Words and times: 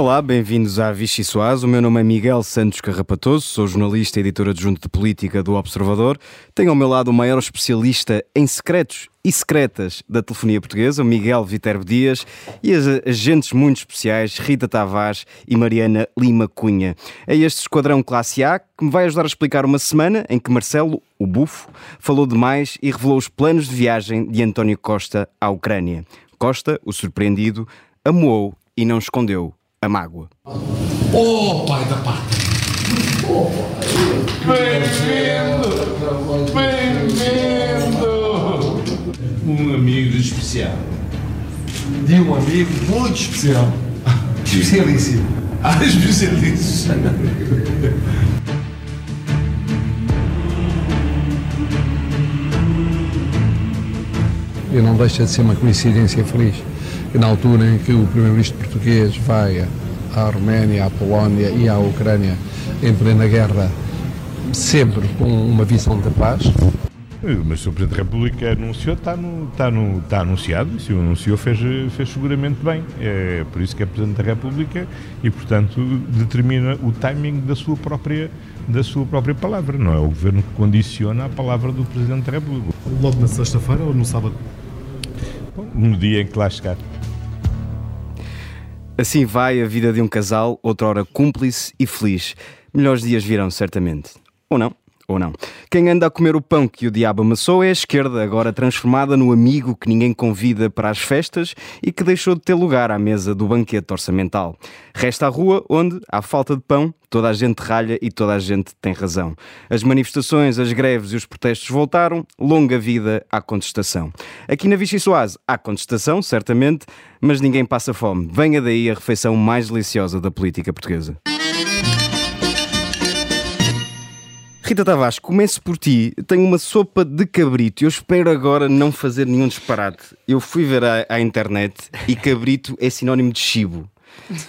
Olá, 0.00 0.22
bem-vindos 0.22 0.78
à 0.78 0.90
Vichy 0.92 1.22
Soaz. 1.22 1.62
O 1.62 1.68
meu 1.68 1.82
nome 1.82 2.00
é 2.00 2.02
Miguel 2.02 2.42
Santos 2.42 2.80
Carrapatoso, 2.80 3.46
sou 3.46 3.66
jornalista 3.66 4.18
e 4.18 4.22
editor 4.22 4.48
adjunto 4.48 4.80
de 4.80 4.88
política 4.88 5.42
do 5.42 5.52
Observador. 5.52 6.18
Tenho 6.54 6.70
ao 6.70 6.74
meu 6.74 6.88
lado 6.88 7.08
o 7.08 7.12
maior 7.12 7.38
especialista 7.38 8.24
em 8.34 8.46
secretos 8.46 9.10
e 9.22 9.30
secretas 9.30 10.02
da 10.08 10.22
telefonia 10.22 10.58
portuguesa, 10.58 11.02
o 11.02 11.04
Miguel 11.04 11.44
Viterbo 11.44 11.84
Dias, 11.84 12.26
e 12.62 12.72
as 12.72 12.86
agentes 13.06 13.52
muito 13.52 13.76
especiais 13.76 14.38
Rita 14.38 14.66
Tavares 14.66 15.26
e 15.46 15.54
Mariana 15.54 16.08
Lima 16.18 16.48
Cunha. 16.48 16.96
É 17.26 17.36
este 17.36 17.60
esquadrão 17.60 18.02
classe 18.02 18.42
A 18.42 18.58
que 18.58 18.82
me 18.82 18.90
vai 18.90 19.04
ajudar 19.04 19.24
a 19.24 19.26
explicar 19.26 19.66
uma 19.66 19.78
semana 19.78 20.24
em 20.30 20.38
que 20.38 20.50
Marcelo, 20.50 21.02
o 21.18 21.26
bufo, 21.26 21.68
falou 21.98 22.26
demais 22.26 22.78
e 22.82 22.90
revelou 22.90 23.18
os 23.18 23.28
planos 23.28 23.68
de 23.68 23.74
viagem 23.74 24.30
de 24.30 24.42
António 24.42 24.78
Costa 24.78 25.28
à 25.38 25.50
Ucrânia. 25.50 26.06
Costa, 26.38 26.80
o 26.86 26.90
surpreendido, 26.90 27.68
amoou 28.02 28.54
e 28.74 28.86
não 28.86 28.96
escondeu 28.96 29.52
a 29.82 29.88
mágoa. 29.88 30.28
Oh, 30.44 31.64
pai 31.66 31.82
da 31.86 31.96
pátria! 31.96 32.38
Bem-vindo! 34.44 35.70
Bem-vindo! 36.52 38.10
Um 39.46 39.74
amigo 39.74 40.18
especial. 40.18 40.76
De 42.06 42.14
um 42.16 42.34
amigo 42.34 42.70
muito 42.90 43.22
especial. 43.22 43.72
Especialíssimo. 44.44 45.26
Ah, 45.62 45.82
especialista! 45.82 46.94
E 54.70 54.76
não 54.82 54.94
deixa 54.94 55.24
de 55.24 55.30
ser 55.30 55.40
uma 55.40 55.56
coincidência 55.56 56.22
feliz. 56.22 56.69
Que 57.12 57.18
na 57.18 57.26
altura 57.26 57.66
em 57.66 57.78
que 57.78 57.92
o 57.92 58.06
primeiro-ministro 58.06 58.58
português 58.58 59.16
vai 59.18 59.66
à 60.14 60.30
Roménia, 60.30 60.86
à 60.86 60.90
Polónia 60.90 61.50
e 61.50 61.68
à 61.68 61.78
Ucrânia 61.78 62.34
em 62.82 62.94
plena 62.94 63.26
guerra, 63.26 63.70
sempre 64.52 65.06
com 65.18 65.24
uma 65.24 65.64
visão 65.64 66.00
da 66.00 66.10
paz. 66.10 66.42
Mas 67.44 67.66
o 67.66 67.72
Presidente 67.72 67.98
da 67.98 68.02
República 68.02 68.52
anunciou, 68.52 68.94
está, 68.94 69.14
no, 69.14 69.48
está, 69.48 69.70
no, 69.70 69.98
está 69.98 70.20
anunciado, 70.20 70.70
e 70.76 70.80
se 70.80 70.90
o 70.90 71.00
anunciou 71.00 71.36
fez, 71.36 71.58
fez 71.92 72.08
seguramente 72.08 72.64
bem. 72.64 72.82
É 72.98 73.44
por 73.52 73.60
isso 73.60 73.76
que 73.76 73.82
é 73.82 73.86
Presidente 73.86 74.16
da 74.16 74.22
República 74.22 74.86
e, 75.22 75.28
portanto, 75.28 75.78
determina 76.08 76.78
o 76.82 76.92
timing 76.92 77.40
da 77.40 77.54
sua 77.54 77.76
própria, 77.76 78.30
da 78.66 78.82
sua 78.82 79.04
própria 79.04 79.34
palavra. 79.34 79.76
Não 79.76 79.92
é 79.92 79.98
o 79.98 80.06
Governo 80.06 80.42
que 80.42 80.54
condiciona 80.56 81.26
a 81.26 81.28
palavra 81.28 81.70
do 81.72 81.84
Presidente 81.84 82.24
da 82.24 82.32
República. 82.32 82.72
Logo 83.02 83.20
na 83.20 83.28
sexta-feira 83.28 83.82
ou 83.82 83.92
no 83.92 84.04
sábado? 84.04 84.34
No 85.74 85.98
dia 85.98 86.22
em 86.22 86.26
que 86.26 86.38
lá 86.38 86.48
chegar. 86.48 86.78
Assim 89.00 89.24
vai 89.24 89.62
a 89.62 89.66
vida 89.66 89.94
de 89.94 90.02
um 90.02 90.06
casal, 90.06 90.60
outrora 90.62 91.06
cúmplice 91.06 91.72
e 91.78 91.86
feliz. 91.86 92.34
Melhores 92.70 93.00
dias 93.00 93.24
virão, 93.24 93.50
certamente. 93.50 94.10
Ou 94.50 94.58
não? 94.58 94.76
Ou 95.10 95.18
não. 95.18 95.32
Quem 95.68 95.90
anda 95.90 96.06
a 96.06 96.10
comer 96.10 96.36
o 96.36 96.40
pão 96.40 96.68
que 96.68 96.86
o 96.86 96.90
diabo 96.90 97.22
amassou 97.22 97.64
é 97.64 97.68
a 97.68 97.72
esquerda, 97.72 98.22
agora 98.22 98.52
transformada 98.52 99.16
no 99.16 99.32
amigo 99.32 99.74
que 99.74 99.88
ninguém 99.88 100.14
convida 100.14 100.70
para 100.70 100.88
as 100.88 100.98
festas 100.98 101.52
e 101.82 101.90
que 101.90 102.04
deixou 102.04 102.36
de 102.36 102.42
ter 102.42 102.54
lugar 102.54 102.92
à 102.92 102.98
mesa 102.98 103.34
do 103.34 103.48
banquete 103.48 103.92
orçamental. 103.92 104.56
Resta 104.94 105.26
a 105.26 105.28
rua 105.28 105.64
onde, 105.68 106.00
à 106.08 106.22
falta 106.22 106.54
de 106.54 106.62
pão, 106.62 106.94
toda 107.08 107.28
a 107.28 107.32
gente 107.32 107.58
ralha 107.58 107.98
e 108.00 108.08
toda 108.08 108.34
a 108.34 108.38
gente 108.38 108.72
tem 108.80 108.92
razão. 108.92 109.34
As 109.68 109.82
manifestações, 109.82 110.60
as 110.60 110.72
greves 110.72 111.12
e 111.12 111.16
os 111.16 111.26
protestos 111.26 111.68
voltaram, 111.68 112.24
longa 112.38 112.78
vida 112.78 113.26
à 113.32 113.40
contestação. 113.40 114.12
Aqui 114.46 114.68
na 114.68 114.76
Vichy 114.76 115.00
Soase 115.00 115.36
há 115.44 115.58
contestação, 115.58 116.22
certamente, 116.22 116.86
mas 117.20 117.40
ninguém 117.40 117.64
passa 117.64 117.92
fome. 117.92 118.30
Venha 118.32 118.62
daí 118.62 118.88
a 118.88 118.94
refeição 118.94 119.34
mais 119.34 119.70
deliciosa 119.70 120.20
da 120.20 120.30
política 120.30 120.72
portuguesa. 120.72 121.16
Rita 124.70 124.84
Tavares, 124.84 125.18
começo 125.18 125.60
por 125.60 125.76
ti. 125.76 126.14
Tenho 126.28 126.44
uma 126.44 126.56
sopa 126.56 127.04
de 127.04 127.26
cabrito. 127.26 127.82
Eu 127.82 127.88
espero 127.88 128.30
agora 128.30 128.68
não 128.68 128.92
fazer 128.92 129.26
nenhum 129.26 129.48
disparate. 129.48 130.16
Eu 130.28 130.38
fui 130.38 130.64
ver 130.64 130.84
à, 130.84 131.04
à 131.08 131.20
internet 131.20 131.74
e 132.06 132.14
cabrito 132.14 132.78
é 132.80 132.88
sinónimo 132.88 133.32
de 133.32 133.40
chibo. 133.40 133.90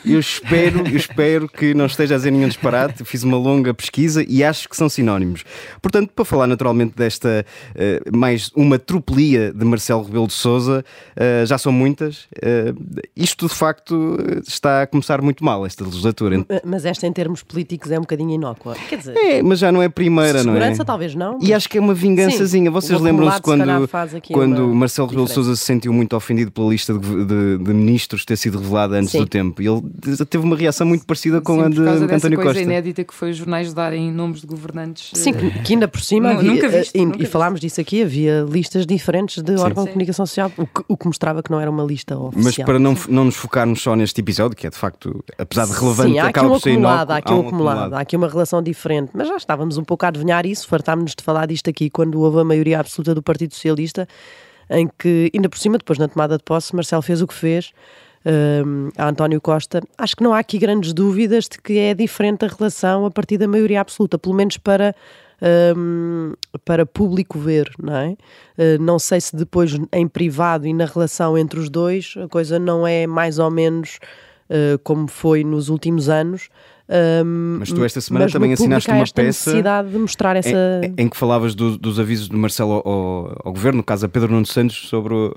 Eu 0.05 0.19
espero, 0.19 0.88
eu 0.88 0.95
espero 0.97 1.49
que 1.49 1.73
não 1.73 1.85
esteja 1.88 2.13
a 2.16 2.17
dizer 2.17 2.31
nenhum 2.31 2.47
disparate. 2.47 3.03
Fiz 3.03 3.23
uma 3.23 3.38
longa 3.38 3.73
pesquisa 3.73 4.23
e 4.27 4.44
acho 4.44 4.69
que 4.69 4.75
são 4.75 4.88
sinónimos. 4.88 5.44
Portanto, 5.81 6.11
para 6.16 6.23
falar 6.25 6.47
naturalmente 6.47 6.94
desta 6.95 7.45
uh, 7.75 8.17
mais 8.17 8.51
uma 8.55 8.77
tropelia 8.77 9.51
de 9.51 9.66
Marcelo 9.66 10.03
Rebelo 10.03 10.27
de 10.27 10.33
Souza, 10.33 10.85
uh, 11.16 11.45
já 11.45 11.57
são 11.57 11.72
muitas. 11.72 12.25
Uh, 12.38 13.01
isto 13.16 13.47
de 13.47 13.55
facto 13.55 14.17
está 14.47 14.83
a 14.83 14.88
começar 14.88 15.22
muito 15.22 15.44
mal 15.44 15.66
esta 15.66 15.83
legislatura. 15.83 16.45
Mas 16.63 16.85
esta 16.85 17.07
em 17.07 17.13
termos 17.13 17.41
políticos 17.41 17.91
é 17.91 17.97
um 17.97 18.01
bocadinho 18.01 18.31
inócua. 18.31 18.75
Quer 18.88 18.97
dizer, 18.99 19.17
é, 19.17 19.41
mas 19.41 19.59
já 19.59 19.72
não 19.72 19.81
é 19.81 19.85
a 19.85 19.89
primeira, 19.89 20.43
não 20.43 20.53
é? 20.53 20.57
Segurança 20.59 20.85
talvez 20.85 21.16
não. 21.16 21.39
E 21.41 21.53
acho 21.53 21.67
que 21.67 21.78
é 21.78 21.81
uma 21.81 21.93
vingançazinha. 21.93 22.69
Sim, 22.69 22.73
Vocês 22.73 23.01
lembram-se 23.01 23.41
quando, 23.41 23.63
quando 24.31 24.66
uma 24.66 24.75
Marcelo 24.75 25.07
Rebelo 25.07 25.28
de. 25.28 25.33
Souza 25.33 25.55
se 25.55 25.63
sentiu 25.63 25.91
muito 25.91 26.16
ofendido 26.16 26.51
pela 26.51 26.69
lista 26.69 26.93
de, 26.93 27.25
de- 27.25 27.57
de 27.57 27.73
ministros 27.73 28.25
ter 28.25 28.38
sido 28.38 28.59
revelada 28.59 28.95
antes 28.97 29.11
Sim. 29.11 29.19
do 29.19 29.25
tempo? 29.25 29.50
E 29.59 29.67
ele 29.67 29.81
teve 30.29 30.44
uma 30.44 30.56
reação 30.56 30.85
muito 30.85 31.06
parecida 31.06 31.41
com 31.41 31.56
Sim, 31.56 31.59
a 31.59 31.63
por 31.63 31.72
de 31.72 31.84
causa 31.84 32.07
dessa 32.07 32.16
António 32.16 32.38
coisa 32.38 32.53
Costa. 32.53 32.63
inédita 32.63 33.03
que 33.03 33.13
foi 33.13 33.31
os 33.31 33.38
jornais 33.38 33.73
darem 33.73 34.12
nomes 34.12 34.41
de 34.41 34.47
governantes. 34.47 35.12
Sim, 35.13 35.31
eh, 35.31 35.34
que, 35.34 35.59
que 35.63 35.73
ainda 35.73 35.88
por 35.88 36.01
cima 36.01 36.31
havia, 36.31 36.51
nunca 36.51 36.69
viste, 36.69 36.97
e, 36.97 37.06
nunca 37.06 37.23
e 37.23 37.25
falámos 37.25 37.59
disso 37.59 37.81
aqui, 37.81 38.03
havia 38.03 38.45
listas 38.47 38.85
diferentes 38.85 39.41
de 39.41 39.53
órgão 39.53 39.84
Sim. 39.84 39.88
de 39.88 39.94
comunicação 39.94 40.25
social, 40.25 40.51
o 40.57 40.66
que, 40.66 40.84
o 40.88 40.97
que 40.97 41.07
mostrava 41.07 41.41
que 41.41 41.51
não 41.51 41.59
era 41.59 41.69
uma 41.69 41.84
lista 41.84 42.17
oficial. 42.17 42.44
Mas 42.44 42.57
para 42.57 42.79
não, 42.79 42.95
não 43.09 43.25
nos 43.25 43.35
focarmos 43.35 43.81
só 43.81 43.95
neste 43.95 44.22
episódio, 44.22 44.56
que 44.56 44.67
é 44.67 44.69
de 44.69 44.78
facto, 44.78 45.23
apesar 45.38 45.66
de 45.66 45.73
relevante, 45.73 46.11
Sim, 46.11 46.19
há 46.19 46.23
aqui 46.23 46.29
acaba 46.29 46.47
um 46.47 46.51
por 46.51 46.61
ser 46.61 46.69
acumulado, 46.72 47.09
inócuo, 47.09 47.13
há 47.13 47.17
aqui 47.17 47.34
um 47.34 47.47
acumulado, 47.47 47.94
há 47.94 48.00
aqui 48.00 48.16
uma 48.16 48.28
relação 48.28 48.61
diferente, 48.61 49.11
mas 49.13 49.28
já 49.28 49.38
estávamos 49.38 49.78
um 49.78 49.84
pouco 49.84 50.06
a 50.06 50.09
adivinhar 50.09 50.45
isso, 50.45 50.67
fartámos-nos 50.67 51.16
de 51.16 51.23
falar 51.23 51.45
disto 51.47 51.69
aqui 51.69 51.90
quando 51.90 52.19
houve 52.19 52.40
a 52.40 52.44
maioria 52.44 52.79
absoluta 52.79 53.16
do 53.16 53.22
Partido 53.22 53.53
Socialista, 53.53 54.07
em 54.69 54.90
que, 54.97 55.29
ainda 55.34 55.50
por 55.50 55.59
cima, 55.59 55.78
depois 55.78 56.00
na 56.00 56.07
tomada 56.07 56.38
de 56.38 56.44
posse, 56.44 56.73
Marcelo 56.75 57.01
fez 57.01 57.22
o 57.22 57.28
que 57.28 57.34
fez 57.34 57.72
hum, 58.25 58.89
a 58.97 59.09
António 59.09 59.41
Costa. 59.41 59.81
Acho 59.97 60.15
que 60.15 60.23
não 60.23 60.33
há 60.33 60.39
aqui 60.39 60.57
grandes 60.57 60.93
dúvidas 60.93 61.45
de 61.45 61.59
que 61.61 61.77
é 61.77 61.93
diferente 61.93 62.45
a 62.45 62.47
relação 62.47 63.05
a 63.05 63.11
partir 63.11 63.37
da 63.37 63.47
maioria 63.47 63.81
absoluta, 63.81 64.17
pelo 64.17 64.35
menos 64.35 64.57
para. 64.57 64.95
para 66.63 66.85
público 66.85 67.39
ver, 67.39 67.71
não 67.81 67.95
é? 67.95 68.09
Uh, 68.11 68.79
não 68.79 68.99
sei 68.99 69.19
se 69.19 69.35
depois 69.35 69.75
em 69.91 70.07
privado 70.07 70.67
e 70.67 70.73
na 70.73 70.85
relação 70.85 71.35
entre 71.35 71.59
os 71.59 71.67
dois 71.67 72.13
a 72.23 72.27
coisa 72.27 72.59
não 72.59 72.85
é 72.85 73.07
mais 73.07 73.39
ou 73.39 73.49
menos 73.49 73.97
uh, 74.51 74.77
como 74.83 75.07
foi 75.07 75.43
nos 75.43 75.67
últimos 75.67 76.09
anos. 76.09 76.49
Um, 76.94 77.57
Mas 77.59 77.72
tu 77.72 77.84
esta 77.85 78.02
semana 78.02 78.29
também 78.29 78.52
assinaste 78.52 78.91
uma 78.91 79.00
peça 79.06 79.22
necessidade 79.24 79.90
de 79.90 79.97
mostrar 79.97 80.35
essa. 80.35 80.81
Em, 80.84 81.06
em 81.06 81.07
que 81.07 81.16
falavas 81.16 81.56
do- 81.56 81.78
dos 81.78 81.97
avisos 81.97 82.28
de 82.28 82.35
Marcelo 82.35 82.74
ao, 82.74 83.41
ao 83.46 83.53
governo, 83.53 83.78
no 83.78 83.84
caso 83.84 84.06
a 84.06 84.09
Pedro 84.09 84.29
Nuno 84.34 84.46
Santos, 84.46 84.90
sobre 84.90 85.13
uh, 85.13 85.31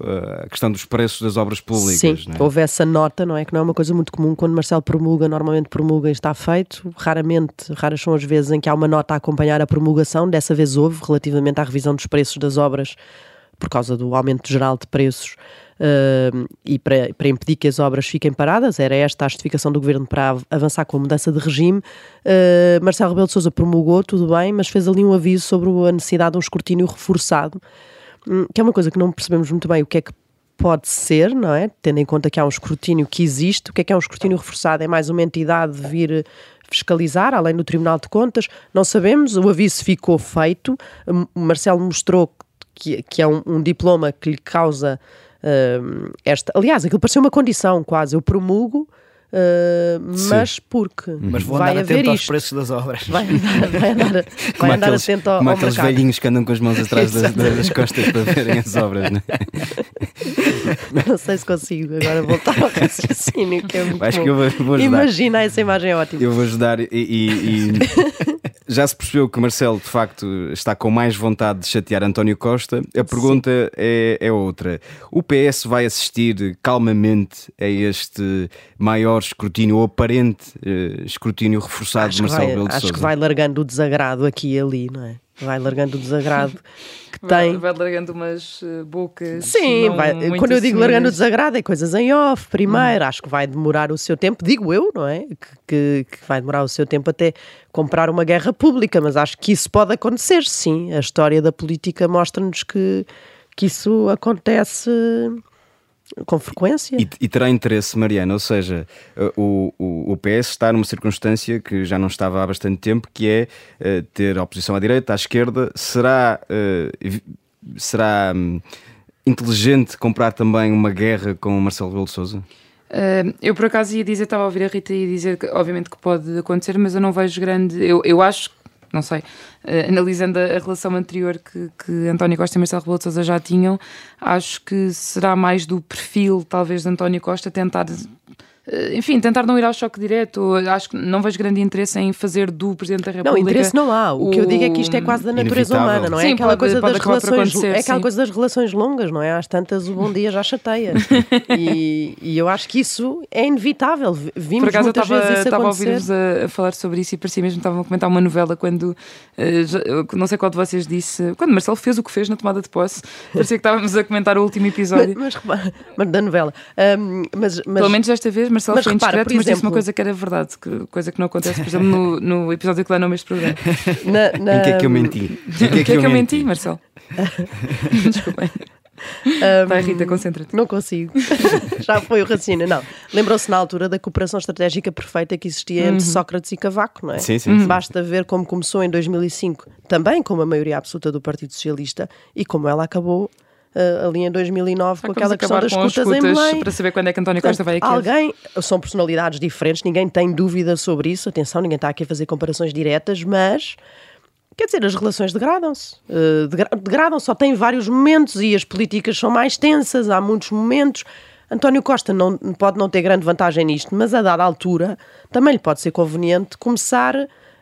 a 0.44 0.48
questão 0.48 0.70
dos 0.72 0.84
preços 0.84 1.22
das 1.22 1.36
obras 1.36 1.60
públicas. 1.60 1.98
Sim, 2.00 2.16
é? 2.36 2.42
houve 2.42 2.60
essa 2.60 2.84
nota, 2.84 3.24
não 3.24 3.36
é? 3.36 3.44
Que 3.44 3.52
não 3.52 3.60
é 3.60 3.62
uma 3.62 3.74
coisa 3.74 3.94
muito 3.94 4.10
comum 4.10 4.34
quando 4.34 4.52
Marcelo 4.52 4.82
promulga, 4.82 5.28
normalmente 5.28 5.68
promulga 5.68 6.08
e 6.08 6.12
está 6.12 6.34
feito. 6.34 6.92
Raramente, 6.96 7.72
raras 7.76 8.00
são 8.00 8.14
as 8.14 8.24
vezes 8.24 8.50
em 8.50 8.60
que 8.60 8.68
há 8.68 8.74
uma 8.74 8.88
nota 8.88 9.14
a 9.14 9.18
acompanhar 9.18 9.60
a 9.62 9.66
promulgação. 9.66 10.28
Dessa 10.28 10.56
vez 10.56 10.76
houve, 10.76 11.00
relativamente 11.06 11.60
à 11.60 11.62
revisão 11.64 11.94
dos 11.94 12.06
preços 12.06 12.36
das 12.38 12.56
obras, 12.56 12.96
por 13.60 13.68
causa 13.68 13.96
do 13.96 14.12
aumento 14.16 14.50
geral 14.50 14.76
de 14.76 14.88
preços 14.88 15.36
uh, 15.80 16.48
e 16.64 16.78
para, 16.78 17.12
para 17.14 17.28
impedir 17.28 17.56
que 17.56 17.68
as 17.68 17.78
obras 17.78 18.06
fiquem 18.06 18.32
paradas. 18.32 18.78
Era 18.80 18.94
esta 18.94 19.26
a 19.26 19.28
justificação 19.28 19.72
do 19.72 19.80
governo 19.80 20.06
para 20.06 20.30
av- 20.30 20.44
avançar 20.50 20.84
com 20.84 20.96
a 20.96 21.00
mudança 21.00 21.30
de 21.32 21.38
regime. 21.38 21.78
Uh, 21.78 22.82
Marcelo 22.82 23.10
Rebelo 23.10 23.26
de 23.26 23.32
Sousa 23.32 23.50
promulgou, 23.50 24.02
tudo 24.02 24.28
bem, 24.34 24.52
mas 24.52 24.68
fez 24.68 24.88
ali 24.88 25.04
um 25.04 25.12
aviso 25.12 25.44
sobre 25.46 25.68
a 25.88 25.92
necessidade 25.92 26.32
de 26.32 26.38
um 26.38 26.40
escrutínio 26.40 26.86
reforçado, 26.86 27.60
hum, 28.26 28.46
que 28.52 28.60
é 28.60 28.64
uma 28.64 28.72
coisa 28.72 28.90
que 28.90 28.98
não 28.98 29.12
percebemos 29.12 29.50
muito 29.50 29.68
bem 29.68 29.82
o 29.82 29.86
que 29.86 29.98
é 29.98 30.00
que 30.02 30.12
pode 30.56 30.88
ser, 30.88 31.34
não 31.34 31.52
é? 31.52 31.68
Tendo 31.82 31.98
em 31.98 32.04
conta 32.04 32.30
que 32.30 32.38
há 32.38 32.44
um 32.44 32.48
escrutínio 32.48 33.06
que 33.06 33.24
existe. 33.24 33.70
O 33.70 33.74
que 33.74 33.80
é 33.80 33.84
que 33.84 33.92
é 33.92 33.96
um 33.96 33.98
escrutínio 33.98 34.36
reforçado? 34.38 34.84
É 34.84 34.86
mais 34.86 35.10
uma 35.10 35.20
entidade 35.20 35.80
de 35.80 35.86
vir 35.86 36.24
fiscalizar, 36.70 37.34
além 37.34 37.54
do 37.56 37.64
Tribunal 37.64 37.98
de 37.98 38.08
Contas? 38.08 38.46
Não 38.72 38.84
sabemos, 38.84 39.36
o 39.36 39.48
aviso 39.48 39.84
ficou 39.84 40.16
feito. 40.16 40.78
M- 41.08 41.26
Marcelo 41.34 41.80
mostrou 41.80 42.32
que, 42.72 43.02
que 43.02 43.20
é 43.20 43.26
um, 43.26 43.42
um 43.44 43.60
diploma 43.60 44.12
que 44.12 44.30
lhe 44.30 44.38
causa 44.38 44.98
hum, 45.44 46.08
esta. 46.24 46.52
Aliás, 46.54 46.84
aquilo 46.84 47.00
pareceu 47.00 47.20
uma 47.22 47.30
condição 47.30 47.82
quase. 47.84 48.16
Eu 48.16 48.22
promulgo. 48.22 48.88
eh, 49.36 49.98
mas 50.30 50.60
porque 50.60 51.10
Mas 51.20 51.42
vou 51.42 51.58
vai 51.58 51.72
andar 51.72 51.80
haver 51.80 51.94
atento 51.94 52.10
aos 52.10 52.24
preços 52.26 52.52
das 52.52 52.70
obras. 52.70 53.08
Vai 53.08 53.24
andar, 53.28 53.68
vai 53.80 53.90
andar, 53.90 54.12
vai 54.58 54.70
andar 54.70 54.86
aqueles, 54.86 55.02
atento 55.02 55.28
ao, 55.30 55.38
como 55.38 55.50
ao 55.50 55.56
aqueles 55.56 55.74
mercado. 55.76 55.92
velhinhos 55.92 56.18
que 56.20 56.28
andam 56.28 56.44
com 56.44 56.52
as 56.52 56.60
mãos 56.60 56.78
atrás 56.78 57.10
das, 57.12 57.32
das 57.34 57.68
costas 57.70 58.12
para 58.12 58.22
verem 58.22 58.58
as 58.60 58.76
obras, 58.76 59.10
não 59.10 59.18
é? 59.28 59.38
Não 61.08 61.18
sei 61.18 61.36
se 61.36 61.44
consigo 61.44 61.94
agora 61.96 62.22
voltar 62.22 62.56
ao 62.62 62.68
raciocínio, 62.70 63.62
que 63.66 63.76
é 63.76 63.84
muito 63.84 64.02
Acho 64.04 64.18
bom. 64.18 64.24
que 64.24 64.30
eu 64.30 64.34
vou, 64.36 64.50
vou 64.50 64.74
ajudar. 64.76 64.86
Imagina, 64.86 65.42
essa 65.42 65.60
imagem 65.60 65.90
é 65.90 65.96
ótima. 65.96 66.22
Eu 66.22 66.32
vou 66.32 66.44
ajudar 66.44 66.80
e, 66.80 66.88
e- 66.92 67.68
e- 67.68 67.72
Já 68.66 68.86
se 68.86 68.96
percebeu 68.96 69.28
que 69.28 69.38
Marcelo, 69.38 69.76
de 69.78 69.84
facto, 69.88 70.26
está 70.52 70.74
com 70.74 70.90
mais 70.90 71.14
vontade 71.14 71.60
de 71.60 71.66
chatear 71.66 72.02
António 72.02 72.36
Costa. 72.36 72.80
A 72.96 73.04
pergunta 73.04 73.50
é, 73.76 74.16
é 74.20 74.32
outra. 74.32 74.80
O 75.10 75.22
PS 75.22 75.64
vai 75.64 75.84
assistir 75.84 76.56
calmamente 76.62 77.52
a 77.60 77.66
este 77.66 78.48
maior 78.78 79.18
escrutínio, 79.20 79.76
ou 79.76 79.84
aparente 79.84 80.54
eh, 80.64 81.02
escrutínio 81.04 81.60
reforçado 81.60 82.06
Acho 82.08 82.16
de 82.16 82.22
que, 82.22 82.28
Marcelo 82.28 82.40
vai, 82.42 82.48
Rebelo 82.48 82.68
de 82.68 82.74
acho 82.74 82.86
que 82.86 82.92
Sousa? 82.92 83.02
vai 83.02 83.16
largando 83.16 83.60
o 83.60 83.64
desagrado 83.64 84.24
aqui 84.24 84.54
e 84.54 84.60
ali, 84.60 84.88
não 84.90 85.04
é? 85.04 85.16
Vai 85.40 85.58
largando 85.58 85.96
o 85.96 86.00
desagrado 86.00 86.52
que 87.10 87.18
Vai, 87.26 87.48
tem. 87.50 87.58
vai 87.58 87.72
largando 87.72 88.12
umas 88.12 88.60
eh, 88.62 88.84
bocas. 88.84 89.44
Sim, 89.46 89.90
vai- 89.90 90.14
muito 90.14 90.36
quando 90.38 90.52
eu 90.52 90.60
digo 90.60 90.78
largando 90.78 91.08
o 91.08 91.10
desagrado, 91.10 91.56
é 91.56 91.62
coisas 91.62 91.92
em 91.94 92.12
off, 92.14 92.46
primeiro. 92.48 93.04
Acho 93.04 93.20
que 93.22 93.28
vai 93.28 93.44
demorar 93.46 93.90
o 93.90 93.98
seu 93.98 94.16
tempo, 94.16 94.44
digo 94.44 94.72
eu, 94.72 94.92
não 94.94 95.06
é? 95.06 95.20
Que, 95.20 95.36
que- 95.66 96.06
que 96.10 96.18
vai 96.28 96.40
demorar 96.40 96.62
o 96.62 96.68
seu 96.68 96.86
tempo 96.86 97.10
até 97.10 97.32
comprar 97.72 98.08
uma 98.08 98.22
guerra 98.24 98.52
pública, 98.52 99.00
mas 99.00 99.16
acho 99.16 99.36
que 99.38 99.50
isso 99.52 99.68
pode 99.70 99.92
acontecer, 99.92 100.44
sim. 100.44 100.92
A 100.92 101.00
história 101.00 101.42
da 101.42 101.50
política 101.50 102.06
mostra-nos 102.06 102.62
que, 102.62 103.04
que 103.56 103.66
isso 103.66 104.08
acontece 104.10 104.90
com 106.26 106.38
frequência. 106.38 106.96
E, 107.00 107.08
e 107.20 107.28
terá 107.28 107.48
interesse, 107.48 107.98
Mariana, 107.98 108.34
ou 108.34 108.38
seja, 108.38 108.86
eh, 109.16 109.32
o, 109.36 109.72
o, 109.78 110.12
o 110.12 110.16
PS 110.16 110.50
está 110.50 110.72
numa 110.72 110.84
circunstância 110.84 111.60
que 111.60 111.84
já 111.84 111.98
não 111.98 112.08
estava 112.08 112.42
há 112.42 112.46
bastante 112.46 112.78
tempo, 112.78 113.08
que 113.12 113.28
é 113.28 113.48
eh, 113.80 114.04
ter 114.12 114.38
a 114.38 114.42
oposição 114.42 114.74
à 114.76 114.80
direita, 114.80 115.12
à 115.12 115.16
esquerda. 115.16 115.70
Será, 115.74 116.40
vi- 117.00 117.22
será 117.76 118.32
hum, 118.34 118.60
inteligente 119.26 119.96
comprar 119.96 120.32
também 120.32 120.70
uma 120.72 120.90
guerra 120.90 121.34
com 121.34 121.56
o 121.56 121.60
Marcelo 121.60 121.90
Rebelo 121.90 122.04
de 122.06 122.10
Sousa? 122.12 122.38
Uh, 122.90 123.34
eu 123.42 123.54
por 123.54 123.64
acaso 123.64 123.96
ia 123.96 124.04
dizer, 124.04 124.24
estava 124.24 124.42
a 124.44 124.46
ouvir 124.46 124.62
a 124.62 124.68
Rita 124.68 124.92
e 124.92 125.06
dizer 125.08 125.36
que 125.36 125.46
obviamente 125.46 125.90
que 125.90 125.96
pode 125.96 126.38
acontecer, 126.38 126.78
mas 126.78 126.94
eu 126.94 127.00
não 127.00 127.10
vejo 127.12 127.40
grande. 127.40 127.82
Eu, 127.84 128.02
eu 128.04 128.22
acho, 128.22 128.50
não 128.94 129.02
sei, 129.02 129.18
uh, 129.18 129.88
analisando 129.88 130.38
a, 130.38 130.44
a 130.44 130.58
relação 130.58 130.94
anterior 130.94 131.38
que, 131.38 131.70
que 131.84 132.08
António 132.08 132.38
Costa 132.38 132.56
e 132.56 132.58
Marcelo 132.58 132.82
Rebelo 132.82 132.98
de 132.98 133.04
Sousa 133.04 133.22
já 133.22 133.38
tinham, 133.38 133.78
acho 134.20 134.62
que 134.62 134.92
será 134.92 135.36
mais 135.36 135.66
do 135.66 135.80
perfil, 135.80 136.46
talvez, 136.48 136.82
de 136.82 136.88
António 136.88 137.20
Costa 137.20 137.50
tentar. 137.50 137.86
Uh, 138.66 138.94
Enfim, 138.94 139.20
tentar 139.20 139.46
não 139.46 139.58
ir 139.58 139.64
ao 139.64 139.72
choque 139.72 139.98
direto. 140.00 140.54
Acho 140.68 140.90
que 140.90 140.96
não 140.96 141.20
vejo 141.22 141.38
grande 141.38 141.60
interesse 141.60 141.98
em 141.98 142.12
fazer 142.12 142.50
do 142.50 142.74
Presidente 142.74 143.04
da 143.04 143.12
Não, 143.12 143.18
República. 143.18 143.50
interesse 143.50 143.74
não 143.74 143.90
há. 143.92 144.12
O, 144.12 144.30
que 144.30 144.38
eu 144.40 144.46
digo 144.46 144.64
é 144.64 144.70
que 144.70 144.80
isto 144.80 144.94
é 144.96 145.00
quase 145.00 145.24
da 145.24 145.32
natureza 145.32 145.74
Inevitável. 145.74 145.84
humana, 145.98 146.10
não 146.10 146.18
é? 146.20 146.22
Sim, 146.26 146.32
aquela 146.34 146.48
pode- 146.50 146.58
coisa 146.60 146.80
pode 146.80 146.92
das 146.94 147.04
relações, 147.04 147.64
é 147.64 147.78
aquela 147.78 147.98
sim. 147.98 148.02
coisa 148.02 148.16
das 148.18 148.30
relações 148.30 148.72
longas, 148.72 149.10
não 149.10 149.22
é? 149.22 149.32
Às 149.32 149.46
tantas 149.46 149.88
o 149.88 149.94
bom 149.94 150.12
dia 150.12 150.30
já 150.30 150.42
chateia. 150.42 150.94
e, 151.56 152.16
e 152.20 152.38
eu 152.38 152.48
acho 152.48 152.68
que 152.68 152.80
isso 152.80 153.22
é 153.30 153.46
inevitável. 153.46 154.12
Vimos 154.34 154.64
Por 154.64 154.68
acaso 154.68 154.88
eu 154.88 154.92
muitas 154.94 155.04
estava 155.04 155.38
estava 155.42 155.64
a 155.64 155.66
ouvir-vos 155.68 156.10
a, 156.10 156.44
a 156.44 156.48
falar 156.48 156.72
sobre 156.74 157.00
isso 157.00 157.14
e 157.14 157.18
parecia 157.18 157.42
mesmo 157.42 157.56
que 157.56 157.60
estavam 157.60 157.80
a 157.80 157.84
comentar 157.84 158.08
uma 158.08 158.20
novela 158.20 158.56
quando 158.56 158.96
eh, 159.36 159.64
já- 159.64 159.78
eu 159.80 160.06
não 160.14 160.26
sei 160.26 160.38
qual 160.38 160.50
de 160.50 160.56
vocês 160.56 160.86
disse, 160.86 161.34
quando 161.36 161.50
Marcelo 161.52 161.76
fez 161.76 161.98
o 161.98 162.02
que 162.02 162.10
fez 162.10 162.28
na 162.28 162.36
tomada 162.36 162.60
de 162.60 162.68
posse, 162.68 163.02
parecia 163.32 163.56
que 163.56 163.60
estávamos 163.60 163.96
a 163.96 164.04
comentar 164.04 164.38
o 164.38 164.42
último 164.42 164.64
Mas, 164.66 164.74
episódio. 164.74 165.14
mas, 165.18 165.34
repara- 165.34 165.72
mas 165.96 166.08
da 166.08 166.22
novela. 166.22 166.52
Ahm, 166.76 167.22
mas, 167.36 167.60
mas, 167.66 167.80
Pelo 167.80 167.90
menos 167.90 168.06
desta 168.06 168.30
vez 168.30 168.48
Marcelo 168.54 168.76
mas 168.76 168.84
foi 168.84 168.92
repara, 168.94 169.16
indiscreto, 169.18 169.28
por 169.28 169.36
mas 169.36 169.44
disse 169.44 169.52
uma 169.54 169.58
exemplo- 169.58 169.72
coisa 169.72 169.92
que 169.92 170.00
era 170.00 170.12
verdade, 170.12 170.58
que, 170.58 170.86
coisa 170.86 171.12
que 171.12 171.18
não 171.18 171.26
acontece, 171.26 171.60
por 171.60 171.68
exemplo, 171.68 171.86
no, 171.86 172.20
no 172.20 172.52
episódio 172.52 172.84
que 172.84 172.98
nome 172.98 173.12
a 173.12 173.16
este 173.16 173.26
programa. 173.26 173.54
na, 174.04 174.38
na, 174.38 174.56
Em 174.56 174.62
que 174.62 174.70
é 174.70 174.78
que 174.78 174.86
eu 174.86 174.90
menti? 174.90 175.18
Em 175.18 175.64
O 175.66 175.70
que 175.70 175.80
é 175.80 175.84
que 175.84 176.06
eu 176.06 176.10
menti, 176.10 176.42
Marcelo? 176.42 176.80
Desculpem. 178.10 178.50
Vai, 179.68 179.82
Rita, 179.82 180.06
concentra-te. 180.06 180.54
Não 180.54 180.66
consigo. 180.66 181.12
Já 181.80 182.00
foi 182.00 182.22
o 182.22 182.24
raciocínio. 182.24 182.66
Não. 182.66 182.82
Lembram-se 183.12 183.50
na 183.50 183.56
altura 183.56 183.88
da 183.88 183.98
cooperação 183.98 184.38
estratégica 184.38 184.90
perfeita 184.92 185.36
que 185.36 185.48
existia 185.48 185.88
entre 185.88 186.02
Sócrates 186.02 186.52
e 186.52 186.56
Cavaco, 186.56 187.06
não 187.06 187.14
é? 187.14 187.18
Sim, 187.18 187.38
sim, 187.38 187.60
sim. 187.60 187.66
Basta 187.66 188.02
ver 188.02 188.24
como 188.24 188.44
começou 188.46 188.82
em 188.82 188.90
2005, 188.90 189.68
também 189.88 190.22
com 190.22 190.34
uma 190.34 190.46
maioria 190.46 190.78
absoluta 190.78 191.10
do 191.12 191.20
Partido 191.20 191.52
Socialista, 191.52 192.08
e 192.34 192.44
como 192.44 192.68
ela 192.68 192.84
acabou 192.84 193.30
ah, 193.74 194.06
ali 194.08 194.20
em 194.20 194.30
2009 194.30 195.00
com 195.02 195.06
Vamos 195.08 195.16
aquela 195.16 195.36
questão 195.36 195.60
das 195.60 195.72
com 195.72 195.80
as 195.82 195.92
escutas 195.92 196.16
em 196.16 196.20
Belém. 196.22 196.60
para 196.60 196.70
saber 196.70 196.92
quando 196.92 197.08
é 197.08 197.12
que 197.12 197.20
António 197.20 197.42
Costa 197.42 197.64
vai 197.64 197.76
aqui. 197.78 197.86
Alguém, 197.86 198.34
são 198.62 198.78
personalidades 198.80 199.40
diferentes, 199.40 199.82
ninguém 199.82 200.08
tem 200.08 200.32
dúvida 200.32 200.76
sobre 200.76 201.10
isso. 201.10 201.28
Atenção, 201.28 201.60
ninguém 201.62 201.76
está 201.76 201.88
aqui 201.88 202.02
a 202.04 202.06
fazer 202.06 202.26
comparações 202.26 202.72
diretas, 202.72 203.22
mas 203.24 203.76
quer 204.56 204.66
dizer, 204.66 204.84
as 204.84 204.94
relações 204.94 205.32
degradam-se. 205.32 205.96
Eh, 206.08 206.46
degra- 206.48 206.70
degradam, 206.80 207.18
só 207.18 207.34
tem 207.34 207.54
vários 207.54 207.88
momentos 207.88 208.36
e 208.40 208.54
as 208.54 208.62
políticas 208.64 209.18
são 209.18 209.30
mais 209.30 209.56
tensas, 209.56 210.08
há 210.08 210.20
muitos 210.20 210.50
momentos. 210.52 211.02
António 211.50 211.82
Costa 211.82 212.12
não, 212.14 212.36
pode 212.38 212.78
não 212.78 212.88
ter 212.88 213.02
grande 213.02 213.24
vantagem 213.24 213.64
nisto, 213.64 213.94
mas 213.94 214.14
a 214.14 214.22
dada 214.22 214.42
altura 214.42 214.96
também 215.30 215.52
lhe 215.54 215.58
pode 215.58 215.80
ser 215.80 215.90
conveniente 215.90 216.56
começar 216.56 217.14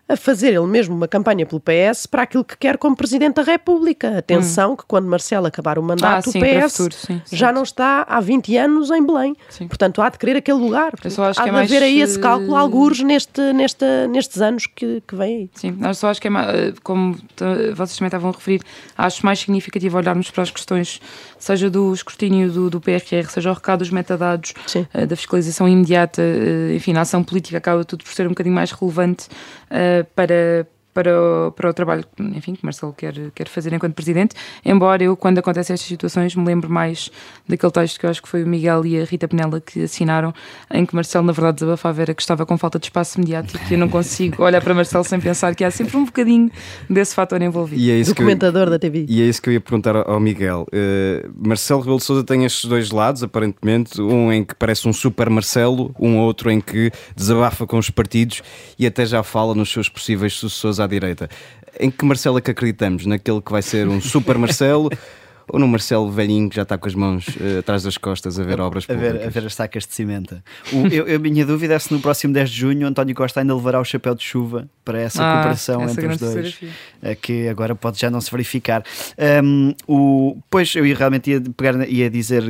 a 0.08 0.16
fazer 0.16 0.48
ele 0.48 0.66
mesmo 0.66 0.94
uma 0.94 1.08
campanha 1.08 1.46
pelo 1.46 1.60
PS 1.60 2.06
para 2.06 2.22
aquilo 2.22 2.44
que 2.44 2.56
quer 2.58 2.76
como 2.76 2.94
Presidente 2.94 3.36
da 3.36 3.42
República. 3.42 4.18
Atenção 4.18 4.76
que 4.76 4.84
quando 4.86 5.06
Marcelo 5.06 5.46
acabar 5.46 5.78
o 5.78 5.82
mandato, 5.82 6.28
Ah, 6.28 6.32
sim, 6.32 6.38
o 6.38 6.42
PS 6.42 6.72
futuro, 6.76 6.94
sim, 6.94 7.22
já 7.30 7.38
certo. 7.46 7.54
não 7.54 7.62
está 7.62 8.04
há 8.06 8.20
20 8.20 8.56
anos 8.58 8.90
em 8.90 9.04
Belém. 9.06 9.34
Sim. 9.48 9.68
Portanto, 9.68 10.02
há 10.02 10.10
de 10.10 10.18
querer 10.18 10.36
aquele 10.36 10.58
lugar. 10.58 10.92
Eu 11.02 11.24
acho 11.24 11.40
há 11.40 11.42
que 11.44 11.48
é 11.48 11.52
de 11.52 11.52
mais, 11.52 11.70
haver 11.70 11.82
aí 11.82 12.00
esse 12.02 12.18
eh, 12.18 12.20
cálculo, 12.22 12.54
algures 12.56 13.00
neste, 13.00 13.40
neste, 13.54 13.84
nestes 14.10 14.42
anos 14.42 14.66
que, 14.66 15.02
que 15.06 15.14
vêm 15.16 15.36
aí. 15.36 15.50
Sim, 15.54 15.78
eu 15.80 15.94
só 15.94 16.08
acho 16.10 16.20
que 16.20 16.26
é 16.26 16.30
ma- 16.30 16.50
eh, 16.50 16.74
como 16.82 17.14
vocês 17.74 17.96
também 17.96 18.08
estavam 18.08 18.30
a 18.30 18.32
referir, 18.32 18.60
acho 18.98 19.24
mais 19.24 19.38
significativo 19.38 19.96
olharmos 19.96 20.30
para 20.30 20.42
as 20.42 20.50
questões, 20.50 21.00
seja 21.38 21.70
do 21.70 21.92
escrutínio 21.94 22.50
do, 22.50 22.68
do 22.68 22.80
PRR, 22.80 23.26
seja 23.30 23.50
o 23.50 23.54
recado 23.54 23.78
dos 23.78 23.90
metadados, 23.90 24.52
eh, 24.92 25.06
da 25.06 25.16
fiscalização 25.16 25.66
imediata, 25.66 26.20
eh, 26.20 26.74
enfim, 26.74 26.92
na 26.92 27.00
ação 27.02 27.22
política 27.24 27.56
acaba 27.56 27.82
tudo 27.84 28.04
por 28.04 28.12
ser 28.12 28.26
um 28.26 28.30
bocadinho 28.30 28.54
mais 28.54 28.72
relevante 28.72 29.26
eh, 29.72 30.04
para. 30.14 30.66
Para 30.94 31.10
o, 31.18 31.52
para 31.52 31.70
o 31.70 31.72
trabalho 31.72 32.04
enfim, 32.18 32.54
que 32.54 32.64
Marcelo 32.64 32.92
quer, 32.92 33.14
quer 33.34 33.48
fazer 33.48 33.72
enquanto 33.72 33.94
presidente, 33.94 34.34
embora 34.64 35.02
eu, 35.02 35.16
quando 35.16 35.38
acontecem 35.38 35.72
estas 35.72 35.88
situações, 35.88 36.36
me 36.36 36.44
lembro 36.44 36.70
mais 36.70 37.10
daquele 37.48 37.72
texto 37.72 37.98
que 37.98 38.06
eu 38.06 38.10
acho 38.10 38.22
que 38.22 38.28
foi 38.28 38.44
o 38.44 38.46
Miguel 38.46 38.84
e 38.84 39.00
a 39.00 39.04
Rita 39.04 39.26
Penela 39.26 39.60
que 39.60 39.84
assinaram, 39.84 40.34
em 40.70 40.84
que 40.84 40.94
Marcelo, 40.94 41.26
na 41.26 41.32
verdade, 41.32 41.56
desabafava 41.56 42.02
era 42.02 42.14
que 42.14 42.22
estava 42.22 42.44
com 42.44 42.58
falta 42.58 42.78
de 42.78 42.86
espaço 42.86 43.18
mediático 43.18 43.58
e 43.70 43.74
eu 43.74 43.78
não 43.78 43.88
consigo 43.88 44.42
olhar 44.44 44.62
para 44.62 44.74
Marcelo 44.74 45.04
sem 45.04 45.20
pensar 45.20 45.54
que 45.54 45.64
há 45.64 45.70
sempre 45.70 45.96
um 45.96 46.04
bocadinho 46.04 46.50
desse 46.88 47.14
fator 47.14 47.40
envolvido. 47.40 47.80
E 47.80 47.90
é 47.90 47.94
isso 47.94 48.14
que 48.14 48.20
eu, 48.20 48.26
Documentador 48.26 48.70
da 48.70 48.78
TV. 48.78 49.06
E 49.08 49.22
é 49.22 49.24
isso 49.24 49.40
que 49.40 49.48
eu 49.48 49.52
ia 49.52 49.60
perguntar 49.60 49.96
ao 49.96 50.20
Miguel. 50.20 50.66
Eh, 50.72 51.26
Marcelo 51.34 51.80
Rebelo 51.80 51.98
de 51.98 52.04
Sousa 52.04 52.24
tem 52.24 52.44
estes 52.44 52.64
dois 52.64 52.90
lados, 52.90 53.22
aparentemente, 53.22 54.00
um 54.00 54.32
em 54.32 54.44
que 54.44 54.54
parece 54.54 54.88
um 54.88 54.92
super 54.92 55.30
Marcelo, 55.30 55.94
um 55.98 56.18
outro 56.18 56.50
em 56.50 56.60
que 56.60 56.90
desabafa 57.16 57.66
com 57.66 57.78
os 57.78 57.90
partidos 57.90 58.42
e 58.78 58.86
até 58.86 59.04
já 59.06 59.22
fala 59.22 59.54
nos 59.54 59.70
seus 59.70 59.88
possíveis 59.88 60.34
sucessores 60.34 60.80
à 60.82 60.86
direita. 60.86 61.28
Em 61.80 61.90
que 61.90 62.04
Marcelo 62.04 62.38
é 62.38 62.40
que 62.40 62.50
acreditamos? 62.50 63.06
Naquele 63.06 63.40
que 63.40 63.50
vai 63.50 63.62
ser 63.62 63.88
um 63.88 64.00
super 64.00 64.36
Marcelo 64.36 64.90
ou 65.52 65.58
no 65.60 65.68
Marcelo 65.68 66.10
velhinho 66.10 66.48
que 66.48 66.56
já 66.56 66.62
está 66.62 66.78
com 66.78 66.88
as 66.88 66.94
mãos 66.94 67.26
eh, 67.40 67.58
atrás 67.58 67.82
das 67.82 67.98
costas 67.98 68.40
a 68.40 68.42
ver 68.42 68.58
obras 68.60 68.84
A 68.84 68.86
públicas? 68.94 69.18
ver, 69.20 69.26
a 69.26 69.30
ver 69.30 69.46
as 69.46 69.54
sacas 69.54 69.86
de 69.86 69.94
cimenta. 69.94 70.42
O, 70.72 70.86
eu, 70.88 71.06
eu- 71.06 71.16
a 71.16 71.18
minha 71.18 71.44
dúvida 71.44 71.74
é 71.74 71.78
se 71.78 71.92
no 71.92 72.00
próximo 72.00 72.32
10 72.32 72.48
de 72.50 72.56
junho 72.56 72.86
António 72.86 73.14
Costa 73.14 73.40
ainda 73.40 73.54
levará 73.54 73.78
o 73.78 73.84
chapéu 73.84 74.14
de 74.14 74.24
chuva 74.24 74.66
para 74.84 74.98
essa 75.00 75.22
Ah, 75.22 75.34
cooperação 75.34 75.82
essa 75.82 75.92
entre 75.92 76.06
os 76.06 76.16
dois, 76.16 76.32
fotografia. 76.54 76.68
eh, 77.02 77.14
que 77.14 77.48
agora 77.48 77.74
pode 77.74 78.00
já 78.00 78.10
não 78.10 78.20
se 78.20 78.30
verificar. 78.30 78.82
Um, 79.44 79.74
o, 79.86 80.38
pois 80.50 80.74
eu 80.74 80.82
realmente 80.96 81.30
ia 81.30 81.40
pegar, 81.56 81.88
ia 81.88 82.08
dizer, 82.10 82.42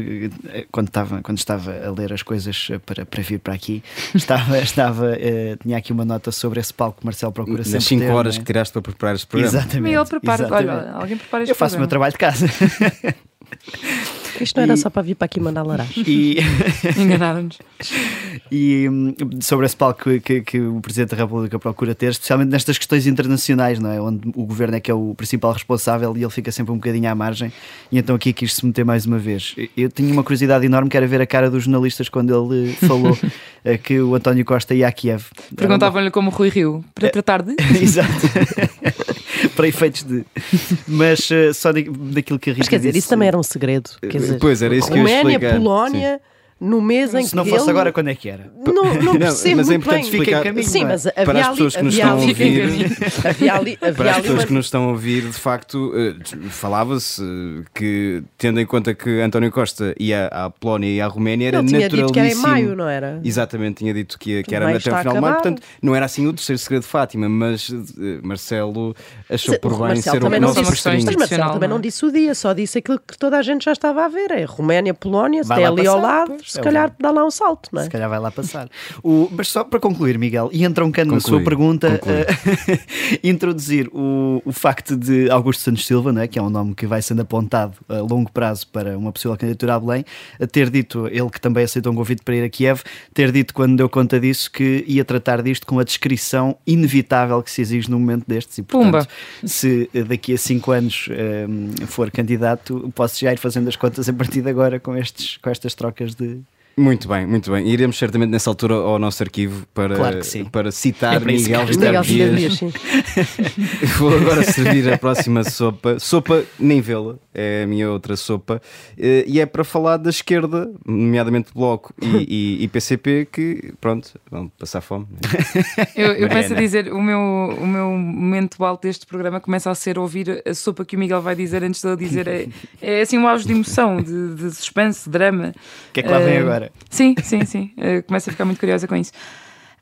eh, 0.49 0.64
quando 0.71 0.87
estava, 0.88 1.21
quando 1.23 1.38
estava 1.38 1.73
a 1.85 1.90
ler 1.90 2.12
as 2.12 2.23
coisas 2.23 2.71
para, 2.87 3.04
para 3.04 3.23
vir 3.23 3.38
para 3.40 3.52
aqui, 3.52 3.82
estava, 4.14 4.59
estava, 4.61 5.14
eh, 5.18 5.56
tinha 5.61 5.76
aqui 5.76 5.92
uma 5.92 6.04
nota 6.04 6.30
sobre 6.30 6.61
esse 6.61 6.73
palco 6.73 7.00
que 7.00 7.04
Marcelo 7.04 7.32
procura 7.32 7.64
sempre 7.64 7.75
Nas 7.78 7.85
5 7.85 8.00
ter, 8.02 8.11
horas 8.12 8.35
não 8.37 8.44
que 8.44 8.50
é? 8.50 8.52
tiraste 8.54 8.73
para 8.73 8.82
preparar 8.82 9.14
este 9.16 9.26
programa. 9.26 9.59
Exatamente. 9.59 10.09
Prepara, 10.09 10.44
exatamente. 10.44 10.71
olha, 10.71 10.90
alguém 10.92 11.16
prepara 11.16 11.42
este 11.42 11.50
Eu 11.50 11.56
faço 11.56 11.76
o 11.76 11.78
meu 11.78 11.88
trabalho 11.88 12.12
de 12.12 12.18
casa. 12.18 12.47
Isto 14.40 14.56
não 14.56 14.62
era 14.64 14.75
E- 14.75 14.76
só 14.76 14.88
para 14.90 15.02
vir 15.02 15.14
para 15.14 15.26
aqui 15.26 15.38
mandar 15.38 15.62
larás. 15.62 15.90
e, 15.96 16.38
Enganaram-nos. 16.99 17.58
e 18.50 18.88
hum, 18.88 19.14
sobre 19.40 19.66
esse 19.66 19.76
palco 19.76 20.02
que, 20.04 20.20
que- 20.20 20.40
que 20.40 20.61
o 20.61 20.80
Presidente 20.80 21.11
da 21.11 21.16
República 21.18 21.58
procura 21.58 21.94
ter, 21.94 22.11
especialmente 22.11 22.49
nestas 22.50 22.78
questões 22.78 23.06
internacionais, 23.06 23.78
não 23.78 23.90
é? 23.92 24.00
Onde 24.00 24.28
o 24.34 24.44
governo 24.46 24.76
é 24.76 24.80
que 24.80 24.90
é 24.90 24.94
o 24.94 25.14
principal 25.14 25.52
responsável 25.52 26.16
e 26.16 26.22
ele 26.22 26.30
fica 26.30 26.50
sempre 26.50 26.72
um 26.72 26.76
bocadinho 26.76 27.08
à 27.11 27.14
margem. 27.14 27.52
E 27.92 27.99
então 27.99 28.16
aqui 28.16 28.32
quis 28.32 28.54
se 28.54 28.64
meter 28.66 28.84
mais 28.84 29.04
uma 29.06 29.18
vez. 29.18 29.54
Eu 29.76 29.90
tinha 29.90 30.12
uma 30.12 30.22
curiosidade 30.25 30.64
enorme 30.66 30.88
que 30.88 30.96
era 30.96 31.06
ver 31.06 31.20
a 31.20 31.26
cara 31.26 31.50
dos 31.50 31.64
jornalistas 31.64 32.08
quando 32.08 32.34
ele 32.34 32.72
falou 32.72 33.16
eh, 33.64 33.76
que 33.78 34.00
o 34.00 34.14
António 34.14 34.44
Costa 34.44 34.75
ia 34.75 34.88
a 34.88 34.92
Kiev. 34.92 35.25
Perguntavam-lhe 35.54 36.11
como 36.11 36.30
o 36.30 36.32
Rui 36.34 36.49
Rio, 36.49 36.84
para, 36.94 37.11
para 37.11 37.22
tarde? 37.22 37.54
Exato. 37.80 38.08
Para 39.56 39.68
efeitos 39.68 40.02
de. 40.04 40.25
Mas 40.87 41.30
eh, 41.30 41.52
só 41.52 41.72
da- 41.72 41.80
daquilo 41.87 42.38
que 42.38 42.50
a 42.50 42.52
Rita 42.52 42.61
Mas 42.64 42.68
quer 42.68 42.76
dizer, 42.76 42.88
disse- 42.90 42.99
isso 43.00 43.08
também 43.08 43.28
era 43.28 43.38
um 43.38 43.42
segredo. 43.42 43.90
Quer 44.00 44.18
dizer, 44.18 44.38
Pois, 44.38 44.62
era 44.62 44.75
isso 44.75 44.88
que 44.88 44.94
eu 44.94 44.96
ia 44.99 45.02
Roménia, 45.18 45.32
explicar. 45.32 45.56
Polónia, 45.58 46.20
no 46.62 46.81
mês 46.81 47.12
em 47.12 47.25
Se 47.25 47.31
que 47.31 47.37
não 47.37 47.45
fosse 47.45 47.64
ele... 47.64 47.71
agora, 47.71 47.92
quando 47.92 48.09
é 48.09 48.14
que 48.14 48.28
era? 48.28 48.50
Não, 48.64 48.95
não 48.95 49.16
percebo 49.19 49.57
mas 49.57 49.71
é 49.71 49.75
importante 49.75 50.02
bem. 50.11 50.11
explicar- 50.21 50.42
caminho, 50.45 50.66
Sim, 50.69 50.83
é? 50.83 50.87
mas 50.87 51.07
havia 51.07 51.25
Para 51.25 51.40
as 51.40 51.49
pessoas 51.49 51.76
que 51.76 51.83
nos 51.83 51.95
estão 51.95 52.11
a 52.11 52.14
ouvir, 52.14 52.87
havia 53.28 53.54
ali, 53.54 53.78
havia 53.81 53.95
Para 53.95 54.11
as 54.12 54.16
pessoas 54.19 54.38
uma- 54.38 54.47
que 54.47 54.52
nos 54.54 54.66
estão 54.66 54.85
a 54.85 54.88
ouvir, 54.88 55.23
de 55.23 55.33
facto, 55.33 55.92
eh, 55.95 56.14
falava-se 56.49 57.23
que, 57.75 58.23
tendo 58.38 58.61
em 58.61 58.66
conta 58.66 58.95
que 58.95 59.21
António 59.21 59.50
Costa 59.50 59.95
ia 59.99 60.26
à 60.28 60.49
Polónia 60.50 60.88
e 60.88 61.00
à 61.00 61.07
Roménia, 61.07 61.49
era 61.49 61.59
Ele 61.59 61.69
tinha 61.69 61.88
dito 61.88 62.12
que 62.12 62.19
era 62.19 62.28
em 62.31 62.35
maio, 62.37 62.76
não 62.76 62.88
era? 62.88 63.21
Exatamente, 63.25 63.78
tinha 63.78 63.92
dito 63.92 64.19
que, 64.19 64.31
ia- 64.37 64.42
que 64.42 64.54
era 64.54 64.69
até 64.69 64.76
o 64.92 64.99
final 64.99 65.14
de 65.14 65.21
maio, 65.21 65.35
portanto, 65.35 65.62
não 65.83 65.95
era 65.95 66.07
assim 66.07 66.26
o 66.26 66.33
terceiro 66.33 66.59
segredo 66.59 66.83
de 66.83 66.88
Fátima, 66.88 67.28
mas 67.28 67.71
eh, 67.71 68.21
Marcelo 68.23 68.95
achou 69.28 69.54
Se- 69.54 69.61
por 69.61 69.71
bem 69.73 69.81
Marcelo 69.81 70.02
ser 70.02 70.16
o 70.19 70.21
também 70.21 70.40
não 70.40 70.49
nosso 70.49 70.61
disse-. 70.62 70.88
Mas 70.88 71.04
Marcelo 71.16 71.52
também 71.52 71.69
não 71.69 71.76
é? 71.76 71.81
disse 71.81 72.04
o 72.07 72.12
dia, 72.12 72.35
só 72.35 72.52
disse 72.52 72.78
aquilo 72.78 72.99
que 72.99 73.19
toda 73.19 73.37
a 73.38 73.42
gente 73.42 73.64
já 73.64 73.73
estava 73.73 74.04
a 74.04 74.09
ver. 74.09 74.31
É 74.31 74.45
Roménia, 74.45 74.95
Polónia, 74.95 75.42
se 75.42 75.49
lá 75.50 75.57
ali 75.57 75.87
ao 75.87 76.00
lado, 76.00 76.37
se 76.52 76.61
é 76.61 76.62
calhar 76.62 76.82
verdade. 76.88 76.97
dá 77.00 77.11
lá 77.11 77.25
um 77.26 77.30
salto, 77.30 77.68
não 77.73 77.80
é? 77.80 77.85
Se 77.85 77.90
calhar 77.90 78.09
vai 78.09 78.18
lá 78.18 78.30
passar. 78.30 78.68
O- 79.02 79.28
mas 79.30 79.49
só 79.49 79.64
para 79.64 79.80
concluir, 79.80 80.18
Miguel, 80.18 80.50
e 80.52 80.64
entroncando 80.64 81.12
na 81.12 81.21
Conclui, 81.21 81.38
sua 81.38 81.44
pergunta, 81.44 82.00
eh, 82.06 82.78
introduzir 83.23 83.88
o, 83.92 84.42
o 84.44 84.52
facto 84.52 84.97
de 84.97 85.30
Augusto 85.30 85.62
Santos 85.62 85.87
Silva, 85.87 86.12
né, 86.12 86.26
que 86.26 86.38
é 86.38 86.42
um 86.42 86.50
nome 86.50 86.75
que 86.75 86.87
vai 86.87 87.00
sendo 87.02 87.23
apontado 87.23 87.76
a 87.88 87.99
longo 87.99 88.30
prazo 88.30 88.66
para 88.68 88.97
uma 88.97 89.12
possível 89.12 89.37
candidatura 89.37 89.75
a 89.75 89.80
Belém, 89.80 90.04
a 90.40 90.47
ter 90.47 90.71
dito, 90.71 91.06
ele 91.09 91.30
que 91.30 91.40
também 91.40 91.64
aceitou 91.64 91.92
um 91.92 91.97
convite 91.97 92.23
para 92.23 92.37
ir 92.37 92.44
a 92.44 92.49
Kiev, 92.49 92.82
ter 93.14 93.30
dito 93.32 93.54
quando 93.54 93.76
deu 93.76 93.88
conta 93.88 94.18
disso 94.21 94.50
que 94.50 94.85
ia 94.87 95.04
tratar 95.04 95.42
disto 95.42 95.66
com 95.66 95.78
a 95.78 95.85
descrição 95.85 96.56
inevitável 96.66 97.42
que 97.42 97.50
se 97.50 97.61
exige 97.62 97.90
num 97.90 97.99
momento 97.99 98.25
destes. 98.26 98.59
E, 98.59 98.62
portanto, 98.62 98.92
Pumba. 98.92 99.09
se 99.44 99.88
eh, 99.94 100.02
daqui 100.02 100.35
a 100.35 100.38
cinco 100.38 100.73
anos 100.73 101.09
eh, 101.11 101.47
for 101.87 102.11
candidato, 102.11 102.90
posso 102.94 103.21
já 103.21 103.32
ir 103.32 103.38
fazendo 103.38 103.68
as 103.68 103.76
contas 103.76 104.09
a 104.09 104.12
partir 104.12 104.42
de 104.42 104.50
agora 104.50 104.78
com, 104.80 104.97
estes, 104.97 105.37
com 105.38 105.50
estas 105.50 105.75
trocas 105.75 106.14
de, 106.14 106.40
Muito 106.76 107.07
bem, 107.07 107.26
muito 107.26 107.50
bem. 107.52 107.69
Iremos 107.69 107.99
certamente 107.99 108.31
nessa 108.31 108.49
altura 108.49 108.75
ao 108.75 108.99
nosso 108.99 109.23
arquivo 109.23 109.67
para, 109.75 109.95
Claro 109.95 110.19
que 110.21 110.26
sim. 110.26 110.45
para 110.45 110.71
citar 110.73 111.17
É 111.17 111.21
para 111.21 111.31
Miguel. 111.33 111.67
Vidal 111.67 112.02
Dias, 112.02 112.37
Dias. 112.38 112.55
sim. 112.55 112.73
Vou 113.99 114.14
agora 114.17 114.43
servir 114.43 114.91
a 114.93 114.97
próxima 114.99 115.45
sopa. 115.45 115.99
Sopa 115.99 116.45
nem 116.59 116.81
vê-la, 116.81 117.17
é 117.35 117.62
a 117.64 117.67
minha 117.67 117.91
outra 117.91 118.17
sopa. 118.17 118.61
Eh, 118.99 119.25
E 119.26 119.41
é 119.41 119.47
para 119.47 119.64
falar 119.64 119.97
da 119.99 120.11
esquerda, 120.11 120.71
nomeadamente 120.87 121.50
Bloco 121.55 121.93
e, 122.00 122.07
e- 122.61 122.64
e 122.64 122.69
PCP, 122.69 123.29
que 123.31 123.73
pronto, 123.81 124.11
vão 124.31 124.49
passar 124.59 124.81
fome. 124.81 125.07
né? 125.11 125.19
Eu, 125.95 126.12
eu 126.14 126.29
começo 126.29 126.55
a 126.55 126.57
dizer, 126.57 126.93
o 126.93 127.02
meu, 127.02 127.19
o 127.19 127.67
meu 127.67 127.91
momento 127.91 128.64
alto 128.64 128.83
deste 128.83 129.07
programa 129.07 129.41
começa 129.41 129.71
a 129.71 129.75
ser 129.75 129.99
ouvir 129.99 130.43
a 130.47 130.55
sopa 130.55 130.85
que 130.85 130.97
o 130.97 130.99
Miguel 130.99 131.21
vai 131.21 131.35
dizer 131.35 131.62
antes 131.62 131.83
de 131.83 131.88
ele 131.88 131.97
dizer. 131.97 132.26
É, 132.29 132.49
é 132.81 133.00
assim 133.02 133.19
um 133.19 133.29
auge 133.29 133.47
de 133.47 133.52
emoção, 133.52 134.00
de, 134.02 134.35
de 134.35 134.50
suspense, 134.52 135.05
de 135.05 135.11
drama. 135.11 135.52
O 135.91 135.93
que 135.93 136.00
é 136.00 136.02
que 136.02 136.09
lá 136.09 136.19
vem 136.19 136.37
Eh, 136.38 136.43
Sim, 136.90 137.14
sim, 137.23 137.45
sim. 137.45 137.73
Começo 138.07 138.31
a 138.31 138.33
ficar 138.33 138.45
muito 138.45 138.59
curiosa 138.59 138.87
com 138.87 138.97
isso. 138.97 139.12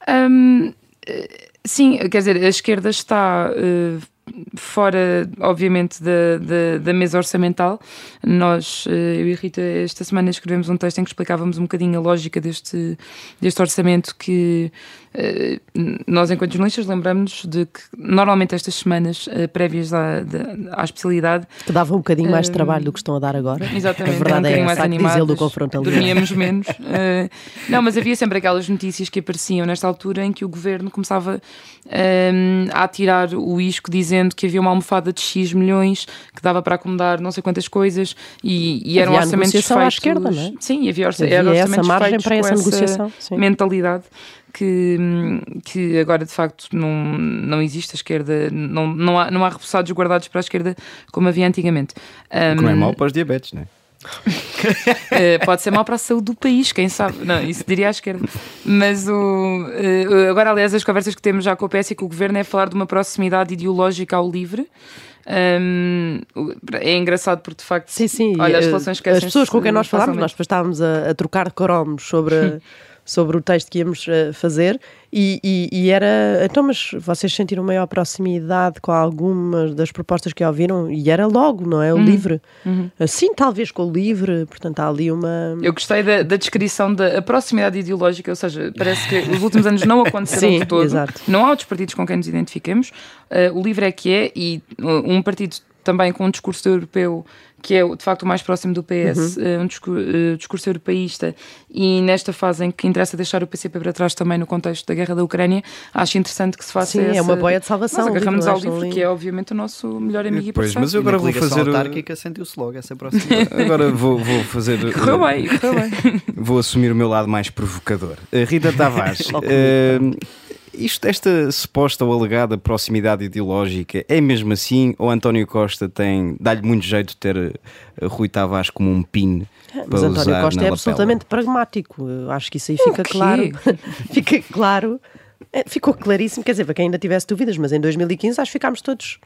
Hum, 0.08 0.72
eh, 1.06 1.48
sim, 1.64 1.98
quer 2.08 2.18
dizer, 2.18 2.36
a 2.36 2.48
esquerda 2.48 2.90
está 2.90 3.50
eh, 3.54 3.98
fora, 4.60 5.28
obviamente, 5.40 6.02
da, 6.02 6.38
da, 6.38 6.78
da 6.78 6.92
mesa 6.92 7.18
orçamental. 7.18 7.80
Nós, 8.24 8.84
eh, 8.88 9.16
eu 9.20 9.26
e 9.28 9.34
Rita, 9.34 9.60
esta 9.60 10.04
semana 10.04 10.30
escrevemos 10.30 10.68
um 10.68 10.76
texto 10.76 10.98
em 10.98 11.04
que 11.04 11.10
explicávamos 11.10 11.58
um 11.58 11.62
bocadinho 11.62 11.98
a 11.98 12.02
lógica 12.02 12.40
deste, 12.40 12.96
deste 13.40 13.60
orçamento 13.60 14.14
que 14.16 14.70
eh, 15.12 15.58
nós, 16.06 16.30
enquanto 16.30 16.52
jornalistas, 16.52 16.86
lembramos 16.86 17.44
de 17.44 17.66
que 17.66 17.80
normalmente 17.96 18.54
estas 18.54 18.74
semanas 18.74 19.28
eh, 19.32 19.46
prévias 19.48 19.92
à, 19.92 20.22
à 20.72 20.84
especialidade 20.84 21.48
Que 21.66 21.72
dava 21.72 21.94
um 21.94 21.98
bocadinho 21.98 22.30
mais 22.30 22.46
de 22.46 22.52
trabalho 22.52 22.84
do 22.84 22.92
que 22.92 22.98
estão 23.00 23.16
a 23.16 23.18
dar 23.18 23.34
agora. 23.34 23.64
Exatamente, 23.74 24.14
A 24.14 24.18
verdade 24.18 24.34
um 24.34 24.36
é 24.36 24.42
bocadinho 24.42 24.66
mais 24.66 24.78
animados, 24.78 25.20
dizê-lo 25.20 25.36
com 25.36 25.48
frontalidade. 25.50 25.96
dormíamos 25.96 26.30
menos. 26.36 26.66
Não, 27.68 27.82
mas 27.82 27.96
havia 27.96 28.14
sempre 28.14 28.38
aquelas 28.38 28.68
notícias 28.68 29.08
que 29.08 29.18
apareciam 29.18 29.66
nesta 29.66 29.86
altura 29.86 30.24
em 30.24 30.32
que 30.32 30.44
o 30.44 30.48
governo 30.48 30.90
começava 30.90 31.40
ehm, 31.90 32.68
a 32.72 32.84
atirar 32.84 33.34
o 33.34 33.60
isco 33.60 33.90
dizendo 33.90 34.34
que 34.34 34.46
havia 34.50 34.60
uma 34.60 34.70
almofada 34.70 35.12
de 35.12 35.20
X 35.20 35.52
milhões 35.52 36.06
que 36.34 36.42
dava 36.42 36.60
para 36.60 36.74
acomodar 36.74 37.20
não 37.20 37.32
sei 37.32 37.42
quantas 37.42 37.66
coisas 37.68 38.14
e, 38.44 38.82
e 38.84 38.98
eram 38.98 39.12
Havia 39.12 39.24
orçamentos 39.24 39.54
negociação 39.54 39.78
à 39.78 39.80
feitos. 39.80 39.94
esquerda, 39.94 40.30
não 40.30 40.42
é? 40.42 40.52
Sim, 40.60 40.88
havia, 40.88 41.06
orça 41.06 41.24
Havia 41.24 41.36
eram 41.38 41.52
essa 41.52 41.62
orçamentos 41.62 41.88
margem 41.88 42.08
feitos 42.10 42.24
para 42.24 42.36
essa 42.36 42.54
negociação, 42.54 43.12
sim. 43.18 43.36
mentalidade. 43.36 44.04
Que, 44.52 44.98
que 45.64 45.96
agora 46.00 46.24
de 46.24 46.32
facto 46.32 46.66
não, 46.72 46.88
não 46.88 47.62
existe 47.62 47.92
a 47.92 47.94
esquerda, 47.94 48.50
não, 48.50 48.88
não, 48.88 49.16
há, 49.16 49.30
não 49.30 49.44
há 49.44 49.48
repousados 49.48 49.92
guardados 49.92 50.26
para 50.26 50.40
a 50.40 50.42
esquerda 50.42 50.74
como 51.12 51.28
havia 51.28 51.46
antigamente. 51.46 51.94
O 51.94 52.56
que 52.56 52.62
não 52.62 52.68
é 52.68 52.74
mau 52.74 52.92
para 52.92 53.06
os 53.06 53.12
diabetes, 53.12 53.52
não 53.52 53.62
é? 53.62 53.66
Uh, 54.60 55.44
pode 55.44 55.62
ser 55.62 55.70
mau 55.70 55.84
para 55.84 55.94
a 55.94 55.98
saúde 55.98 56.26
do 56.26 56.34
país, 56.34 56.72
quem 56.72 56.88
sabe? 56.88 57.24
Não, 57.24 57.42
isso 57.42 57.64
diria 57.66 57.88
à 57.88 57.90
esquerda. 57.90 58.26
Mas 58.64 59.08
o, 59.08 59.12
uh, 59.12 60.30
agora, 60.30 60.50
aliás, 60.50 60.74
as 60.74 60.84
conversas 60.84 61.14
que 61.14 61.22
temos 61.22 61.44
já 61.44 61.56
com 61.56 61.66
o 61.66 61.68
PS 61.68 61.92
e 61.92 61.94
com 61.94 62.04
o 62.04 62.08
governo 62.08 62.38
é 62.38 62.44
falar 62.44 62.68
de 62.68 62.74
uma 62.74 62.86
proximidade 62.86 63.54
ideológica 63.54 64.16
ao 64.16 64.30
livre. 64.30 64.68
Um, 65.26 66.20
é 66.72 66.96
engraçado 66.96 67.40
porque 67.40 67.58
de 67.58 67.64
facto, 67.64 67.88
Sim, 67.88 68.08
sim. 68.08 68.34
olha, 68.38 68.58
as 68.58 68.64
eh, 68.64 68.68
relações 68.68 69.02
as 69.06 69.24
pessoas 69.24 69.48
com 69.48 69.60
quem 69.60 69.70
nós 69.70 69.86
falámos, 69.86 70.16
nós 70.16 70.32
depois 70.32 70.44
estávamos 70.44 70.80
a, 70.80 71.10
a 71.10 71.14
trocar 71.14 71.52
cromos 71.52 72.04
sobre, 72.04 72.60
sobre 73.04 73.36
o 73.36 73.40
texto 73.40 73.70
que 73.70 73.78
íamos 73.78 74.06
eh, 74.08 74.32
fazer 74.32 74.80
e, 75.12 75.40
e- 75.42 75.68
e 75.72 75.90
era. 75.90 76.06
Então, 76.44 76.62
mas 76.62 76.90
vocês 76.98 77.34
sentiram 77.34 77.64
maior 77.64 77.86
proximidade 77.86 78.80
com 78.80 78.92
algumas 78.92 79.74
das 79.74 79.90
propostas 79.90 80.32
que 80.32 80.44
ouviram? 80.44 80.90
E 80.90 81.10
era 81.10 81.26
logo, 81.26 81.68
não 81.68 81.78
Uhum. 81.78 81.82
é? 81.82 81.94
O 81.94 81.98
livre. 81.98 82.40
Assim, 82.98 83.34
talvez 83.34 83.70
com 83.70 83.84
o 83.86 83.92
livre, 83.92 84.46
portanto, 84.46 84.78
há 84.80 84.88
ali 84.88 85.10
uma. 85.10 85.56
Eu 85.62 85.72
gostei 85.72 86.02
da, 86.02 86.22
da 86.22 86.36
descrição 86.36 86.94
da 86.94 87.20
proximidade 87.22 87.78
ideológica, 87.78 88.30
ou 88.30 88.36
seja, 88.36 88.72
parece 88.76 89.08
que 89.08 89.18
os 89.30 89.42
últimos 89.42 89.66
anos 89.66 89.84
não 89.84 90.02
aconteceram 90.02 90.52
Sim, 90.52 90.58
de 90.60 90.66
todo. 90.66 90.84
exato. 90.84 91.20
Não 91.26 91.44
há 91.46 91.50
outros 91.50 91.66
partidos 91.68 91.94
com 91.94 92.06
quem 92.06 92.16
nos 92.16 92.28
identifiquemos. 92.28 92.90
Uh, 93.30 93.58
o 93.58 93.62
LIVRE 93.62 93.86
é 93.86 93.92
que 93.92 94.12
é, 94.12 94.32
e 94.36 94.62
uh, 94.80 94.88
um 95.12 95.22
partido 95.22 95.56
também 95.82 96.12
com 96.12 96.24
um 96.26 96.30
discurso 96.30 96.68
europeu 96.68 97.24
que 97.62 97.74
é 97.74 97.84
de 97.86 98.02
facto 98.02 98.22
o 98.22 98.26
mais 98.26 98.40
próximo 98.40 98.72
do 98.72 98.82
PS, 98.82 99.36
Uhum. 99.36 99.58
uh, 99.58 99.60
um 99.60 99.66
discu- 99.66 99.90
uh, 99.90 100.34
discurso 100.38 100.66
europeísta, 100.70 101.36
e 101.70 102.00
nesta 102.00 102.32
fase 102.32 102.64
em 102.64 102.70
que 102.70 102.86
interessa 102.86 103.18
deixar 103.18 103.42
o 103.42 103.46
PCP 103.46 103.78
para 103.78 103.92
trás 103.92 104.14
também 104.14 104.38
no 104.38 104.46
contexto 104.46 104.86
da 104.86 104.94
guerra 104.94 105.14
da 105.14 105.22
Ucrânia, 105.22 105.62
acho 105.92 106.16
interessante 106.16 106.56
que 106.56 106.64
se 106.64 106.72
faça 106.72 106.92
Sim, 106.92 107.00
é 107.02 107.10
essa- 107.10 107.20
uma 107.22 107.36
boia 107.36 107.60
de 107.60 107.66
salvação, 107.66 108.06
Nós 108.06 108.16
agarramos 108.16 108.46
livro, 108.46 108.70
ao 108.70 108.78
livro, 108.80 108.94
que 108.94 109.02
é 109.02 109.06
obviamente 109.06 109.52
o 109.52 109.54
nosso 109.54 110.00
melhor 110.00 110.26
amigo 110.26 110.48
e 110.48 110.52
Pois, 110.54 110.74
mas 110.74 110.94
eu 110.94 111.02
agora 111.02 111.18
E 111.18 111.20
vou 111.20 111.32
fazer. 111.34 111.60
o- 111.60 111.66
autárquica 111.66 112.16
sentiu-se 112.16 112.58
logo 112.58 112.78
essa 112.78 112.96
proximidade. 112.96 113.50
Agora 113.52 113.90
vou, 113.90 114.16
vou 114.16 114.42
fazer. 114.44 114.78
Correu 114.94 115.18
bem, 115.26 115.46
correu 115.58 115.74
bem. 115.74 116.22
Vou 116.34 116.58
assumir 116.58 116.90
o 116.90 116.94
meu 116.96 117.08
lado 117.10 117.28
mais 117.28 117.50
provocador. 117.50 118.16
A 118.32 118.42
Rita 118.48 118.72
Tavares, 118.72 119.28
eh, 119.42 119.98
isto, 120.84 121.06
esta 121.06 121.50
suposta 121.52 122.04
ou 122.04 122.12
alegada 122.12 122.56
proximidade 122.58 123.24
ideológica 123.24 124.04
é 124.08 124.20
mesmo 124.20 124.52
assim? 124.52 124.94
Ou 124.98 125.10
António 125.10 125.46
Costa 125.46 125.88
tem 125.88 126.36
dá-lhe 126.40 126.62
muito 126.62 126.84
jeito 126.84 127.10
de 127.10 127.16
ter 127.16 127.36
eh, 127.36 128.06
Rui 128.06 128.28
Tavares 128.28 128.70
como 128.70 128.90
um 128.90 129.02
pin 129.02 129.46
Mas 129.74 129.86
para 129.86 129.98
António 129.98 130.20
usar 130.20 130.42
Costa 130.42 130.60
na 130.60 130.66
é 130.66 130.70
absolutamente 130.70 131.24
pragmático. 131.24 132.08
Eu 132.08 132.30
acho 132.30 132.50
que 132.50 132.56
isso 132.56 132.72
aí 132.72 132.78
fica 132.78 133.02
claro. 133.02 133.50
fica 134.12 134.42
claro. 134.52 135.00
É, 135.52 135.64
Ficou 135.66 135.94
claríssimo, 135.94 136.44
quer 136.44 136.52
dizer, 136.52 136.64
para 136.64 136.74
quem 136.74 136.84
ainda 136.86 136.98
tivesse 136.98 137.26
dúvidas, 137.26 137.56
mas 137.56 137.72
em 137.72 137.80
2015 137.80 138.40
acho 138.40 138.48
que 138.48 138.52
ficámos 138.52 138.82
todos 138.82 139.18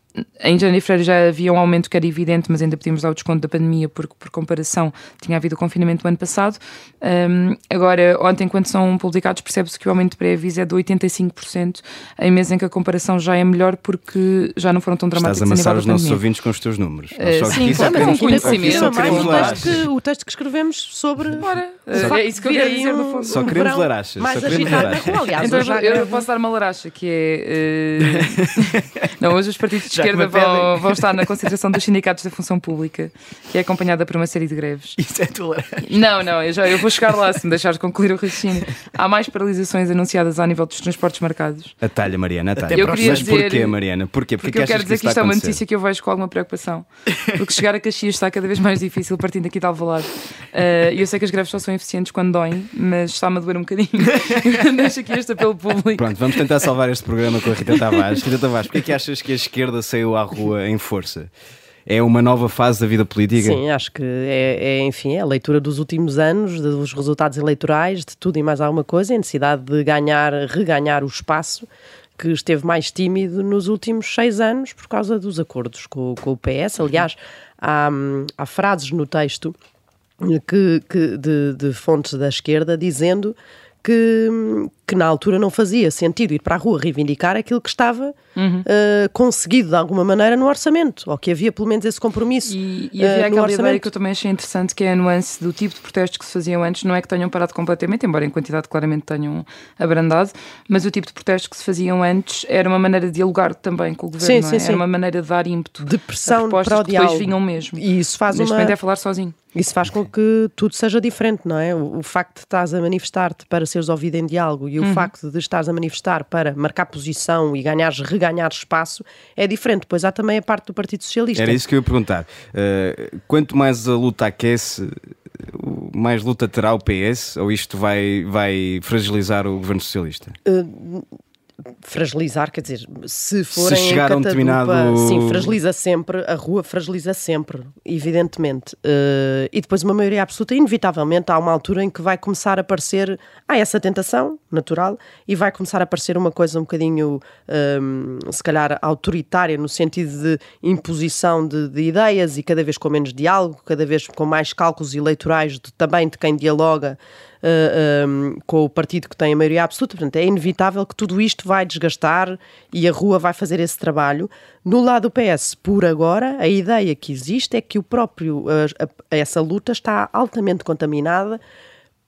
em 0.42 0.58
janeiro 0.58 0.78
e 0.78 0.80
fevereiro 0.80 1.04
já 1.04 1.28
havia 1.28 1.52
um 1.52 1.58
aumento 1.58 1.88
que 1.88 1.96
era 1.96 2.06
evidente, 2.06 2.50
mas 2.50 2.60
ainda 2.60 2.76
podíamos 2.76 3.02
dar 3.02 3.10
o 3.10 3.14
desconto 3.14 3.40
da 3.40 3.48
pandemia, 3.48 3.88
porque 3.88 4.14
por 4.18 4.30
comparação 4.30 4.92
tinha 5.20 5.36
havido 5.36 5.54
o 5.54 5.58
confinamento 5.58 6.02
do 6.02 6.08
ano 6.08 6.16
passado. 6.16 6.58
Um, 7.00 7.54
agora, 7.68 8.18
ontem, 8.20 8.48
quando 8.48 8.66
são 8.66 8.98
publicados, 8.98 9.42
percebe-se 9.42 9.78
que 9.78 9.86
o 9.86 9.90
aumento 9.90 10.12
de 10.12 10.16
pré-aviso 10.16 10.60
é 10.60 10.64
de 10.64 10.74
85%, 10.74 11.80
em 12.20 12.30
mês 12.30 12.50
em 12.50 12.58
que 12.58 12.64
a 12.64 12.68
comparação 12.68 13.18
já 13.18 13.36
é 13.36 13.44
melhor, 13.44 13.76
porque 13.76 14.52
já 14.56 14.72
não 14.72 14.80
foram 14.80 14.96
tão 14.96 15.08
Estás 15.08 15.22
dramáticos 15.22 15.42
a 15.42 15.44
a 15.44 15.54
amassar 15.54 15.76
os 15.76 15.86
nossos 15.86 16.10
ouvintes 16.10 16.40
com 16.40 16.50
os 16.50 16.58
teus 16.58 16.76
números. 16.78 17.12
Eh, 17.18 17.38
só 17.38 17.46
sim, 17.46 17.70
é 17.70 18.06
um 18.06 18.16
conhecimento. 18.16 18.84
o 18.86 19.28
texto, 19.30 19.62
que, 19.62 19.88
o 19.88 20.00
texto 20.00 20.24
que 20.24 20.32
escrevemos 20.32 20.76
sobre. 20.76 21.28
Ora, 21.40 21.70
o 21.86 21.90
é 21.90 22.08
facto 22.08 22.24
isso 22.26 22.42
que 22.42 22.48
eu 22.48 22.52
aí 22.62 22.76
dizer, 22.76 22.92
no 22.92 23.02
um- 23.02 23.12
fundo. 23.12 23.24
Só 23.24 23.42
queremos 23.44 23.76
larachas, 23.76 24.22
Mais 24.22 24.40
só 24.40 24.48
queremos 24.48 24.72
agitado 24.72 25.20
aliás, 25.20 25.46
Então 25.46 25.80
eu, 25.80 26.06
posso 26.06 26.26
dar 26.26 26.36
uma 26.36 26.48
laracha 26.48 26.90
que 26.90 27.06
é. 27.08 27.44
eh, 28.00 29.10
não, 29.20 29.34
hoje 29.34 29.50
os 29.50 29.56
partidos 29.56 29.88
esquerda 30.00 30.28
vão, 30.28 30.76
vão 30.78 30.92
estar 30.92 31.12
na 31.14 31.24
concentração 31.26 31.70
dos 31.70 31.82
sindicatos 31.84 32.24
da 32.24 32.30
função 32.30 32.58
pública, 32.58 33.10
que 33.50 33.58
é 33.58 33.60
acompanhada 33.60 34.04
por 34.06 34.16
uma 34.16 34.26
série 34.26 34.46
de 34.46 34.54
greves. 34.54 34.94
Isso 34.98 35.22
é 35.22 35.26
tolerante. 35.26 35.86
Não, 35.90 36.22
não, 36.22 36.42
eu, 36.42 36.52
já, 36.52 36.68
eu 36.68 36.78
vou 36.78 36.90
chegar 36.90 37.14
lá 37.14 37.32
se 37.32 37.44
me 37.46 37.50
deixares 37.50 37.78
concluir 37.78 38.12
o 38.12 38.14
raciocínio. 38.16 38.64
Há 38.96 39.08
mais 39.08 39.28
paralisações 39.28 39.90
anunciadas 39.90 40.38
ao 40.38 40.46
nível 40.46 40.66
dos 40.66 40.80
transportes 40.80 41.20
marcados. 41.20 41.74
Atalha, 41.80 42.18
Mariana, 42.18 42.52
atalha. 42.52 42.74
Eu 42.74 42.88
queria 42.88 43.10
Mas 43.10 43.18
dizer- 43.20 43.42
porquê, 43.42 43.66
Mariana? 43.66 44.06
Porquê? 44.06 44.36
Porque, 44.36 44.50
Porque 44.52 44.62
eu 44.62 44.66
quero 44.66 44.82
dizer 44.82 44.94
isso 44.94 45.02
que 45.02 45.06
isto 45.08 45.10
está 45.10 45.20
é 45.20 45.22
a 45.22 45.24
uma 45.24 45.34
notícia 45.34 45.66
que 45.66 45.74
eu 45.74 45.80
vejo 45.80 46.02
com 46.02 46.10
alguma 46.10 46.28
preocupação. 46.28 46.84
Porque 47.36 47.52
chegar 47.52 47.74
a 47.74 47.80
Caxias 47.80 48.14
está 48.14 48.30
cada 48.30 48.46
vez 48.46 48.58
mais 48.58 48.80
difícil 48.80 49.16
partindo 49.18 49.46
aqui 49.46 49.58
de 49.60 49.66
Alvalade. 49.66 50.06
Eh, 50.52 50.92
E 50.94 51.00
eu 51.00 51.06
sei 51.06 51.18
que 51.18 51.24
as 51.24 51.30
greves 51.30 51.50
só 51.50 51.58
são 51.58 51.74
eficientes 51.74 52.10
quando 52.12 52.32
doem, 52.32 52.64
mas 52.72 53.10
está-me 53.12 53.38
a 53.38 53.40
doer 53.40 53.56
um 53.56 53.60
bocadinho. 53.60 53.88
Deixo 54.76 55.00
aqui 55.00 55.12
este 55.12 55.32
apelo 55.32 55.54
público. 55.54 55.96
Pronto, 55.96 56.16
vamos 56.16 56.36
tentar 56.36 56.58
salvar 56.60 56.88
este 56.90 57.04
programa 57.04 57.40
com 57.40 57.50
a 57.50 57.54
Rita 57.54 57.78
Tavares. 57.78 58.22
Rita 58.22 58.38
Tavares, 58.38 58.66
porquê 58.66 58.78
é 58.78 58.82
que 58.82 58.92
achas 58.92 59.22
que 59.22 59.32
a 59.32 59.34
esquerda 59.34 59.82
saiu 59.90 60.16
à 60.16 60.22
rua 60.22 60.66
em 60.68 60.78
força? 60.78 61.30
É 61.86 62.00
uma 62.02 62.20
nova 62.22 62.48
fase 62.48 62.80
da 62.80 62.86
vida 62.86 63.04
política? 63.04 63.48
Sim, 63.48 63.70
acho 63.70 63.90
que 63.90 64.02
é, 64.02 64.58
é, 64.60 64.80
enfim, 64.80 65.14
é 65.16 65.20
a 65.20 65.24
leitura 65.24 65.58
dos 65.60 65.78
últimos 65.78 66.18
anos, 66.18 66.60
dos 66.60 66.92
resultados 66.92 67.36
eleitorais, 67.38 68.04
de 68.04 68.16
tudo 68.16 68.38
e 68.38 68.42
mais 68.42 68.60
alguma 68.60 68.84
coisa, 68.84 69.14
a 69.14 69.16
necessidade 69.16 69.62
de 69.62 69.82
ganhar, 69.82 70.32
reganhar 70.48 71.02
o 71.02 71.06
espaço 71.06 71.66
que 72.18 72.28
esteve 72.32 72.66
mais 72.66 72.90
tímido 72.90 73.42
nos 73.42 73.66
últimos 73.66 74.14
seis 74.14 74.40
anos 74.40 74.74
por 74.74 74.86
causa 74.88 75.18
dos 75.18 75.40
acordos 75.40 75.86
com, 75.86 76.14
com 76.20 76.32
o 76.32 76.36
PS. 76.36 76.78
Aliás, 76.80 77.16
há, 77.58 77.90
há 78.36 78.46
frases 78.46 78.90
no 78.92 79.06
texto 79.06 79.54
que, 80.46 80.82
que- 80.88 81.16
de, 81.16 81.54
de 81.56 81.72
fontes 81.72 82.12
da 82.14 82.28
esquerda 82.28 82.76
dizendo 82.76 83.34
que, 83.82 84.28
que 84.90 84.96
na 84.96 85.06
altura 85.06 85.38
não 85.38 85.50
fazia 85.50 85.90
sentido 85.90 86.34
ir 86.34 86.42
para 86.42 86.56
a 86.56 86.58
rua 86.58 86.78
reivindicar 86.80 87.36
aquilo 87.36 87.60
que 87.60 87.68
estava 87.68 88.12
Uhum. 88.36 88.60
uh, 88.60 89.08
conseguido 89.12 89.70
de 89.70 89.74
alguma 89.74 90.04
maneira 90.04 90.36
no 90.36 90.46
orçamento, 90.46 91.10
ou 91.10 91.18
que 91.18 91.32
havia 91.32 91.50
pelo 91.50 91.66
menos 91.66 91.84
esse 91.84 92.00
compromisso. 92.00 92.56
E, 92.56 92.88
e 92.92 93.02
uh, 93.02 93.06
havia 93.06 93.18
no 93.18 93.26
aquela 93.26 93.42
orçamento. 93.42 93.60
ideia 93.60 93.80
que 93.80 93.88
eu 93.88 93.92
também 93.92 94.12
achei 94.12 94.30
interessante, 94.30 94.72
que 94.72 94.84
é 94.84 94.92
a 94.92 94.96
nuance 94.96 95.42
do 95.42 95.52
tipo 95.52 95.74
de 95.74 95.80
protestos 95.80 96.16
que 96.16 96.24
se 96.24 96.32
faziam 96.32 96.62
antes, 96.62 96.84
não 96.84 96.94
é 96.94 97.02
que 97.02 97.08
tenham 97.08 97.28
parado 97.28 97.52
completamente, 97.52 98.06
embora 98.06 98.24
em 98.24 98.30
quantidade 98.30 98.68
claramente 98.68 99.02
tenham 99.02 99.44
abrandado, 99.78 100.30
mas 100.68 100.84
o 100.84 100.90
tipo 100.92 101.08
de 101.08 101.12
protestos 101.12 101.48
que 101.48 101.56
se 101.56 101.64
faziam 101.64 102.02
antes 102.04 102.46
era 102.48 102.68
uma 102.68 102.78
maneira 102.78 103.06
de 103.06 103.12
dialogar 103.12 103.52
também 103.54 103.94
com 103.94 104.06
o 104.06 104.10
governo, 104.10 104.26
Sim, 104.26 104.38
é? 104.38 104.42
sim, 104.42 104.58
sim. 104.60 104.66
era 104.68 104.76
uma 104.76 104.86
maneira 104.86 105.20
de 105.20 105.28
dar 105.28 105.46
ímpeto 105.46 105.84
de 105.84 105.98
pressão 105.98 106.48
para 106.48 106.78
o 106.80 106.84
que 106.84 106.92
depois 106.92 107.18
vinham 107.18 107.40
mesmo. 107.40 107.78
E 107.78 107.98
isso 107.98 108.16
faz 108.16 108.36
Neste 108.38 108.52
uma... 108.52 108.58
momento 108.60 108.72
é 108.72 108.76
falar 108.76 108.96
sozinho. 108.96 109.34
Isso 109.54 109.74
faz 109.74 109.90
com 109.90 110.04
que 110.04 110.48
tudo 110.54 110.76
seja 110.76 111.00
diferente, 111.00 111.40
não 111.44 111.58
é? 111.58 111.74
O, 111.74 111.98
o 111.98 112.02
facto 112.04 112.34
de 112.36 112.40
estás 112.42 112.72
a 112.72 112.80
manifestar-te 112.80 113.44
para 113.46 113.66
seres 113.66 113.88
ouvido 113.88 114.14
em 114.14 114.24
diálogo 114.24 114.68
e 114.68 114.78
o 114.80 114.84
Uhum. 114.84 114.94
facto 114.94 115.30
de 115.30 115.38
estás 115.38 115.68
a 115.68 115.72
manifestar 115.72 116.24
para 116.24 116.54
marcar 116.54 116.86
posição 116.86 117.54
e 117.56 117.62
ganhares, 117.62 118.00
reganhar 118.00 118.50
espaço 118.52 119.04
é 119.36 119.46
diferente. 119.46 119.86
Pois 119.88 120.04
há 120.04 120.10
também 120.12 120.38
a 120.38 120.42
parte 120.42 120.66
do 120.66 120.74
Partido 120.74 121.02
Socialista. 121.04 121.42
Era 121.42 121.52
isso 121.52 121.68
que 121.68 121.74
eu 121.74 121.78
ia 121.78 121.82
perguntar. 121.82 122.26
Uh, 122.50 123.20
quanto 123.28 123.56
mais 123.56 123.86
a 123.88 123.92
luta 123.94 124.26
aquece, 124.26 124.90
o- 125.62 125.90
mais 125.96 126.22
luta 126.22 126.46
terá 126.48 126.72
o 126.74 126.78
PS? 126.78 127.36
Ou 127.38 127.50
isto 127.52 127.76
vai, 127.78 128.24
vai 128.28 128.80
fragilizar 128.82 129.46
o 129.46 129.56
governo 129.58 129.80
socialista? 129.80 130.32
Fragilizar, 131.82 132.50
quer 132.50 132.60
dizer, 132.60 132.86
se 133.06 133.44
forem 133.44 133.76
Se 133.76 133.84
chegar 133.88 134.12
a 134.12 134.16
um 134.16 134.20
determinado- 134.20 134.70
sim, 135.08 135.28
fragiliza 135.28 135.72
sempre, 135.72 136.24
a 136.26 136.34
rua 136.34 136.62
fragiliza 136.62 137.14
sempre, 137.14 137.62
evidentemente. 137.84 138.76
Eh, 138.84 139.48
e 139.52 139.60
depois 139.60 139.82
uma 139.82 139.94
maioria 139.94 140.22
absoluta, 140.22 140.54
inevitavelmente, 140.54 141.30
há 141.32 141.38
uma 141.38 141.52
altura 141.52 141.82
em 141.84 141.90
que 141.90 142.02
vai 142.02 142.16
começar 142.18 142.58
a 142.58 142.62
aparecer, 142.62 143.18
há 143.48 143.56
essa 143.56 143.78
tentação 143.80 144.38
natural, 144.50 144.98
e 145.26 145.34
vai 145.34 145.50
começar 145.52 145.80
a 145.80 145.84
aparecer 145.84 146.16
uma 146.16 146.30
coisa 146.30 146.58
um 146.58 146.62
bocadinho, 146.62 147.20
ehm, 147.48 148.18
se 148.30 148.42
calhar, 148.42 148.78
autoritária, 148.82 149.56
no 149.56 149.68
sentido 149.68 150.10
de 150.22 150.38
imposição 150.62 151.46
de, 151.46 151.68
de 151.68 151.82
ideias 151.82 152.38
e 152.38 152.42
cada 152.42 152.62
vez 152.64 152.76
com 152.78 152.88
menos 152.88 153.12
diálogo, 153.12 153.60
cada 153.64 153.84
vez 153.86 154.06
com 154.06 154.24
mais 154.24 154.52
cálculos 154.52 154.94
eleitorais 154.94 155.52
de, 155.54 155.72
também 155.76 156.08
de 156.08 156.18
quem 156.18 156.34
dialoga 156.36 156.98
uh, 157.42 158.08
um, 158.08 158.38
com 158.46 158.64
o 158.64 158.68
partido 158.68 159.08
que 159.08 159.16
tem 159.16 159.32
a 159.32 159.36
maioria 159.36 159.64
absoluta. 159.64 159.96
Portanto, 159.96 160.16
é 160.16 160.24
inevitável 160.24 160.84
que 160.86 160.94
tudo 160.94 161.20
isto 161.20 161.46
vai 161.46 161.64
desgastar 161.64 162.38
e 162.72 162.88
a 162.88 162.92
rua 162.92 163.18
vai 163.18 163.32
fazer 163.32 163.60
esse 163.60 163.78
trabalho. 163.78 164.28
No 164.64 164.82
lado 164.82 165.08
do 165.08 165.10
PS, 165.10 165.54
por 165.54 165.84
agora, 165.84 166.36
a 166.38 166.48
ideia 166.48 166.94
que 166.94 167.12
existe 167.12 167.56
é 167.56 167.60
que 167.60 167.78
o 167.78 167.82
próprio, 167.82 168.44
uh, 168.44 168.88
essa 169.10 169.40
luta 169.40 169.72
está 169.72 170.08
altamente 170.12 170.64
contaminada 170.64 171.40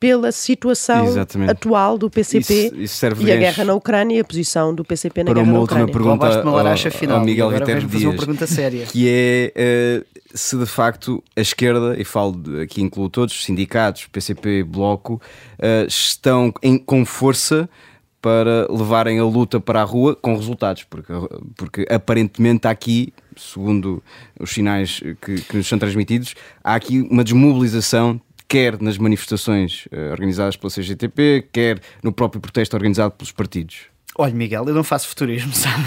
pela 0.03 0.33
situação 0.33 1.07
Exatamente. 1.07 1.51
atual 1.53 1.97
do 1.97 2.11
PCP 2.11 2.53
Isso- 2.67 2.75
isso 2.75 2.97
serve 2.97 3.25
e 3.25 3.31
a 3.31 3.37
guerra 3.37 3.65
na 3.65 3.73
Ucrânia 3.75 4.17
e 4.17 4.21
a 4.21 4.25
posição 4.25 4.75
do 4.75 4.85
PCP 4.85 5.23
na 5.23 5.27
Para 5.27 5.35
guerra 5.35 5.45
uma 5.47 5.53
na 5.53 5.61
última 5.61 5.77
Ucrânia. 5.85 5.93
pergunta 5.93 6.25
Roubaste-me 6.27 6.51
a 6.51 6.57
laracha 6.57 6.89
ao, 6.89 6.93
final, 6.93 7.19
ao 7.21 7.25
Miguel 7.25 7.51
vais-me 7.51 7.67
fazer 7.83 7.87
uma 8.07 8.13
Dias, 8.13 8.17
pergunta 8.17 8.47
séria. 8.49 8.87
que 8.87 9.09
é 9.09 9.53
eh, 9.55 10.05
se 10.35 10.57
de 10.59 10.67
facto 10.67 11.23
a 11.37 11.41
esquerda, 11.41 11.95
e 11.97 12.03
falo 12.05 12.33
de- 12.33 12.63
aqui 12.63 12.83
incluo 12.83 13.09
todos, 13.09 13.45
sindicatos, 13.45 14.07
PCP, 14.11 14.65
Bloco, 14.65 15.23
eh, 15.57 15.87
estão 15.89 16.53
em- 16.65 16.79
com 16.79 17.05
força 17.05 17.71
para 18.21 18.67
levarem 18.71 19.21
a 19.21 19.25
luta 19.25 19.61
para 19.61 19.81
a 19.83 19.85
rua 19.85 20.17
com 20.17 20.35
resultados, 20.37 20.83
porque, 20.83 21.13
porque 21.57 21.87
aparentemente 21.89 22.67
há 22.67 22.71
aqui, 22.71 23.13
segundo 23.37 24.03
os 24.41 24.51
sinais 24.51 25.01
que, 25.21 25.41
que 25.43 25.57
nos 25.57 25.69
são 25.69 25.79
transmitidos, 25.79 26.35
há 26.65 26.75
aqui 26.75 27.01
uma 27.09 27.23
desmobilização 27.23 28.21
quer 28.53 28.81
nas 28.83 28.99
manifestações 28.99 29.89
eh, 29.91 30.11
organizadas 30.11 30.57
pela 30.57 30.71
CGTP, 30.71 31.49
quer 31.51 31.81
no 32.03 32.13
próprio 32.13 32.39
protesto 32.41 32.77
organizado 32.77 33.15
pelos 33.15 33.33
partidos. 33.33 33.91
Olha, 34.19 34.35
Miguel, 34.35 34.67
eu 34.69 34.75
não 34.75 34.85
faço 34.85 35.09
futurismo, 35.09 35.55
sabe? 35.55 35.85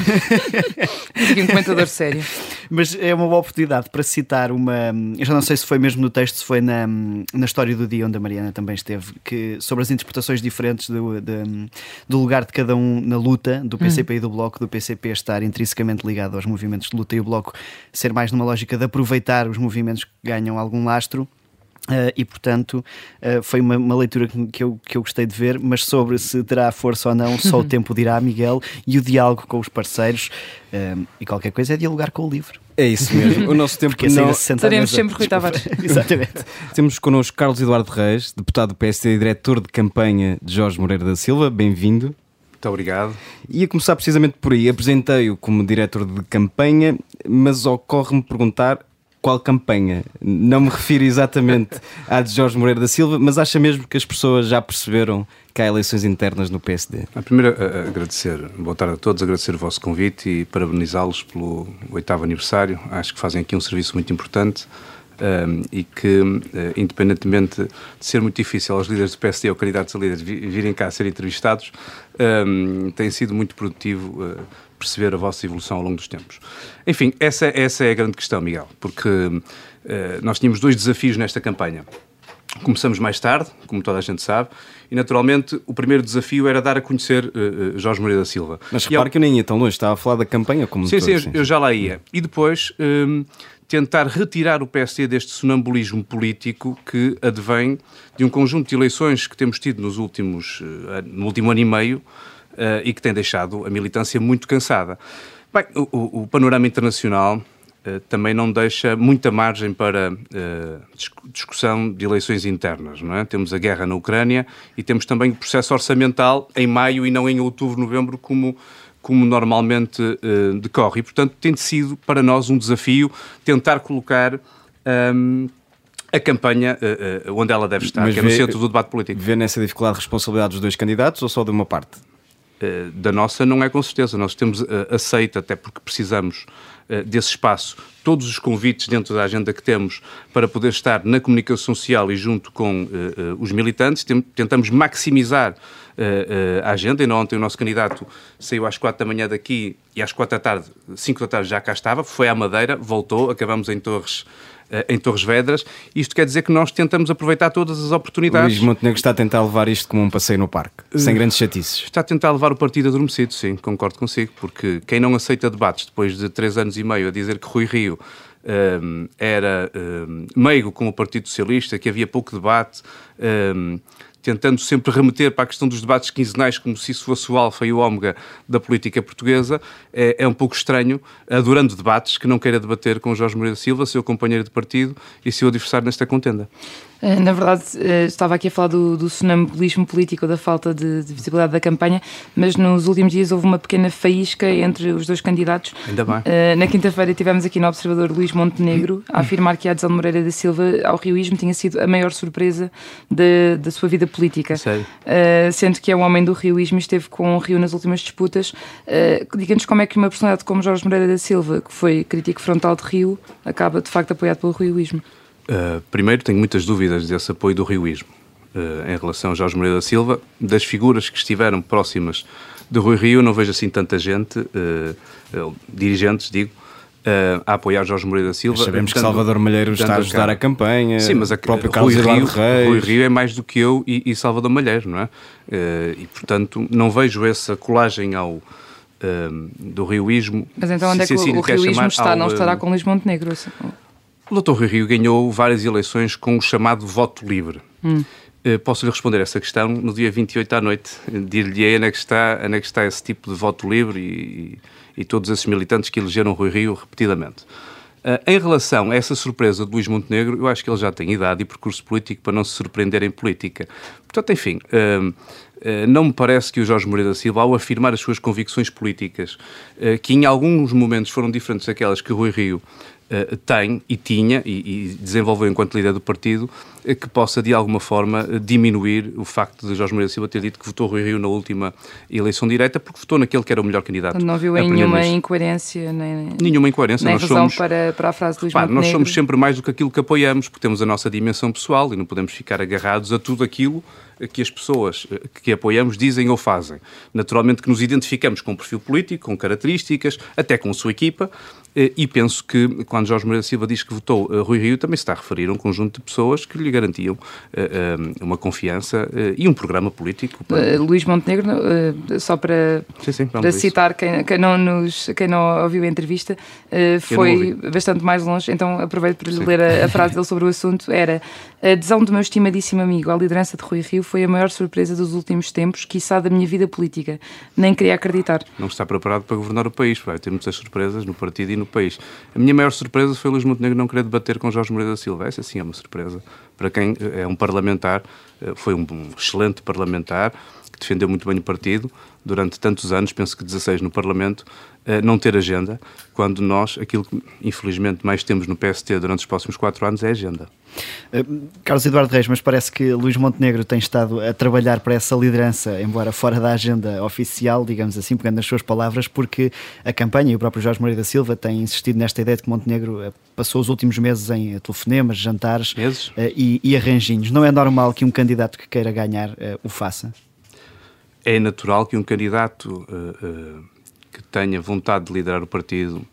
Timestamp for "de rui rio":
222.72-223.22, 323.58-324.04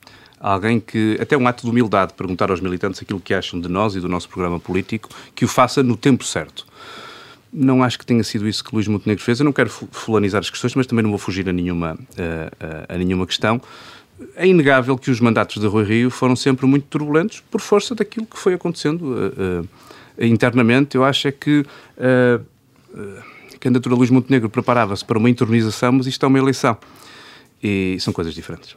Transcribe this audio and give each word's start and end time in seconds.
alguém 0.42 0.80
que, 0.80 1.16
até 1.20 1.36
um 1.36 1.46
ato 1.46 1.62
de 1.62 1.70
humildade, 1.70 2.14
perguntar 2.14 2.50
aos 2.50 2.60
militantes 2.60 3.00
aquilo 3.00 3.20
que 3.20 3.32
acham 3.32 3.60
de 3.60 3.68
nós 3.68 3.94
e 3.94 4.00
do 4.00 4.08
nosso 4.08 4.28
programa 4.28 4.58
político, 4.58 5.08
que 5.34 5.44
o 5.44 5.48
faça 5.48 5.82
no 5.82 5.96
tempo 5.96 6.24
certo. 6.24 6.66
Não 7.52 7.82
acho 7.84 7.98
que 7.98 8.04
tenha 8.04 8.24
sido 8.24 8.48
isso 8.48 8.64
que 8.64 8.74
Luís 8.74 8.88
Montenegro 8.88 9.22
fez. 9.22 9.38
Eu 9.38 9.44
não 9.44 9.52
quero 9.52 9.70
fulanizar 9.70 10.40
as 10.40 10.50
questões, 10.50 10.74
mas 10.74 10.86
também 10.86 11.02
não 11.02 11.10
vou 11.10 11.18
fugir 11.18 11.48
a 11.48 11.52
nenhuma, 11.52 11.96
a, 12.18 12.92
a, 12.92 12.94
a 12.94 12.98
nenhuma 12.98 13.26
questão. 13.26 13.60
É 14.34 14.46
inegável 14.46 14.98
que 14.98 15.10
os 15.10 15.20
mandatos 15.20 15.60
de 15.60 15.66
Rui 15.66 15.84
Rio 15.84 16.10
foram 16.10 16.34
sempre 16.34 16.66
muito 16.66 16.86
turbulentos 16.86 17.40
por 17.50 17.60
força 17.60 17.94
daquilo 17.94 18.26
que 18.26 18.38
foi 18.38 18.54
acontecendo 18.54 19.02
uh, 19.02 19.62
uh, 19.62 19.68
internamente. 20.24 20.96
Eu 20.96 21.04
acho 21.04 21.28
é 21.28 21.32
que 21.32 21.60
uh, 21.60 22.44
candidatura 23.62 23.94
de 23.94 23.98
Luís 23.98 24.10
Montenegro 24.10 24.50
preparava-se 24.50 25.04
para 25.04 25.16
uma 25.16 25.30
internização, 25.30 25.92
mas 25.92 26.06
isto 26.06 26.24
é 26.24 26.28
uma 26.28 26.38
eleição. 26.38 26.76
E 27.62 27.96
são 28.00 28.12
coisas 28.12 28.34
diferentes. 28.34 28.76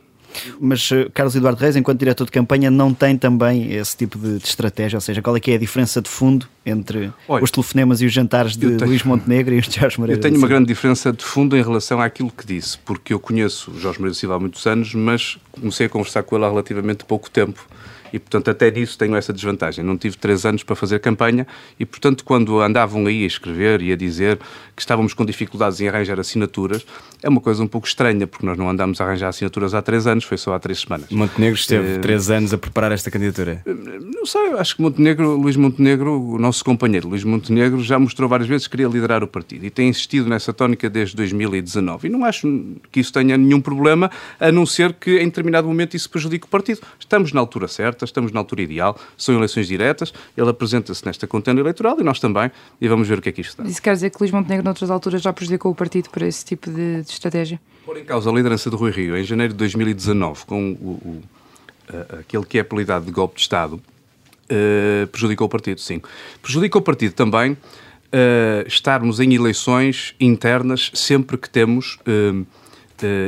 Mas 0.59 0.91
eh, 0.91 1.07
Carlos 1.13 1.35
Eduardo 1.35 1.59
Reis, 1.59 1.75
enquanto 1.75 1.97
diretor 1.97 2.25
de 2.25 2.31
campanha, 2.31 2.69
não 2.69 2.93
tem 2.93 3.17
também 3.17 3.71
esse 3.73 3.95
tipo 3.95 4.19
de, 4.19 4.37
de 4.37 4.45
estratégia? 4.45 4.97
Ou 4.97 5.01
seja, 5.01 5.21
qual 5.21 5.35
é 5.35 5.39
que 5.39 5.51
é 5.51 5.55
a 5.55 5.57
diferença 5.57 6.01
de 6.01 6.09
fundo 6.09 6.47
entre 6.65 7.11
Olha, 7.27 7.43
os 7.43 7.49
telefonemas 7.49 8.01
e 8.01 8.05
os 8.05 8.13
jantares 8.13 8.55
de 8.55 8.75
tenho, 8.75 8.89
Luís 8.89 9.03
Montenegro 9.03 9.55
e 9.55 9.59
os 9.59 9.67
de 9.67 9.79
Jorge 9.79 9.99
Moreira? 9.99 10.19
Eu 10.19 10.21
tenho 10.21 10.37
uma 10.37 10.47
grande 10.47 10.67
diferença 10.67 11.11
de 11.11 11.23
fundo 11.23 11.57
em 11.57 11.63
relação 11.63 12.01
àquilo 12.01 12.29
que 12.29 12.45
disse, 12.45 12.77
porque 12.79 13.13
eu 13.13 13.19
conheço 13.19 13.71
o 13.71 13.79
Jorge 13.79 13.97
Moreira 13.99 14.13
Silva 14.13 14.35
há 14.35 14.39
muitos 14.39 14.65
anos, 14.67 14.93
mas 14.93 15.37
comecei 15.51 15.85
a 15.85 15.89
conversar 15.89 16.23
com 16.23 16.35
ele 16.35 16.45
há 16.45 16.49
relativamente 16.49 17.05
pouco 17.05 17.29
tempo 17.29 17.65
e, 18.15 18.19
portanto, 18.19 18.49
até 18.49 18.71
nisso 18.71 18.97
tenho 18.97 19.13
essa 19.13 19.33
desvantagem. 19.33 19.83
Não 19.83 19.97
tive 19.97 20.15
três 20.15 20.45
anos 20.45 20.63
para 20.63 20.73
fazer 20.73 20.99
campanha 20.99 21.45
e, 21.77 21.85
portanto, 21.85 22.23
quando 22.23 22.61
andavam 22.61 23.05
aí 23.07 23.25
a 23.25 23.27
escrever 23.27 23.81
e 23.81 23.91
a 23.91 23.95
dizer 23.97 24.39
que 24.73 24.81
estávamos 24.81 25.13
com 25.13 25.25
dificuldades 25.25 25.81
em 25.81 25.89
arranjar 25.89 26.17
assinaturas, 26.17 26.85
é 27.21 27.27
uma 27.27 27.41
coisa 27.41 27.61
um 27.61 27.67
pouco 27.67 27.85
estranha, 27.85 28.25
porque 28.25 28.45
nós 28.45 28.57
não 28.57 28.69
andámos 28.69 29.01
a 29.01 29.03
arranjar 29.03 29.27
assinaturas 29.27 29.73
há 29.73 29.81
três 29.81 30.07
anos, 30.07 30.23
foi 30.23 30.37
só 30.37 30.53
há 30.53 30.59
três 30.59 30.79
semanas. 30.79 31.09
Montenegro 31.09 31.59
esteve 31.59 31.97
uh, 31.97 31.99
três 31.99 32.29
anos 32.29 32.53
a 32.53 32.57
preparar 32.57 32.93
esta 32.93 33.11
candidatura? 33.11 33.61
Não 34.25 34.31
sei, 34.31 34.53
acho 34.53 34.75
que 34.75 34.81
Montenegro, 34.81 35.35
Luís 35.35 35.55
Montenegro, 35.55 36.19
o 36.19 36.39
nosso 36.39 36.65
companheiro 36.65 37.07
Luís 37.07 37.23
Montenegro, 37.23 37.79
já 37.83 37.99
mostrou 37.99 38.27
várias 38.27 38.49
vezes 38.49 38.65
que 38.65 38.71
queria 38.71 38.87
liderar 38.87 39.23
o 39.23 39.27
partido 39.27 39.63
e 39.67 39.69
tem 39.69 39.87
insistido 39.87 40.27
nessa 40.27 40.51
tónica 40.51 40.89
desde 40.89 41.15
2019. 41.15 42.07
E 42.07 42.09
não 42.09 42.25
acho 42.25 42.47
que 42.91 42.99
isso 42.99 43.13
tenha 43.13 43.37
nenhum 43.37 43.61
problema, 43.61 44.09
a 44.39 44.51
não 44.51 44.65
ser 44.65 44.93
que 44.93 45.19
em 45.19 45.25
determinado 45.25 45.67
momento 45.67 45.95
isso 45.95 46.09
prejudique 46.09 46.47
o 46.47 46.49
partido. 46.49 46.81
Estamos 46.99 47.33
na 47.33 47.39
altura 47.39 47.67
certa, 47.67 48.03
estamos 48.03 48.31
na 48.31 48.39
altura 48.39 48.63
ideal, 48.63 48.97
são 49.15 49.35
eleições 49.35 49.67
diretas, 49.67 50.11
ele 50.35 50.49
apresenta-se 50.49 51.05
nesta 51.05 51.27
contenda 51.27 51.61
eleitoral 51.61 51.99
e 51.99 52.03
nós 52.03 52.19
também, 52.19 52.49
e 52.81 52.87
vamos 52.87 53.07
ver 53.07 53.19
o 53.19 53.21
que 53.21 53.29
é 53.29 53.31
que 53.31 53.41
isto 53.41 53.61
dá. 53.61 53.69
Isso 53.69 53.79
quer 53.79 53.93
dizer 53.93 54.09
que 54.09 54.17
Luís 54.19 54.31
Montenegro, 54.31 54.65
noutras 54.65 54.89
alturas, 54.89 55.21
já 55.21 55.31
prejudicou 55.31 55.71
o 55.71 55.75
partido 55.75 56.09
por 56.09 56.23
esse 56.23 56.43
tipo 56.43 56.71
de, 56.71 57.03
de 57.03 57.11
estratégia? 57.11 57.61
Por 57.85 57.95
em 57.95 58.03
causa 58.03 58.27
a 58.31 58.33
liderança 58.33 58.71
de 58.71 58.75
Rui 58.75 58.89
Rio, 58.89 59.15
em 59.15 59.23
janeiro 59.23 59.53
de 59.53 59.59
2019, 59.59 60.47
com 60.47 60.71
o, 60.71 60.89
o, 60.89 61.23
aquele 62.19 62.43
que 62.43 62.57
é 62.57 62.61
apelidado 62.61 63.05
de 63.05 63.11
golpe 63.11 63.35
de 63.35 63.41
Estado, 63.41 63.79
uh, 64.51 65.07
prejudicou 65.07 65.47
o 65.47 65.49
partido, 65.49 65.79
sim. 65.79 66.01
Prejudicou 66.41 66.81
o 66.81 66.83
partido 66.83 67.13
também 67.13 67.53
uh, 67.53 67.57
estarmos 68.67 69.19
em 69.19 69.33
eleições 69.33 70.15
internas 70.19 70.91
sempre 70.93 71.37
que 71.37 71.49
temos 71.49 71.97
uh, 72.07 72.45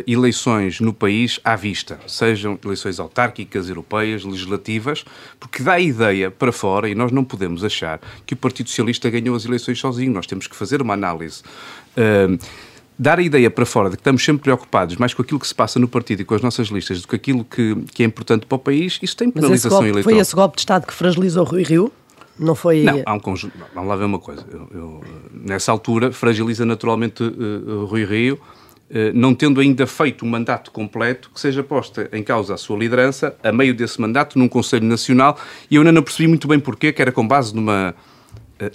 eleições 0.07 0.79
no 0.79 0.93
país 0.93 1.41
à 1.43 1.55
vista, 1.55 1.99
sejam 2.07 2.57
eleições 2.63 3.01
autárquicas, 3.01 3.67
europeias, 3.67 4.23
legislativas, 4.23 5.03
porque 5.39 5.61
dá 5.61 5.77
ideia 5.77 6.31
para 6.31 6.53
fora, 6.53 6.87
e 6.87 6.95
nós 6.95 7.11
não 7.11 7.23
podemos 7.23 7.65
achar 7.65 7.99
que 8.25 8.33
o 8.33 8.37
Partido 8.37 8.69
Socialista 8.69 9.09
ganhou 9.09 9.35
as 9.35 9.43
eleições 9.43 9.77
sozinho, 9.77 10.13
nós 10.13 10.25
temos 10.25 10.47
que 10.47 10.55
fazer 10.55 10.81
uma 10.81 10.93
análise. 10.93 11.43
Dar 12.99 13.19
a 13.19 13.21
ideia 13.21 13.51
para 13.51 13.65
fora 13.65 13.89
de 13.89 13.95
que 13.95 14.01
estamos 14.01 14.23
sempre 14.23 14.43
preocupados 14.43 14.95
mais 14.95 15.13
com 15.13 15.21
aquilo 15.21 15.39
que 15.39 15.47
se 15.47 15.53
passa 15.53 15.79
no 15.79 15.87
partido 15.87 16.21
e 16.21 16.25
com 16.25 16.33
as 16.33 16.41
nossas 16.41 16.67
listas 16.69 17.01
do 17.01 17.07
que 17.07 17.15
aquilo 17.15 17.43
que, 17.43 17.75
que 17.93 18.01
é 18.01 18.05
importante 18.05 18.45
para 18.47 18.55
o 18.55 18.59
país, 18.59 18.97
isso 19.01 19.15
tem 19.15 19.29
penalização 19.29 19.51
Mas 19.51 19.59
esse 19.59 19.69
golpe, 19.69 19.89
eleitoral. 19.89 20.15
Foi 20.15 20.21
esse 20.21 20.35
golpe 20.35 20.55
de 20.55 20.61
Estado 20.61 20.87
que 20.87 20.93
fragilizou 20.93 21.43
Rui 21.43 21.63
Rio? 21.63 21.91
Não 22.39 22.55
foi. 22.55 22.83
Não, 22.83 23.01
há 23.05 23.13
um 23.13 23.19
conjunto. 23.19 23.53
Vamos 23.73 23.89
lá 23.89 23.95
ver 23.95 24.05
uma 24.05 24.19
coisa. 24.19 24.45
Eu, 24.51 24.67
eu, 24.73 25.03
nessa 25.31 25.71
altura, 25.71 26.11
fragiliza 26.11 26.65
naturalmente 26.65 27.23
uh, 27.23 27.85
Rui 27.85 28.05
Rio, 28.05 28.35
uh, 28.35 28.95
não 29.13 29.33
tendo 29.33 29.59
ainda 29.59 29.87
feito 29.87 30.25
um 30.25 30.29
mandato 30.29 30.71
completo 30.71 31.31
que 31.33 31.39
seja 31.39 31.63
posta 31.63 32.09
em 32.11 32.23
causa 32.23 32.53
a 32.53 32.57
sua 32.57 32.77
liderança, 32.77 33.35
a 33.43 33.51
meio 33.51 33.73
desse 33.73 33.99
mandato, 33.99 34.37
num 34.37 34.47
Conselho 34.47 34.85
Nacional, 34.85 35.37
e 35.69 35.75
eu 35.75 35.81
ainda 35.81 35.91
não 35.91 36.03
percebi 36.03 36.27
muito 36.27 36.47
bem 36.47 36.59
porquê, 36.59 36.93
que 36.93 37.01
era 37.01 37.11
com 37.11 37.27
base 37.27 37.55
numa. 37.55 37.95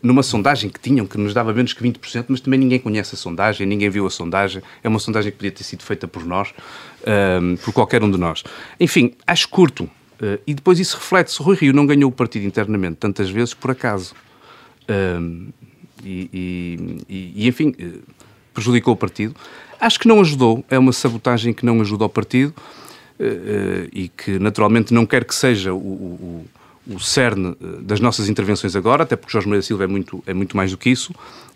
Numa 0.03 0.23
sondagem 0.23 0.71
que 0.71 0.79
tinham, 0.79 1.07
que 1.07 1.19
nos 1.19 1.35
dava 1.35 1.53
menos 1.53 1.73
que 1.73 1.83
20%, 1.83 2.27
mas 2.29 2.41
também 2.41 2.61
ninguém 2.61 2.79
conhece 2.79 3.15
a 3.15 3.19
sondagem, 3.19 3.67
ninguém 3.67 3.91
viu 3.91 4.07
a 4.07 4.11
sondagem. 4.11 4.63
É 4.83 4.89
uma 4.89 4.99
sondagem 4.99 5.33
que 5.33 5.39
podia 5.39 5.51
ter 5.51 5.65
sido 5.65 5.83
feita 5.83 6.07
por 6.07 6.25
nós, 6.25 6.53
por 7.65 7.73
qualquer 7.73 8.03
um 8.03 8.11
de 8.11 8.19
nós. 8.19 8.45
Enfim, 8.79 9.15
acho 9.27 9.49
curto 9.49 9.91
Uh, 10.23 10.39
e 10.47 10.55
depois 10.55 10.79
isso 10.79 10.97
reflete-se. 10.97 11.43
Rui 11.43 11.57
Rio 11.57 11.73
não 11.73 11.85
ganhou 11.85 12.09
o 12.09 12.13
partido 12.15 12.47
internamente 12.47 12.97
tantas 12.97 13.29
vezes 13.29 13.53
por 13.55 13.73
acaso. 13.73 14.15
Uh, 14.85 15.53
e, 16.05 16.31
e, 17.09 17.35
e, 17.35 17.49
enfim, 17.49 17.71
uh, 17.71 18.01
prejudicou 18.55 18.95
o 18.95 18.97
partido. 18.97 19.35
Acho 19.81 19.99
que 19.99 20.07
não 20.07 20.21
ajudou. 20.21 20.65
É 20.71 20.79
uma 20.79 20.93
sabotagem 20.93 21.53
que 21.53 21.67
não 21.67 21.81
ajuda 21.81 22.05
ao 22.05 22.09
partido 22.09 22.55
e 23.93 24.09
que 24.09 24.37
naturalmente 24.41 24.93
não 24.93 25.07
quer 25.07 25.25
que 25.25 25.35
seja 25.35 25.73
o, 25.73 25.77
o, 25.77 26.47
o 26.87 26.99
cerne 26.99 27.57
das 27.81 28.01
nossas 28.01 28.29
intervenções 28.29 28.75
agora, 28.75 29.03
até 29.05 29.17
porque 29.17 29.33
Jorge 29.33 29.49
Maria 29.49 29.63
Silva 29.63 29.85
é 29.85 29.87
muito, 29.87 30.23
é 30.27 30.35
muito 30.35 30.57
mais 30.57 30.71
do 30.71 30.79
que 30.79 30.91
isso. 30.91 31.13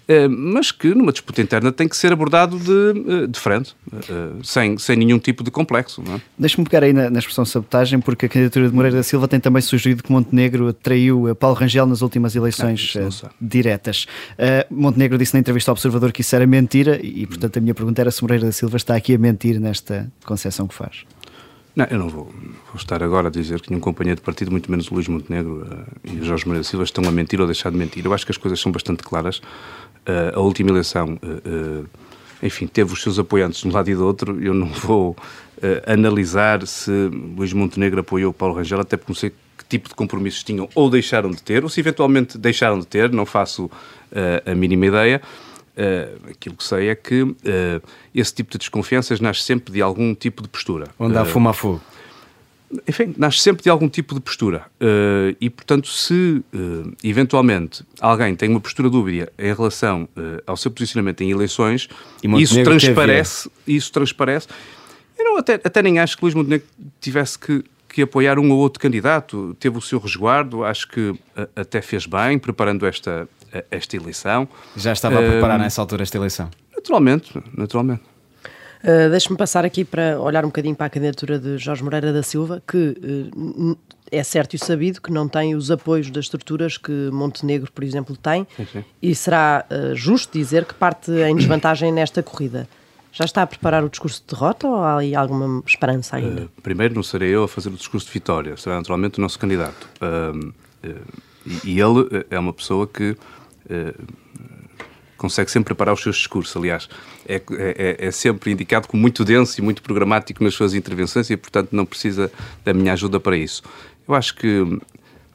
Eh, 0.09 0.29
mas 0.29 0.71
que 0.71 0.95
numa 0.95 1.11
disputa 1.11 1.43
interna 1.43 1.73
tem 1.73 1.89
que 1.89 1.97
ser 1.97 2.13
abordado 2.13 2.59
de, 2.59 3.25
eh, 3.25 3.27
de 3.27 3.41
frente, 3.41 3.75
eh, 3.93 4.31
sem, 4.45 4.79
sem 4.79 4.97
nenhum 4.97 5.19
tipo 5.19 5.43
de 5.43 5.51
complexo. 5.51 6.03
É? 6.09 6.21
Deixa-me 6.39 6.65
pegar 6.65 6.85
aí 6.85 6.93
na, 6.93 7.11
na, 7.11 7.19
expressão 7.19 7.45
sabotagem, 7.45 8.01
porque 8.01 8.27
a 8.27 8.29
candidatura 8.29 8.69
de 8.69 8.75
Moreira 8.75 8.99
da 8.99 9.03
Silva 9.03 9.27
tem 9.27 9.41
também 9.41 9.61
sugerido 9.61 10.05
que 10.05 10.13
Montenegro 10.13 10.73
traiu 10.73 11.35
Paulo 11.35 11.57
Rangel 11.57 11.87
nas 11.87 12.03
últimas 12.03 12.37
eleições 12.37 12.95
ah, 12.97 13.31
diretas. 13.41 14.07
Uh, 14.35 14.75
Montenegro 14.75 15.19
disse 15.19 15.35
na 15.35 15.41
entrevista 15.41 15.71
ao 15.71 15.75
Observador 15.75 16.13
que 16.13 16.21
isso 16.21 16.37
era 16.37 16.47
mentira 16.47 17.01
e, 17.03 17.27
portanto, 17.27 17.57
a 17.57 17.61
minha 17.61 17.75
pergunta 17.75 18.01
era 18.01 18.11
se 18.11 18.23
Moreira 18.23 18.47
da 18.47 18.53
Silva 18.53 18.77
está 18.77 18.95
aqui 18.95 19.15
a 19.15 19.19
mentir 19.19 19.59
nesta 19.59 20.11
concessão 20.25 20.69
que 20.69 20.75
faz. 20.75 21.05
Não, 21.77 21.87
eu 21.91 21.99
não 21.99 22.09
vou, 22.09 22.25
vou, 22.25 22.77
estar 22.77 23.03
agora 23.03 23.29
a 23.29 23.31
dizer 23.31 23.61
que 23.61 23.69
nenhum 23.69 23.83
companheiro 23.83 24.19
de 24.19 24.25
partido, 24.25 24.51
muito 24.51 24.71
menos 24.71 24.91
o 24.91 24.95
Luís 24.95 25.07
Montenegro 25.09 25.63
uh, 25.63 26.11
e 26.11 26.25
Jorge 26.25 26.49
da 26.49 26.65
Silva, 26.65 26.85
estão 26.85 27.05
a 27.07 27.13
mentir 27.13 27.39
ou 27.39 27.47
deixar 27.47 27.71
de 27.71 27.77
mentir. 27.77 28.03
Eu 28.03 28.15
acho 28.15 28.25
que 28.25 28.33
as 28.33 28.39
coisas 28.39 28.59
são 28.59 28.73
bastante 28.73 29.03
claras. 29.03 29.39
Uh, 30.09 30.33
a 30.35 30.41
última 30.41 30.71
eleição, 30.71 31.19
uh, 31.23 31.87
enfim, 32.43 32.67
teve 32.67 32.95
os 32.95 33.03
seus 33.03 33.19
apoiantes 33.19 33.61
de 33.61 33.69
um 33.69 33.73
lado 33.73 33.91
e 33.91 33.95
do 33.95 34.07
outro. 34.07 34.43
Eu 34.43 34.55
não 34.55 34.69
vou 34.69 35.15
analisar 35.87 36.67
se 36.67 36.91
Luís 37.37 37.53
Montenegro 37.53 38.01
apoiou 38.01 38.33
Paulo 38.33 38.55
Rangel, 38.55 38.81
até 38.81 38.97
porque 38.97 39.13
não 39.13 39.17
sei 39.17 39.31
que 39.31 39.65
tipo 39.69 39.89
de 39.89 39.95
compromissos 39.95 40.43
tinham 40.45 40.69
ou 40.75 40.91
deixaram 40.91 41.31
de 41.31 41.43
ter, 41.43 41.63
ou 41.63 41.71
se 41.71 41.81
eventualmente 41.81 42.37
deixaram 42.37 42.79
de 42.79 42.87
ter, 42.87 43.11
não 43.11 43.25
faço 43.25 43.71
a 44.45 44.55
mínima 44.55 44.85
ideia. 44.85 45.23
Uh, 45.77 46.31
aquilo 46.31 46.57
que 46.57 46.65
sei 46.65 46.89
é 46.89 46.95
que 46.95 47.23
uh, 47.23 47.37
esse 48.15 48.33
tipo 48.33 48.51
de 48.51 48.57
desconfianças 48.57 49.21
nasce 49.21 49.43
sempre 49.43 49.75
de 49.75 49.83
algum 49.83 50.15
tipo 50.15 50.43
de 50.43 50.49
postura. 50.49 50.87
Onde 50.99 51.19
há 51.19 51.23
uh, 51.23 51.27
fumo 51.27 51.51
a 51.51 51.53
fogo 51.53 51.83
enfim, 52.89 53.15
nasce 53.17 53.39
sempre 53.39 53.63
de 53.63 53.71
algum 53.71 53.89
tipo 53.89 54.13
de 54.13 54.21
postura. 54.21 54.67
Uh, 54.81 55.37
e, 55.41 55.49
portanto, 55.49 55.87
se 55.87 56.43
eventualmente 57.05 57.85
alguém 58.01 58.35
tem 58.35 58.49
uma 58.49 58.59
postura 58.59 58.91
dúbia 58.91 59.33
em 59.39 59.55
relação 59.55 60.09
ao 60.45 60.57
seu 60.57 60.69
posicionamento 60.69 61.21
em 61.21 61.31
eleições, 61.31 61.89
isso 62.37 62.61
transparece, 62.65 63.49
isso 63.69 63.93
transparece. 63.93 64.49
Eu 65.17 65.25
não, 65.27 65.39
até, 65.39 65.55
até 65.55 65.81
nem 65.81 66.01
acho 66.01 66.17
que 66.17 66.25
Luís 66.25 66.35
Montenegro 66.35 66.67
tivesse 67.01 67.39
que, 67.39 67.65
que 67.89 68.03
apoiar 68.03 68.37
um 68.37 68.51
ou 68.51 68.59
outro 68.59 68.81
candidato, 68.81 69.57
teve 69.61 69.79
o 69.79 69.81
seu 69.81 70.01
resguardo, 70.01 70.65
acho 70.65 70.89
que 70.89 71.15
até 71.55 71.81
fez 71.81 72.05
bem 72.05 72.37
preparando 72.37 72.85
esta, 72.85 73.29
esta 73.71 73.97
eleição. 73.97 74.49
Já 74.77 74.93
estava 74.93 75.19
a 75.19 75.23
preparar 75.23 75.59
nessa 75.59 75.81
altura 75.81 76.03
esta 76.03 76.17
eleição? 76.17 76.51
Naturalmente, 76.75 77.33
naturalmente. 77.57 78.03
Uh, 78.87 79.11
Deixe-me 79.11 79.37
passar 79.37 79.65
aqui 79.65 79.85
para 79.85 80.21
olhar 80.21 80.45
um 80.45 80.49
bocadinho 80.49 80.77
para 80.77 80.87
a 80.87 80.91
candidatura 80.91 81.39
de 81.39 81.59
Jorge 81.59 81.83
Moreira 81.83 82.13
da 82.13 82.23
Silva, 82.23 82.63
que 82.67 82.97
uh, 83.35 83.77
é 84.13 84.23
certo 84.23 84.55
e 84.55 84.59
sabido 84.59 85.01
que 85.01 85.11
não 85.11 85.29
tem 85.29 85.57
os 85.57 85.71
apoios 85.71 86.09
das 86.11 86.27
estruturas 86.27 86.77
que 86.79 87.11
Montenegro, 87.13 87.71
por 87.73 87.83
exemplo, 87.83 88.17
tem, 88.17 88.47
sim, 88.57 88.67
sim. 88.73 88.85
e 89.03 89.15
será 89.15 89.65
uh, 89.71 89.95
justo 89.97 90.39
dizer 90.39 90.65
que 90.65 90.75
parte 90.75 91.11
em 91.11 91.35
desvantagem 91.35 91.91
nesta 91.93 92.23
corrida. 92.23 92.69
Já 93.11 93.25
está 93.25 93.43
a 93.43 93.47
preparar 93.47 93.83
o 93.83 93.89
discurso 93.89 94.23
de 94.25 94.35
derrota 94.35 94.69
ou 94.69 94.77
há 94.77 94.99
aí 94.99 95.15
alguma 95.15 95.63
esperança 95.67 96.17
ainda? 96.17 96.49
primeiro, 96.63 96.95
não 96.95 97.03
serei 97.03 97.35
eu 97.35 97.45
a 97.45 97.49
fazer 97.49 97.71
o 97.71 97.73
discurso 97.73 98.07
de 98.07 98.13
vitória, 98.13 98.57
será 98.59 98.77
naturalmente 98.77 99.19
o 99.19 99.23
nosso 99.23 99.39
candidato. 99.39 99.89
e 101.65 101.81
ele 101.81 102.27
é 102.31 102.39
uma 102.39 102.53
pessoa 102.53 102.87
que 102.87 103.17
consegue 105.17 105.51
sempre 105.51 105.67
preparar 105.67 105.95
os 105.95 106.03
seus 106.03 106.17
discursos, 106.17 106.57
aliás. 106.57 106.89
É, 107.27 107.43
é, 107.51 108.07
é, 108.07 108.11
sempre 108.11 108.53
indicado 108.53 108.87
como 108.87 109.01
muito 109.01 109.25
denso 109.25 109.61
e 109.61 109.63
muito 109.63 109.83
programático 109.83 110.45
nas 110.45 110.55
suas 110.55 110.75
intervenções 110.75 111.31
e, 111.31 111.37
portanto, 111.37 111.71
não 111.73 111.85
precisa 111.85 112.31
da 112.65 112.73
minha 112.73 112.93
ajuda 112.93 113.19
para 113.19 113.37
isso. 113.37 113.63
Eu 114.07 114.15
acho 114.15 114.35
que 114.37 114.79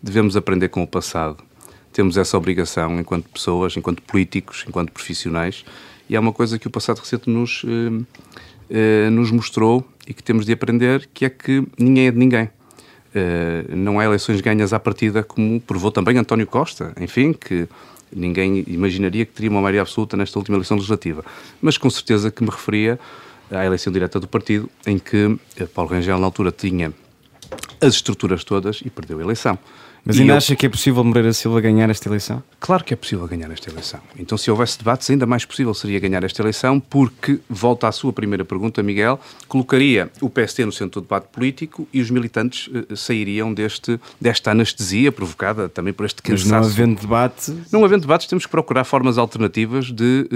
devemos 0.02 0.36
aprender 0.38 0.70
com 0.70 0.82
o 0.84 0.88
passado. 0.88 1.44
Temos 1.92 2.18
essa 2.18 2.38
obrigação 2.38 3.00
enquanto 3.00 3.28
pessoas, 3.30 3.76
enquanto 3.76 4.02
políticos, 4.04 4.64
enquanto 4.68 4.92
profissionais, 4.92 5.66
e 6.10 6.16
é 6.16 6.20
uma 6.20 6.32
coisa 6.32 6.58
que 6.58 6.68
o 6.68 6.72
passado 6.72 7.00
recente 7.00 7.30
nos, 7.30 7.64
eh, 7.66 8.04
eh, 8.70 9.10
nos 9.10 9.32
mostrou 9.32 9.86
e 10.08 10.14
que 10.14 10.24
temos 10.24 10.46
de 10.46 10.54
aprender, 10.54 11.10
que 11.14 11.26
é 11.26 11.30
que 11.30 11.66
ninguém 11.78 12.08
é 12.08 12.12
de 12.12 12.18
ninguém. 12.18 12.50
Uh, 13.14 13.76
não 13.76 14.00
há 14.00 14.06
eleições 14.06 14.40
ganhas 14.40 14.72
à 14.72 14.80
partida, 14.80 15.22
como 15.22 15.60
provou 15.60 15.92
também 15.92 16.18
António 16.18 16.48
Costa, 16.48 16.94
enfim, 16.98 17.34
que 17.34 17.68
Ninguém 18.14 18.64
imaginaria 18.68 19.26
que 19.26 19.32
teria 19.32 19.50
uma 19.50 19.62
maioria 19.62 19.82
absoluta 19.82 20.18
nesta 20.18 20.38
última 20.38 20.58
eleição 20.58 20.76
legislativa. 20.78 21.24
Mas 21.62 21.78
com 21.78 21.90
certeza 21.90 22.30
que 22.30 22.44
me 22.44 22.50
referia 22.50 23.00
à 23.50 23.66
eleição 23.66 23.92
direta 23.92 24.20
do 24.20 24.28
partido, 24.28 24.70
em 24.86 24.98
que 24.98 25.38
Paulo 25.74 25.92
Rangel, 25.92 26.18
na 26.20 26.26
altura, 26.26 26.52
tinha 26.52 26.94
as 27.80 27.96
estruturas 27.96 28.44
todas 28.44 28.82
e 28.86 28.90
perdeu 28.90 29.20
a 29.20 29.22
eleição. 29.22 29.58
Mas 30.04 30.20
ainda 30.20 30.34
eu... 30.34 30.38
acha 30.38 30.56
que 30.56 30.66
é 30.66 30.70
possível 30.70 31.04
Moreira 31.04 31.32
Silva 31.32 31.62
ganhar 31.62 31.90
esta 31.90 32.10
eleição? 32.10 32.42
Claro 32.60 32.84
que 32.84 32.94
é 32.94 32.98
possível 32.98 33.28
ganhar 33.28 33.52
esta 33.52 33.70
eleição. 33.70 34.00
Então, 34.18 34.38
se 34.38 34.50
houvesse 34.50 34.78
debates, 34.78 35.10
ainda 35.10 35.26
mais 35.26 35.46
possível 35.46 35.74
seria 35.74 36.00
ganhar 36.00 36.24
esta 36.24 36.42
eleição, 36.42 36.80
porque, 36.80 37.40
volta 37.50 37.88
à 37.88 37.92
sua 37.92 38.12
primeira 38.12 38.44
pergunta, 38.44 38.82
Miguel, 38.82 39.20
colocaria 39.48 40.10
o 40.20 40.30
PST 40.30 40.66
no 40.66 40.72
centro 40.72 41.02
do 41.02 41.06
debate 41.06 41.28
político 41.32 41.88
e 41.94 42.02
os 42.02 42.10
militantes 42.10 42.68
uh, 42.68 42.96
sairiam 42.96 43.54
deste, 43.54 44.00
desta 44.20 44.52
anestesia 44.52 45.12
provocada 45.12 45.70
também 45.70 45.94
por 45.94 46.06
este 46.06 46.22
cansaço. 46.22 46.50
Mas 46.50 46.62
não 46.62 46.70
havendo 46.70 47.02
debate... 47.02 47.58
Não 47.72 47.86
havendo 47.86 48.02
debates, 48.02 48.28
temos 48.28 48.46
que 48.46 48.52
procurar 48.52 48.84
formas 48.84 49.18
alternativas 49.18 49.92
de 49.92 50.28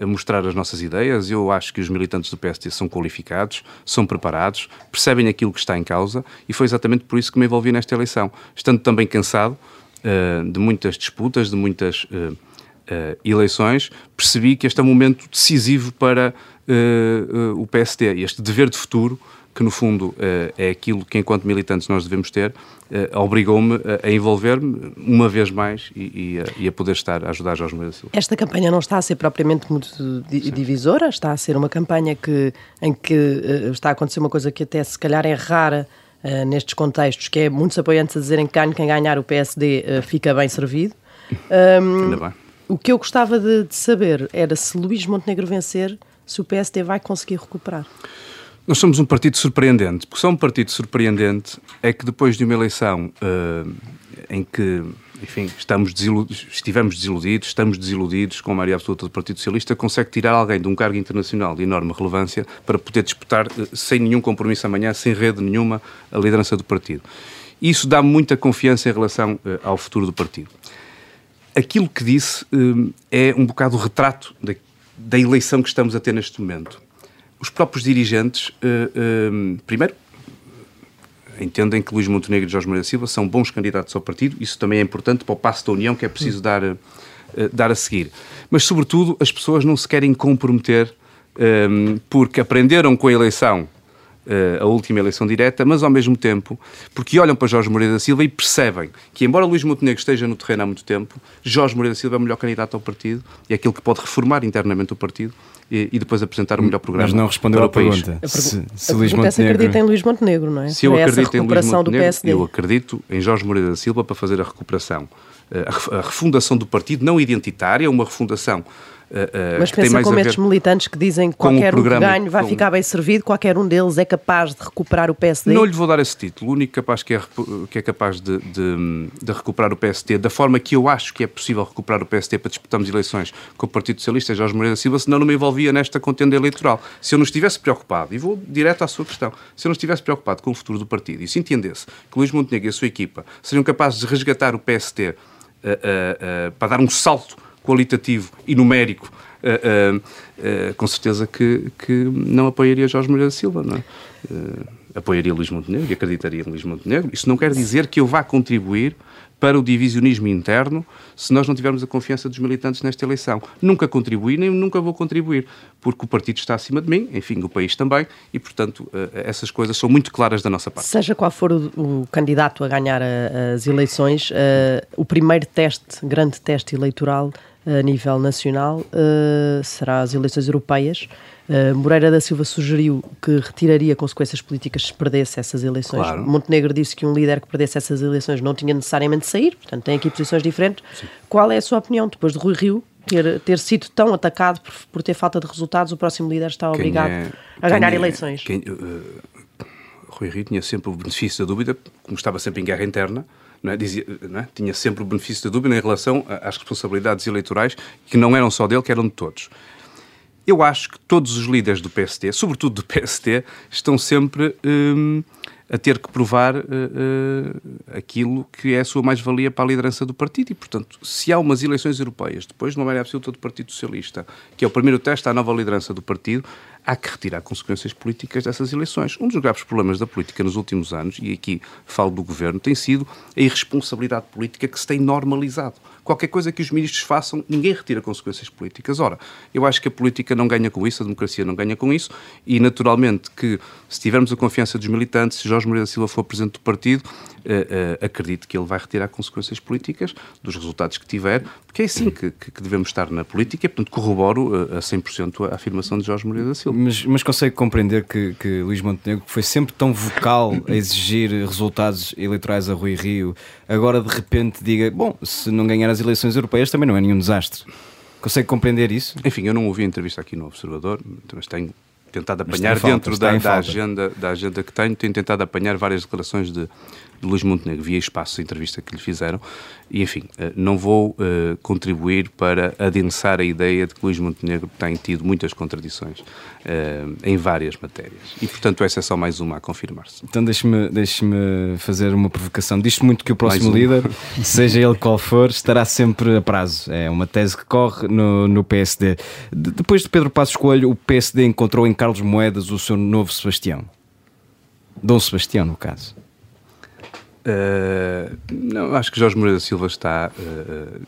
uh, 0.00 0.06
mostrar 0.06 0.46
as 0.46 0.54
nossas 0.54 0.82
ideias. 0.82 1.30
Eu 1.30 1.50
acho 1.50 1.72
que 1.72 1.80
os 1.80 1.88
militantes 1.88 2.30
do 2.30 2.36
PST 2.36 2.70
são 2.70 2.88
qualificados, 2.88 3.62
são 3.84 4.06
preparados, 4.06 4.68
percebem 4.90 5.28
aquilo 5.28 5.52
que 5.52 5.58
está 5.58 5.76
em 5.76 5.84
causa 5.84 6.24
e 6.48 6.52
foi 6.52 6.64
exatamente 6.64 7.04
por 7.04 7.18
isso 7.18 7.32
que 7.32 7.38
me 7.38 7.46
envolvi 7.46 7.72
nesta 7.72 7.94
eleição. 7.94 8.30
Estando 8.54 8.79
também 8.80 9.06
cansado 9.06 9.56
uh, 10.00 10.50
de 10.50 10.58
muitas 10.58 10.96
disputas, 10.96 11.50
de 11.50 11.56
muitas 11.56 12.04
uh, 12.04 12.36
eleições, 13.24 13.90
percebi 14.16 14.56
que 14.56 14.66
este 14.66 14.80
é 14.80 14.82
um 14.82 14.86
momento 14.86 15.28
decisivo 15.30 15.92
para 15.92 16.34
o 17.56 17.66
PSD, 17.66 18.20
este 18.20 18.42
dever 18.42 18.68
de 18.70 18.76
futuro 18.76 19.18
que 19.52 19.62
no 19.62 19.70
fundo 19.70 20.14
é 20.56 20.70
aquilo 20.70 21.04
que 21.04 21.18
enquanto 21.18 21.44
militantes 21.44 21.88
nós 21.88 22.04
devemos 22.04 22.30
ter, 22.30 22.52
obrigou-me 23.14 23.80
a 24.02 24.10
envolver-me 24.10 24.92
uma 24.96 25.28
vez 25.28 25.50
mais 25.50 25.90
e, 25.94 26.00
e, 26.02 26.40
a, 26.40 26.44
e, 26.62 26.68
a, 26.68 26.72
poder 26.72 26.92
estar 26.92 27.24
a 27.24 27.30
ajudar 27.30 27.56
Jorge 27.56 27.74
Moreira 27.74 27.92
Silva. 27.92 28.10
Esta 28.12 28.36
campanha 28.36 28.70
não 28.70 28.78
está 28.78 28.98
a 28.98 29.02
ser 29.02 29.16
propriamente 29.16 29.70
muito 29.70 29.88
divisora, 30.28 31.08
está 31.08 31.32
a 31.32 31.36
ser 31.36 31.56
uma 31.56 31.68
campanha 31.68 32.14
que, 32.14 32.52
em 32.80 32.92
que 32.92 33.14
está 33.72 33.88
a 33.88 33.92
acontecer 33.92 34.20
uma 34.20 34.30
coisa 34.30 34.50
que 34.50 34.62
até 34.62 34.82
se 34.82 34.98
calhar 34.98 35.26
é 35.26 35.34
rara 35.34 35.88
uh, 36.24 36.44
nestes 36.46 36.74
contextos, 36.74 37.28
que 37.28 37.40
é 37.40 37.50
muitos 37.50 37.78
apoiantes 37.78 38.16
a 38.16 38.20
dizerem 38.20 38.46
que 38.46 38.52
ganho 38.52 38.74
quem 38.74 38.86
ganhar 38.86 39.18
o 39.18 39.22
PSD 39.22 39.80
uh, 39.80 39.90
eh, 39.90 40.02
fica 40.02 40.34
bem 40.34 40.48
servido. 40.48 40.94
Um, 41.50 42.04
Ainda 42.04 42.16
bem. 42.16 42.32
O 42.68 42.78
que 42.78 42.92
eu 42.92 42.98
gostava 42.98 43.38
de, 43.38 43.64
de, 43.64 43.74
saber 43.74 44.28
era 44.32 44.54
se 44.54 44.78
Luís 44.78 45.04
Montenegro 45.04 45.46
vencer, 45.46 45.98
se 46.24 46.40
o 46.40 46.44
PSD 46.44 46.84
vai 46.84 47.00
conseguir 47.00 47.36
recuperar. 47.36 47.84
Nós 48.66 48.78
somos 48.78 49.00
um 49.00 49.04
partido 49.04 49.36
surpreendente, 49.36 50.06
porque 50.06 50.20
só 50.20 50.28
um 50.28 50.36
partido 50.36 50.70
surpreendente 50.70 51.58
é 51.82 51.92
que 51.92 52.04
depois 52.04 52.36
de 52.36 52.44
uma 52.44 52.54
eleição 52.54 53.12
uh, 53.20 53.74
em 54.28 54.44
que 54.44 54.84
enfim, 55.22 55.50
estamos 55.58 55.92
desiludidos, 55.92 56.46
estivemos 56.50 56.96
desiludidos, 56.96 57.48
estamos 57.48 57.76
desiludidos 57.76 58.40
com 58.40 58.52
a 58.52 58.54
maioria 58.54 58.76
absoluta 58.76 59.06
do 59.06 59.10
Partido 59.10 59.38
Socialista, 59.38 59.76
consegue 59.76 60.10
tirar 60.10 60.32
alguém 60.32 60.60
de 60.60 60.66
um 60.66 60.74
cargo 60.74 60.96
internacional 60.96 61.54
de 61.54 61.62
enorme 61.62 61.92
relevância 61.92 62.46
para 62.64 62.78
poder 62.78 63.02
disputar, 63.02 63.46
eh, 63.46 63.66
sem 63.72 63.98
nenhum 63.98 64.20
compromisso 64.20 64.66
amanhã, 64.66 64.92
sem 64.94 65.12
rede 65.12 65.42
nenhuma, 65.42 65.82
a 66.10 66.18
liderança 66.18 66.56
do 66.56 66.64
partido. 66.64 67.02
Isso 67.60 67.86
dá 67.86 68.02
muita 68.02 68.36
confiança 68.36 68.88
em 68.88 68.92
relação 68.92 69.34
uh, 69.44 69.60
ao 69.62 69.76
futuro 69.76 70.06
do 70.06 70.12
partido. 70.12 70.48
Aquilo 71.54 71.88
que 71.88 72.02
disse 72.02 72.44
uh, 72.44 72.92
é 73.10 73.34
um 73.36 73.44
bocado 73.44 73.76
o 73.76 73.78
retrato 73.78 74.34
da, 74.42 74.54
da, 74.96 75.18
eleição 75.18 75.62
que 75.62 75.68
estamos 75.68 75.94
a 75.94 76.00
ter 76.00 76.14
neste 76.14 76.40
momento. 76.40 76.80
Os 77.38 77.50
próprios 77.50 77.84
dirigentes, 77.84 78.52
primeiro, 79.66 79.94
entendem 81.40 81.82
que 81.82 81.94
Luís 81.94 82.06
Montenegro 82.06 82.48
e 82.48 82.52
Jorge 82.52 82.66
Moreira 82.66 82.84
Silva 82.84 83.06
são 83.06 83.26
bons 83.26 83.50
candidatos 83.50 83.94
ao 83.96 84.02
partido, 84.02 84.36
isso 84.40 84.58
também 84.58 84.78
é 84.78 84.82
importante 84.82 85.24
para 85.24 85.32
o 85.32 85.36
passo 85.36 85.66
da 85.66 85.72
União 85.72 85.94
que 85.94 86.04
é 86.04 86.08
preciso 86.08 86.40
dar, 86.40 86.76
dar 87.52 87.70
a 87.70 87.74
seguir. 87.74 88.10
Mas, 88.50 88.64
sobretudo, 88.64 89.16
as 89.20 89.32
pessoas 89.32 89.64
não 89.64 89.76
se 89.76 89.88
querem 89.88 90.12
comprometer 90.12 90.92
um, 91.38 91.98
porque 92.08 92.40
aprenderam 92.40 92.96
com 92.96 93.08
a 93.08 93.12
eleição 93.12 93.68
uh, 94.26 94.62
a 94.62 94.66
última 94.66 94.98
eleição 94.98 95.26
direta, 95.26 95.64
mas 95.64 95.82
ao 95.82 95.90
mesmo 95.90 96.16
tempo, 96.16 96.58
porque 96.94 97.18
olham 97.18 97.34
para 97.34 97.48
Jorge 97.48 97.68
Moreira 97.68 97.94
da 97.94 98.00
Silva 98.00 98.24
e 98.24 98.28
percebem 98.28 98.90
que, 99.14 99.24
embora 99.24 99.46
Luís 99.46 99.64
Montenegro 99.64 99.98
esteja 99.98 100.26
no 100.26 100.36
terreno 100.36 100.62
há 100.62 100.66
muito 100.66 100.84
tempo, 100.84 101.20
Jorge 101.42 101.74
Moreira 101.74 101.94
da 101.94 102.00
Silva 102.00 102.16
é 102.16 102.18
o 102.18 102.20
melhor 102.20 102.36
candidato 102.36 102.74
ao 102.74 102.80
partido 102.80 103.22
e 103.48 103.52
é 103.52 103.56
aquele 103.56 103.74
que 103.74 103.80
pode 103.80 104.00
reformar 104.00 104.44
internamente 104.44 104.92
o 104.92 104.96
partido 104.96 105.32
e, 105.70 105.88
e 105.92 105.98
depois 105.98 106.22
apresentar 106.22 106.58
o 106.58 106.62
melhor 106.62 106.78
programa. 106.78 107.06
Mas 107.06 107.14
não 107.14 107.26
respondeu 107.26 107.62
à 107.62 107.68
pergunta. 107.68 108.18
A, 108.22 108.28
se, 108.28 108.64
se, 108.74 108.92
Luís 108.92 109.12
Montenegro... 109.12 109.32
se 109.32 109.42
acredita 109.42 109.78
em 109.78 109.82
Luís 109.82 110.02
Montenegro, 110.02 110.50
não 110.50 110.62
é? 110.62 110.68
Se 110.70 110.86
eu 110.86 110.96
é 110.96 111.04
acredito 111.04 111.36
em 111.36 111.40
Luís 111.40 111.66
Montenegro, 111.66 112.18
eu 112.24 112.42
acredito 112.42 113.00
em 113.08 113.20
Jorge 113.20 113.44
Moreira 113.44 113.70
da 113.70 113.76
Silva 113.76 114.02
para 114.02 114.16
fazer 114.16 114.40
a 114.40 114.44
recuperação, 114.44 115.08
eh, 115.50 115.64
a 115.92 116.00
refundação 116.00 116.56
do 116.56 116.66
partido, 116.66 117.04
não 117.04 117.20
identitária, 117.20 117.88
uma 117.88 118.04
refundação 118.04 118.64
Mas 119.58 119.72
pensa 119.72 120.02
como 120.02 120.18
estes 120.20 120.36
militantes 120.36 120.86
que 120.86 120.96
dizem 120.96 121.30
que 121.30 121.36
qualquer 121.36 121.74
um 121.74 121.82
que 121.82 121.88
ganhe 121.88 122.28
vai 122.28 122.42
com... 122.42 122.48
ficar 122.48 122.70
bem 122.70 122.82
servido, 122.82 123.24
qualquer 123.24 123.58
um 123.58 123.66
deles 123.66 123.98
é 123.98 124.04
capaz 124.04 124.54
de 124.54 124.62
recuperar 124.62 125.10
o 125.10 125.14
PSD? 125.14 125.52
Não 125.52 125.64
lhe 125.64 125.72
vou 125.72 125.86
dar 125.86 125.98
esse 125.98 126.16
título. 126.16 126.50
O 126.50 126.54
único 126.54 126.72
capaz 126.72 127.02
que 127.02 127.14
é, 127.14 127.20
que 127.68 127.78
é 127.78 127.82
capaz 127.82 128.20
de, 128.20 128.38
de, 128.38 129.10
de, 129.20 129.32
recuperar 129.32 129.72
o 129.72 129.76
PSD 129.76 130.16
da 130.16 130.30
forma 130.30 130.60
que 130.60 130.76
eu 130.76 130.88
acho 130.88 131.12
que 131.12 131.24
é 131.24 131.26
possível 131.26 131.64
recuperar 131.64 132.02
o 132.02 132.06
PSD 132.06 132.38
para 132.38 132.48
disputarmos 132.50 132.88
eleições 132.88 133.34
com 133.56 133.66
o 133.66 133.68
Partido 133.68 134.00
Socialista 134.00 134.32
é 134.32 134.36
Jorge 134.36 134.54
Moreira 134.54 134.76
Silva, 134.76 134.98
senão 134.98 135.18
não 135.18 135.26
me 135.26 135.34
envolvia 135.34 135.72
nesta 135.72 135.98
contenda 135.98 136.36
eleitoral. 136.36 136.80
Se 137.00 137.14
eu 137.14 137.18
não 137.18 137.24
estivesse 137.24 137.58
preocupado, 137.58 138.14
e 138.14 138.18
vou 138.18 138.40
direto 138.46 138.82
à 138.82 138.88
sua 138.88 139.04
questão, 139.04 139.32
se 139.56 139.66
eu 139.66 139.70
não 139.70 139.72
estivesse 139.72 140.02
preocupado 140.02 140.42
com 140.42 140.50
o 140.50 140.54
futuro 140.54 140.78
do 140.78 140.86
partido 140.86 141.22
e 141.22 141.28
se 141.28 141.38
entendesse 141.38 141.86
que 141.86 142.18
Luís 142.18 142.30
Montenegro 142.30 142.68
e 142.68 142.70
a 142.70 142.72
sua 142.72 142.86
equipa 142.86 143.24
seriam 143.42 143.64
capazes 143.64 144.00
de 144.00 144.06
resgatar 144.06 144.54
o 144.54 144.58
PSD 144.58 145.08
uh, 145.08 145.12
uh, 145.12 145.14
uh, 145.18 146.52
para 146.58 146.68
dar 146.68 146.80
um 146.80 146.88
salto 146.88 147.36
qualitativo 147.62 148.32
e 148.46 148.54
numérico, 148.54 149.10
uh, 149.42 149.96
uh, 149.96 150.74
com 150.74 150.86
certeza 150.86 151.26
que, 151.26 151.70
que 151.78 151.92
não 151.92 152.46
apoiaria 152.46 152.88
Jorge 152.88 153.08
Moreira 153.08 153.30
Silva, 153.30 153.62
não 153.62 153.76
é? 153.76 153.84
apoiaria 154.94 155.32
Luís 155.32 155.50
Montenegro 155.50 155.86
e 155.88 155.92
acreditaria 155.92 156.40
em 156.40 156.44
Luís 156.44 156.64
Montenegro. 156.64 157.10
Isso 157.12 157.28
não 157.28 157.36
quer 157.36 157.52
dizer 157.52 157.86
que 157.86 158.00
eu 158.00 158.06
vá 158.06 158.22
contribuir 158.22 158.96
para 159.38 159.58
o 159.58 159.62
divisionismo 159.62 160.28
interno 160.28 160.84
se 161.16 161.32
nós 161.32 161.48
não 161.48 161.54
tivermos 161.54 161.82
a 161.82 161.86
confiança 161.86 162.28
dos 162.28 162.38
militantes 162.38 162.82
nesta 162.82 163.04
eleição. 163.04 163.42
Nunca 163.60 163.88
contribuí, 163.88 164.36
nem 164.36 164.50
nunca 164.50 164.80
vou 164.80 164.92
contribuir, 164.92 165.46
porque 165.80 166.04
o 166.04 166.08
partido 166.08 166.36
está 166.36 166.54
acima 166.54 166.82
de 166.82 166.90
mim, 166.90 167.08
enfim, 167.12 167.42
o 167.42 167.48
país 167.48 167.74
também, 167.74 168.06
e, 168.34 168.38
portanto, 168.38 168.86
essas 169.14 169.50
coisas 169.50 169.76
são 169.76 169.88
muito 169.88 170.12
claras 170.12 170.42
da 170.42 170.50
nossa 170.50 170.70
parte. 170.70 170.86
Seja 170.86 171.14
qual 171.14 171.30
for 171.30 171.50
o, 171.50 171.70
o 171.76 172.08
candidato 172.12 172.62
a 172.62 172.68
ganhar 172.68 173.00
a, 173.00 173.54
as 173.54 173.66
eleições, 173.66 174.30
o 174.94 175.04
primeiro 175.04 175.46
teste, 175.46 176.04
grande 176.04 176.38
teste 176.40 176.74
eleitoral, 176.74 177.32
a 177.66 177.82
nível 177.82 178.18
nacional 178.18 178.80
uh, 178.80 179.62
será 179.62 180.00
as 180.00 180.14
eleições 180.14 180.46
europeias. 180.46 181.08
Uh, 181.48 181.74
Moreira 181.74 182.10
da 182.10 182.20
Silva 182.20 182.44
sugeriu 182.44 183.04
que 183.20 183.36
retiraria 183.38 183.94
consequências 183.96 184.40
políticas 184.40 184.86
se 184.86 184.94
perdesse 184.94 185.38
essas 185.38 185.62
eleições. 185.64 186.02
Claro. 186.02 186.22
Montenegro 186.22 186.72
disse 186.72 186.94
que 186.94 187.04
um 187.04 187.12
líder 187.12 187.40
que 187.40 187.48
perdesse 187.48 187.76
essas 187.76 188.00
eleições 188.00 188.40
não 188.40 188.54
tinha 188.54 188.72
necessariamente 188.72 189.22
de 189.22 189.26
sair, 189.26 189.56
portanto 189.56 189.84
tem 189.84 189.96
aqui 189.96 190.08
posições 190.08 190.42
diferentes. 190.42 190.82
Sim. 190.94 191.06
Qual 191.28 191.50
é 191.50 191.56
a 191.56 191.62
sua 191.62 191.78
opinião 191.78 192.08
depois 192.08 192.32
de 192.32 192.38
Rui 192.38 192.54
Rio 192.54 192.84
ter, 193.06 193.40
ter 193.40 193.58
sido 193.58 193.88
tão 193.90 194.14
atacado 194.14 194.60
por, 194.60 194.72
por 194.92 195.02
ter 195.02 195.14
falta 195.14 195.40
de 195.40 195.46
resultados? 195.46 195.92
O 195.92 195.96
próximo 195.96 196.30
líder 196.30 196.48
está 196.48 196.70
obrigado 196.70 197.10
é, 197.10 197.30
a 197.60 197.68
ganhar 197.68 197.92
é, 197.92 197.96
eleições. 197.96 198.42
Quem, 198.42 198.58
uh, 198.60 199.02
Rui 200.08 200.30
Rio 200.30 200.44
tinha 200.44 200.62
sempre 200.62 200.88
o 200.88 200.94
benefício 200.94 201.44
da 201.44 201.48
dúvida, 201.48 201.76
como 202.04 202.16
estava 202.16 202.38
sempre 202.38 202.62
em 202.62 202.64
guerra 202.64 202.84
interna 202.84 203.26
é? 203.64 203.76
Dizia, 203.76 204.06
é? 204.34 204.46
tinha 204.54 204.72
sempre 204.72 205.02
o 205.02 205.06
benefício 205.06 205.44
da 205.44 205.50
dúvida 205.50 205.76
em 205.76 205.80
relação 205.80 206.24
às 206.28 206.56
responsabilidades 206.56 207.26
eleitorais, 207.26 207.76
que 208.06 208.16
não 208.16 208.36
eram 208.36 208.50
só 208.50 208.66
dele, 208.66 208.82
que 208.82 208.92
eram 208.92 209.04
de 209.04 209.10
todos. 209.10 209.50
Eu 210.46 210.62
acho 210.62 210.88
que 210.88 210.98
todos 211.00 211.36
os 211.36 211.46
líderes 211.46 211.80
do 211.80 211.90
PST, 211.90 212.32
sobretudo 212.32 212.82
do 212.82 212.84
PST, 212.86 213.44
estão 213.70 213.98
sempre 213.98 214.56
hum, 214.64 215.22
a 215.70 215.78
ter 215.78 215.98
que 215.98 216.10
provar 216.10 216.56
uh, 216.56 216.62
aquilo 217.94 218.44
que 218.50 218.74
é 218.74 218.80
a 218.80 218.84
sua 218.84 219.02
mais-valia 219.02 219.50
para 219.50 219.64
a 219.64 219.68
liderança 219.68 220.04
do 220.04 220.12
partido. 220.12 220.50
E, 220.50 220.54
portanto, 220.54 220.98
se 221.00 221.32
há 221.32 221.38
umas 221.38 221.62
eleições 221.62 222.00
europeias, 222.00 222.44
depois 222.44 222.74
de 222.74 222.80
uma 222.80 222.86
maioria 222.86 223.02
absoluta 223.02 223.30
do 223.30 223.38
Partido 223.38 223.70
Socialista, 223.70 224.26
que 224.56 224.64
é 224.64 224.68
o 224.68 224.70
primeiro 224.70 224.98
teste 224.98 225.28
à 225.28 225.32
nova 225.32 225.52
liderança 225.52 225.94
do 225.94 226.02
partido, 226.02 226.44
há 226.86 226.96
que 226.96 227.10
retirar 227.10 227.40
consequências 227.40 227.92
políticas 227.92 228.44
dessas 228.44 228.72
eleições. 228.72 229.16
Um 229.20 229.28
dos 229.28 229.40
graves 229.40 229.62
problemas 229.62 229.98
da 229.98 230.06
política 230.06 230.42
nos 230.42 230.56
últimos 230.56 230.92
anos, 230.92 231.18
e 231.22 231.32
aqui 231.32 231.60
falo 231.86 232.10
do 232.10 232.22
governo, 232.22 232.58
tem 232.58 232.74
sido 232.74 233.06
a 233.36 233.40
irresponsabilidade 233.40 234.26
política 234.32 234.66
que 234.66 234.78
se 234.78 234.86
tem 234.86 234.98
normalizado. 234.98 235.74
Qualquer 236.02 236.28
coisa 236.28 236.50
que 236.50 236.62
os 236.62 236.70
ministros 236.70 237.02
façam, 237.02 237.44
ninguém 237.48 237.72
retira 237.72 238.00
consequências 238.00 238.48
políticas. 238.48 238.98
Ora, 239.00 239.18
eu 239.52 239.66
acho 239.66 239.80
que 239.80 239.88
a 239.88 239.90
política 239.90 240.34
não 240.34 240.48
ganha 240.48 240.70
com 240.70 240.86
isso, 240.86 241.02
a 241.02 241.06
democracia 241.06 241.44
não 241.44 241.54
ganha 241.54 241.76
com 241.76 241.92
isso, 241.92 242.10
e 242.46 242.58
naturalmente 242.58 243.30
que 243.30 243.60
se 243.88 244.00
tivermos 244.00 244.32
a 244.32 244.36
confiança 244.36 244.78
dos 244.78 244.88
militantes, 244.88 245.38
se 245.38 245.48
Jorge 245.48 245.66
Moreira 245.66 245.84
da 245.84 245.86
Silva 245.86 246.08
for 246.08 246.24
presidente 246.24 246.54
do 246.54 246.60
partido, 246.60 247.02
uh, 247.04 248.00
uh, 248.02 248.04
acredito 248.04 248.48
que 248.48 248.56
ele 248.56 248.66
vai 248.66 248.78
retirar 248.78 249.08
consequências 249.08 249.60
políticas 249.60 250.14
dos 250.42 250.56
resultados 250.56 250.98
que 250.98 251.06
tiver, 251.06 251.44
porque 251.66 251.82
é 251.82 251.84
assim 251.84 252.10
que, 252.10 252.30
que, 252.30 252.50
que 252.50 252.62
devemos 252.62 252.88
estar 252.88 253.10
na 253.10 253.24
política, 253.24 253.66
e, 253.66 253.68
portanto, 253.68 253.90
corroboro 253.90 254.48
uh, 254.48 254.78
a 254.78 254.80
100% 254.80 255.50
a 255.50 255.54
afirmação 255.54 255.98
de 255.98 256.06
Jorge 256.06 256.26
Moreira 256.26 256.48
da 256.48 256.54
Silva. 256.54 256.69
Mas, 256.72 257.04
mas 257.04 257.22
consegue 257.22 257.54
compreender 257.54 258.04
que, 258.04 258.34
que 258.38 258.62
Luís 258.62 258.80
Montenegro 258.80 259.24
foi 259.26 259.42
sempre 259.42 259.72
tão 259.72 259.92
vocal 259.92 260.54
a 260.68 260.74
exigir 260.74 261.30
resultados 261.30 262.14
eleitorais 262.16 262.68
a 262.68 262.74
Rui 262.74 262.94
Rio, 262.94 263.34
agora 263.68 264.00
de 264.00 264.08
repente 264.14 264.62
diga, 264.62 264.90
bom, 264.90 265.16
se 265.22 265.50
não 265.50 265.66
ganhar 265.66 265.90
as 265.90 266.00
eleições 266.00 266.36
europeias 266.36 266.70
também 266.70 266.86
não 266.86 266.96
é 266.96 267.00
nenhum 267.00 267.18
desastre. 267.18 267.64
Consegue 268.20 268.46
compreender 268.46 268.92
isso? 268.92 269.16
Enfim, 269.24 269.46
eu 269.46 269.54
não 269.54 269.66
ouvi 269.66 269.82
a 269.82 269.86
entrevista 269.86 270.20
aqui 270.20 270.36
no 270.36 270.46
Observador, 270.46 271.00
mas 271.32 271.46
tenho 271.46 271.72
tentado 272.10 272.42
apanhar 272.42 272.78
dentro 272.78 273.16
da, 273.18 273.36
da 273.38 273.56
agenda, 273.56 274.10
da 274.16 274.30
agenda 274.30 274.62
que 274.62 274.72
tenho, 274.72 274.94
tenho 274.96 275.12
tentado 275.12 275.42
apanhar 275.42 275.76
várias 275.76 276.02
declarações 276.02 276.52
de, 276.52 276.68
de 277.20 277.26
Luís 277.26 277.42
Montenegro, 277.42 277.82
via 277.82 277.98
espaço, 277.98 278.40
a 278.40 278.42
entrevista 278.42 278.80
que 278.80 278.94
lhe 278.94 279.00
fizeram, 279.00 279.40
e 279.90 280.02
enfim, 280.02 280.22
eh, 280.38 280.52
não 280.54 280.78
vou 280.78 281.10
uh, 281.10 281.56
contribuir 281.62 282.30
para 282.30 282.74
adensar 282.78 283.40
a 283.40 283.44
ideia 283.44 283.88
de 283.88 283.94
que 283.94 284.00
Luís 284.04 284.20
Montenegro 284.20 284.70
tem 284.78 284.94
tido 284.94 285.24
muitas 285.24 285.52
contradições 285.52 286.20
uh, 286.20 287.16
em 287.24 287.36
várias 287.36 287.76
matérias. 287.76 288.36
E, 288.40 288.46
portanto, 288.46 288.84
essa 288.84 289.00
é 289.00 289.02
só 289.02 289.16
mais 289.16 289.40
uma 289.40 289.56
a 289.56 289.60
confirmar-se. 289.60 290.24
Então, 290.24 290.44
deixe-me 290.44 290.88
deixe 290.90 291.26
fazer 291.78 292.14
uma 292.14 292.30
provocação. 292.30 292.80
Diz 292.80 293.00
muito 293.00 293.24
que 293.24 293.32
o 293.32 293.36
próximo 293.36 293.72
líder, 293.72 294.08
seja 294.44 294.80
ele 294.80 294.94
qual 294.94 295.18
for, 295.18 295.50
estará 295.50 295.84
sempre 295.84 296.36
a 296.36 296.40
prazo. 296.40 296.92
É 296.92 297.10
uma 297.10 297.26
tese 297.26 297.56
que 297.56 297.64
corre 297.64 298.06
no, 298.06 298.46
no 298.46 298.62
PSD. 298.62 299.16
De, 299.52 299.72
depois 299.72 300.02
de 300.02 300.08
Pedro 300.08 300.30
Passos 300.30 300.54
Coelho, 300.54 300.90
o 300.90 300.94
PSD 300.94 301.44
encontrou 301.44 301.84
em 301.84 301.92
Carlos 301.92 302.20
Moedas 302.20 302.70
o 302.70 302.78
seu 302.78 302.96
novo 302.96 303.32
Sebastião. 303.32 303.84
Dom 305.02 305.18
Sebastião, 305.18 305.64
no 305.64 305.76
caso. 305.76 306.14
Uh, 307.50 308.36
não, 308.52 308.94
acho 308.94 309.10
que 309.10 309.18
Jorge 309.18 309.36
Moreira 309.36 309.58
da 309.58 309.60
Silva 309.60 309.86
está. 309.86 310.30
Uh, 310.38 311.00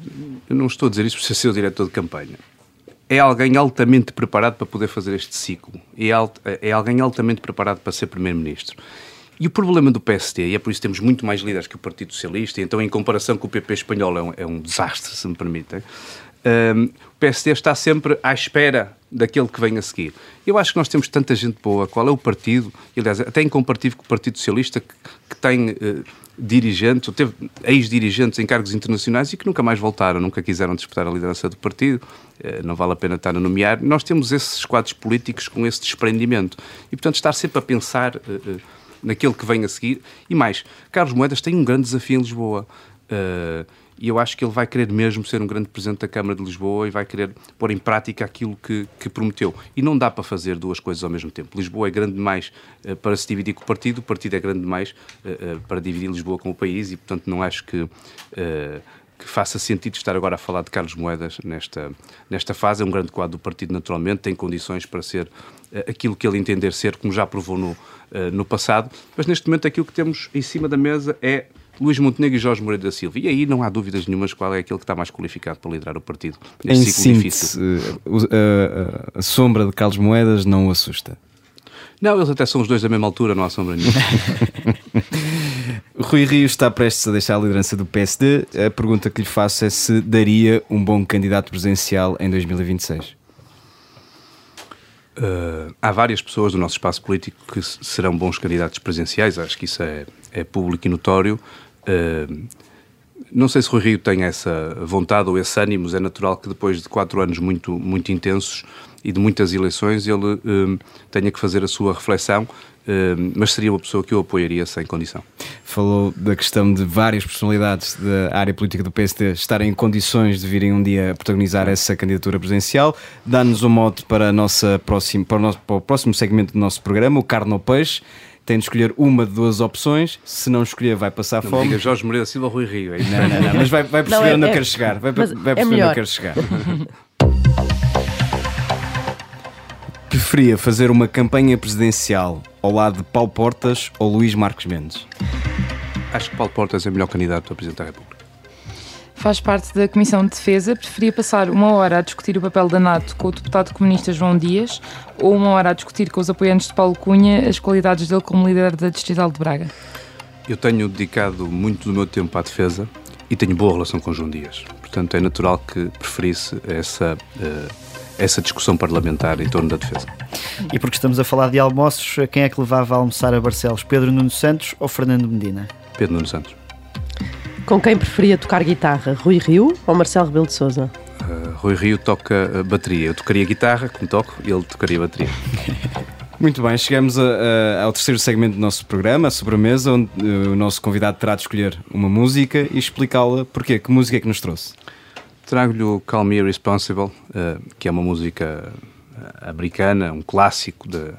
eu 0.49 0.57
não 0.57 0.66
estou 0.66 0.86
a 0.86 0.90
dizer 0.90 1.05
isso 1.05 1.16
por 1.16 1.24
ser 1.24 1.34
seu 1.34 1.53
diretor 1.53 1.86
de 1.86 1.93
campanha. 1.93 2.38
É 3.09 3.18
alguém 3.18 3.57
altamente 3.57 4.12
preparado 4.12 4.55
para 4.55 4.66
poder 4.66 4.88
fazer 4.88 5.14
este 5.14 5.36
ciclo. 5.36 5.74
É, 5.97 6.11
alt, 6.11 6.36
é 6.45 6.72
alguém 6.72 7.01
altamente 7.01 7.40
preparado 7.40 7.78
para 7.78 7.93
ser 7.93 8.07
Primeiro-Ministro. 8.07 8.76
E 9.38 9.47
o 9.47 9.51
problema 9.51 9.90
do 9.90 10.01
PSD, 10.01 10.49
e 10.49 10.55
é 10.55 10.59
por 10.59 10.70
isso 10.70 10.78
que 10.78 10.82
temos 10.82 11.01
muito 11.01 11.26
mais 11.26 11.40
líderes 11.40 11.66
que 11.66 11.74
o 11.74 11.78
Partido 11.78 12.12
Socialista, 12.12 12.61
então, 12.61 12.80
em 12.80 12.88
comparação 12.88 13.36
com 13.36 13.47
o 13.47 13.51
PP 13.51 13.74
espanhol, 13.74 14.16
é 14.16 14.22
um, 14.22 14.34
é 14.38 14.47
um 14.47 14.61
desastre, 14.61 15.14
se 15.14 15.26
me 15.26 15.34
permitem. 15.34 15.82
Um, 16.45 16.84
o 16.84 17.18
PSD 17.18 17.51
está 17.51 17.74
sempre 17.74 18.18
à 18.22 18.32
espera 18.32 18.97
daquele 19.11 19.49
que 19.49 19.61
vem 19.61 19.78
a 19.78 19.82
seguir. 19.82 20.14
Eu 20.47 20.59
acho 20.59 20.72
que 20.72 20.78
nós 20.78 20.88
temos 20.88 21.07
tanta 21.09 21.34
gente 21.34 21.59
boa. 21.62 21.86
Qual 21.86 22.07
é 22.09 22.11
o 22.11 22.16
partido? 22.16 22.72
Aliás, 22.97 23.20
até 23.20 23.43
em 23.43 23.49
comparativo 23.49 23.97
com 23.97 24.05
o 24.05 24.09
Partido 24.09 24.38
Socialista, 24.38 24.80
que, 24.80 24.95
que 25.28 25.36
tem 25.36 25.70
uh, 25.70 26.05
dirigentes, 26.39 27.09
ou 27.09 27.14
teve 27.14 27.33
ex-dirigentes 27.64 28.39
em 28.39 28.47
cargos 28.47 28.74
internacionais 28.74 29.33
e 29.33 29.37
que 29.37 29.47
nunca 29.47 29.62
mais 29.62 29.78
voltaram, 29.78 30.20
nunca 30.20 30.43
quiseram 30.43 30.74
disputar 30.74 31.07
a 31.07 31.11
liderança 31.11 31.49
do 31.49 31.57
partido, 31.57 32.03
uh, 32.03 32.66
não 32.66 32.74
vale 32.74 32.93
a 32.93 32.97
pena 32.97 33.16
estar 33.16 33.37
a 33.37 33.41
nomear. 33.41 33.83
Nós 33.83 34.03
temos 34.03 34.33
esses 34.33 34.64
quadros 34.64 34.93
políticos 34.93 35.49
com 35.49 35.66
esse 35.66 35.80
desprendimento. 35.80 36.57
E, 36.91 36.97
portanto, 36.97 37.16
estar 37.16 37.33
sempre 37.33 37.59
a 37.59 37.62
pensar 37.62 38.16
uh, 38.16 38.61
naquele 39.03 39.35
que 39.35 39.45
vem 39.45 39.64
a 39.64 39.68
seguir. 39.68 40.01
E 40.28 40.35
mais, 40.35 40.64
Carlos 40.91 41.14
Moedas 41.14 41.41
tem 41.41 41.55
um 41.55 41.64
grande 41.64 41.83
desafio 41.83 42.18
em 42.18 42.22
Lisboa 42.22 42.66
Uh, 43.12 43.66
e 44.03 44.09
eu 44.09 44.18
acho 44.18 44.36
que 44.36 44.44
ele 44.44 44.50
vai 44.50 44.66
querer 44.66 44.90
mesmo 44.90 45.24
ser 45.24 45.40
um 45.40 45.46
grande 45.46 45.68
presidente 45.68 46.00
da 46.00 46.09
Câmara 46.09 46.34
de 46.34 46.42
Lisboa 46.42 46.88
e 46.88 46.90
vai 46.90 47.07
querer 47.07 47.30
pôr 47.57 47.70
em 47.70 47.78
prática 47.78 48.24
aquilo 48.24 48.57
que, 48.57 48.88
que 48.98 49.09
prometeu. 49.09 49.55
E 49.76 49.80
não 49.80 49.96
dá 49.96 50.11
para 50.11 50.24
fazer 50.24 50.57
duas 50.57 50.80
coisas 50.80 51.05
ao 51.05 51.09
mesmo 51.09 51.30
tempo. 51.30 51.57
Lisboa 51.57 51.86
é 51.86 51.90
grande 51.92 52.14
demais 52.14 52.53
uh, 52.84 52.96
para 52.96 53.16
se 53.16 53.28
dividir 53.28 53.55
com 53.55 53.62
o 53.62 53.66
partido, 53.66 53.98
o 53.98 54.03
partido 54.03 54.34
é 54.34 54.40
grande 54.40 54.59
demais 54.59 54.92
uh, 55.24 55.61
para 55.68 55.80
dividir 55.80 56.11
Lisboa 56.11 56.36
com 56.36 56.50
o 56.50 56.55
país 56.55 56.90
e, 56.90 56.96
portanto, 56.96 57.30
não 57.30 57.44
acho 57.44 57.64
que 57.64 57.88
que 59.22 59.28
faça 59.28 59.57
sentido 59.57 59.94
estar 59.94 60.16
agora 60.16 60.34
a 60.34 60.38
falar 60.38 60.62
de 60.62 60.70
Carlos 60.72 60.96
Moedas 60.96 61.38
nesta, 61.44 61.92
nesta 62.28 62.53
fase. 62.53 62.82
É 62.82 62.86
um 62.86 62.90
grande 62.90 63.12
quadro 63.12 63.38
do 63.38 63.38
partido, 63.38 63.72
naturalmente, 63.72 64.18
tem 64.18 64.34
condições 64.34 64.84
para 64.84 65.00
ser 65.00 65.26
uh, 65.26 65.88
aquilo 65.88 66.16
que 66.16 66.26
ele 66.26 66.38
entender 66.38 66.72
ser, 66.72 66.96
como 66.96 67.12
já 67.12 67.24
provou 67.24 67.57
no, 67.57 67.70
uh, 67.70 67.76
no 68.32 68.44
passado. 68.44 68.90
Mas 69.16 69.26
neste 69.26 69.46
momento 69.46 69.68
aquilo 69.68 69.86
que 69.86 69.92
temos 69.92 70.28
em 70.34 70.42
cima 70.42 70.68
da 70.68 70.76
mesa 70.76 71.16
é 71.22 71.46
Luís 71.81 71.99
Montenegro 71.99 72.37
e 72.37 72.39
Jorge 72.39 72.62
Moreira 72.62 72.85
da 72.85 72.93
Silva. 72.93 73.18
E 73.18 73.29
aí 73.29 73.47
não 73.47 73.62
há 73.62 73.68
dúvidas 73.68 74.07
nenhumas 74.07 74.33
qual 74.33 74.55
é 74.55 74.59
aquele 74.59 74.79
que 74.79 74.85
está 74.85 74.95
mais 74.95 75.11
qualificado 75.11 75.59
para 75.59 75.70
liderar 75.70 75.97
o 75.97 76.01
partido 76.01 76.37
neste 76.64 76.89
em 76.89 76.93
ciclo 76.93 77.20
síntese, 77.23 77.59
difícil. 77.59 78.29
A, 78.31 79.16
a, 79.16 79.18
a 79.18 79.23
sombra 79.23 79.66
de 79.66 79.73
Carlos 79.73 79.99
Moedas 79.99 80.45
não 80.45 80.68
o 80.68 80.70
assusta? 80.70 81.18
Não, 82.01 82.16
eles 82.16 82.29
até 82.29 82.45
são 82.45 82.61
os 82.61 82.66
dois 82.66 82.83
da 82.83 82.89
mesma 82.89 83.07
altura, 83.07 83.35
não 83.35 83.45
há 83.45 83.51
sombra 83.51 83.77
nenhuma. 83.77 83.95
Rui 85.97 86.25
Rio 86.25 86.47
está 86.47 86.68
prestes 86.68 87.07
a 87.07 87.12
deixar 87.12 87.37
a 87.37 87.39
liderança 87.39 87.77
do 87.77 87.87
PSD. 87.87 88.45
A 88.66 88.70
pergunta 88.70 89.09
que 89.09 89.20
lhe 89.20 89.27
faço 89.27 89.64
é 89.64 89.70
se 89.70 90.01
daria 90.01 90.62
um 90.68 90.85
bom 90.85 91.07
candidato 91.07 91.51
presidencial 91.51 92.16
em 92.18 92.29
2026. 92.29 93.22
Uh, 95.17 95.75
há 95.81 95.93
várias 95.93 96.23
pessoas 96.23 96.53
do 96.53 96.59
nosso 96.59 96.77
espaço 96.77 97.03
político 97.03 97.37
que 97.53 97.61
serão 97.63 98.17
bons 98.17 98.39
candidatos 98.39 98.79
presidenciais, 98.79 99.39
acho 99.39 99.59
que 99.59 99.67
isso 99.67 99.83
é, 99.83 100.07
é 100.31 100.43
público 100.43 100.87
e 100.87 100.91
notório. 100.91 101.39
Uh, 101.83 102.47
não 103.31 103.49
sei 103.49 103.63
se 103.63 103.69
Rui 103.69 103.81
Rio 103.81 103.99
tem 103.99 104.25
essa 104.25 104.75
vontade 104.85 105.29
ou 105.29 105.39
esse 105.39 105.59
ânimo, 105.59 105.95
é 105.95 106.01
natural 106.01 106.37
que 106.37 106.49
depois 106.49 106.83
de 106.83 106.89
quatro 106.89 107.21
anos 107.21 107.39
muito, 107.39 107.73
muito 107.79 108.13
intensos 108.13 108.65
e 109.05 109.11
de 109.11 109.19
muitas 109.19 109.53
eleições 109.53 110.07
ele 110.07 110.39
um, 110.45 110.79
tenha 111.11 111.31
que 111.31 111.39
fazer 111.39 111.65
a 111.65 111.69
sua 111.69 111.95
reflexão, 111.95 112.47
mas 113.37 113.53
seria 113.53 113.72
uma 113.72 113.78
pessoa 113.78 114.03
que 114.03 114.12
eu 114.12 114.20
apoiaria 114.20 114.66
sem 114.66 114.85
condição. 114.85 115.22
Falou 115.64 116.12
da 116.16 116.35
questão 116.35 116.72
de 116.72 116.85
várias 116.85 117.24
personalidades 117.24 117.97
da 118.01 118.37
área 118.37 118.53
política 118.53 118.83
do 118.83 118.91
PSD 118.91 119.33
estarem 119.33 119.70
em 119.70 119.74
condições 119.74 120.41
de 120.41 120.47
virem 120.47 120.72
um 120.72 120.83
dia 120.83 121.14
protagonizar 121.16 121.68
essa 121.68 121.95
candidatura 121.97 122.39
presidencial. 122.39 122.97
Dá-nos 123.24 123.62
um 123.62 123.68
mote 123.68 124.05
para, 124.05 124.28
a 124.28 124.33
nossa 124.33 124.80
próxima, 124.85 125.24
para, 125.24 125.37
o 125.37 125.41
nosso, 125.41 125.59
para 125.61 125.76
o 125.76 125.80
próximo 125.80 126.12
segmento 126.12 126.53
do 126.53 126.59
nosso 126.59 126.83
programa, 126.83 127.20
o 127.20 127.22
Carne 127.22 127.53
ou 127.53 127.59
Peixe 127.59 128.03
tem 128.45 128.59
de 128.59 128.64
escolher 128.64 128.93
uma 128.97 129.24
de 129.24 129.33
duas 129.33 129.61
opções. 129.61 130.18
Se 130.24 130.51
não 130.51 130.62
escolher, 130.62 130.97
vai 130.97 131.11
passar 131.11 131.43
não 131.45 131.51
fome. 131.51 131.68
Diga 131.68 131.78
Jorge 131.78 132.05
Moreira 132.05 132.26
Silva 132.26 132.49
ou 132.49 132.53
Rui 132.53 132.64
Rio. 132.64 132.95
É 132.95 132.99
não, 132.99 133.28
não, 133.28 133.41
não, 133.41 133.55
mas 133.55 133.68
vai, 133.68 133.83
vai 133.85 134.03
perceber 134.03 134.24
não, 134.24 134.33
é, 134.33 134.35
onde 134.35 134.47
eu 134.47 134.53
quero 134.53 134.64
chegar. 134.64 134.99
Vai, 134.99 135.12
vai 135.12 135.26
perceber 135.26 135.61
é 135.61 135.64
onde 135.64 135.78
eu 135.78 135.93
quero 135.93 136.07
chegar. 136.07 136.35
Preferia 140.13 140.59
fazer 140.59 140.91
uma 140.91 141.09
campanha 141.09 141.57
presidencial 141.57 142.43
ao 142.61 142.71
lado 142.71 142.99
de 142.99 143.03
Paulo 143.03 143.31
Portas 143.31 143.91
ou 143.99 144.15
Luís 144.15 144.35
Marques 144.35 144.67
Mendes? 144.67 145.07
Acho 146.13 146.29
que 146.29 146.37
Paulo 146.37 146.53
Portas 146.53 146.85
é 146.85 146.91
o 146.91 146.93
melhor 146.93 147.07
candidato 147.09 147.51
a 147.51 147.57
Presidente 147.57 147.79
da 147.79 147.85
República. 147.87 148.19
Faz 149.15 149.41
parte 149.41 149.73
da 149.75 149.89
Comissão 149.89 150.23
de 150.23 150.33
Defesa. 150.33 150.77
Preferia 150.77 151.11
passar 151.15 151.49
uma 151.49 151.73
hora 151.73 151.97
a 151.97 152.01
discutir 152.03 152.37
o 152.37 152.43
papel 152.43 152.69
da 152.69 152.79
NATO 152.79 153.17
com 153.17 153.29
o 153.29 153.33
deputado 153.33 153.73
comunista 153.73 154.13
João 154.13 154.37
Dias 154.37 154.83
ou 155.19 155.35
uma 155.35 155.49
hora 155.49 155.71
a 155.71 155.73
discutir 155.73 156.11
com 156.11 156.21
os 156.21 156.29
apoiantes 156.29 156.67
de 156.67 156.75
Paulo 156.75 156.95
Cunha 156.95 157.49
as 157.49 157.59
qualidades 157.59 158.07
dele 158.07 158.21
como 158.21 158.47
líder 158.47 158.77
da 158.77 158.91
Distrital 158.91 159.31
de 159.31 159.39
Braga? 159.39 159.71
Eu 160.47 160.59
tenho 160.59 160.91
dedicado 160.91 161.49
muito 161.49 161.89
do 161.89 161.95
meu 161.95 162.07
tempo 162.07 162.37
à 162.37 162.43
defesa 162.43 162.87
e 163.31 163.35
tenho 163.35 163.57
boa 163.57 163.73
relação 163.73 163.99
com 163.99 164.13
João 164.13 164.29
Dias. 164.29 164.63
Portanto, 164.79 165.17
é 165.17 165.21
natural 165.21 165.57
que 165.57 165.87
preferisse 165.99 166.61
essa. 166.69 167.17
Uh, 167.37 167.91
essa 168.23 168.41
discussão 168.41 168.77
parlamentar 168.77 169.41
em 169.41 169.49
torno 169.49 169.68
da 169.68 169.77
defesa. 169.77 170.07
E 170.73 170.79
porque 170.79 170.97
estamos 170.97 171.18
a 171.18 171.25
falar 171.25 171.51
de 171.51 171.59
almoços, 171.59 172.16
quem 172.31 172.45
é 172.45 172.49
que 172.49 172.61
levava 172.61 172.95
a 172.95 172.99
almoçar 172.99 173.35
a 173.35 173.41
Barcelos? 173.41 173.83
Pedro 173.83 174.12
Nuno 174.12 174.31
Santos 174.31 174.75
ou 174.79 174.89
Fernando 174.89 175.27
Medina? 175.27 175.66
Pedro 175.99 176.14
Nuno 176.14 176.27
Santos. 176.27 176.55
Com 177.66 177.81
quem 177.81 177.97
preferia 177.97 178.37
tocar 178.39 178.62
guitarra, 178.62 179.16
Rui 179.20 179.39
Rio 179.39 179.73
ou 179.87 179.95
Marcelo 179.95 180.27
Rebelo 180.27 180.47
de 180.47 180.53
Sousa? 180.53 180.91
Uh, 181.20 181.53
Rui 181.57 181.75
Rio 181.75 181.99
toca 181.99 182.51
uh, 182.55 182.64
bateria. 182.64 183.09
Eu 183.09 183.14
tocaria 183.14 183.45
guitarra, 183.45 183.89
como 183.89 184.09
toco, 184.09 184.35
e 184.45 184.51
ele 184.51 184.62
tocaria 184.64 184.99
bateria. 184.99 185.29
Muito 186.41 186.61
bem, 186.61 186.77
chegamos 186.77 187.16
a, 187.18 187.23
a, 187.23 187.83
ao 187.85 187.93
terceiro 187.93 188.18
segmento 188.18 188.57
do 188.57 188.61
nosso 188.61 188.85
programa, 188.87 189.29
a 189.29 189.31
sobremesa, 189.31 189.93
onde 189.93 190.11
uh, 190.20 190.51
o 190.51 190.57
nosso 190.57 190.83
convidado 190.83 191.18
terá 191.18 191.37
de 191.37 191.43
escolher 191.43 191.79
uma 191.93 192.09
música 192.09 192.66
e 192.70 192.79
explicá-la 192.79 193.45
porquê. 193.45 193.79
Que 193.79 193.93
música 193.93 194.16
é 194.16 194.20
que 194.20 194.27
nos 194.27 194.41
trouxe? 194.41 194.75
Trago-lhe 195.53 195.82
o 195.82 196.00
Call 196.00 196.24
Me 196.24 196.36
Irresponsible, 196.38 197.05
uh, 197.05 197.62
que 197.78 197.86
é 197.86 197.90
uma 197.90 198.00
música 198.00 198.72
eh, 199.14 199.50
americana, 199.50 200.11
um 200.11 200.22
clássico 200.22 200.88
de 200.88 201.12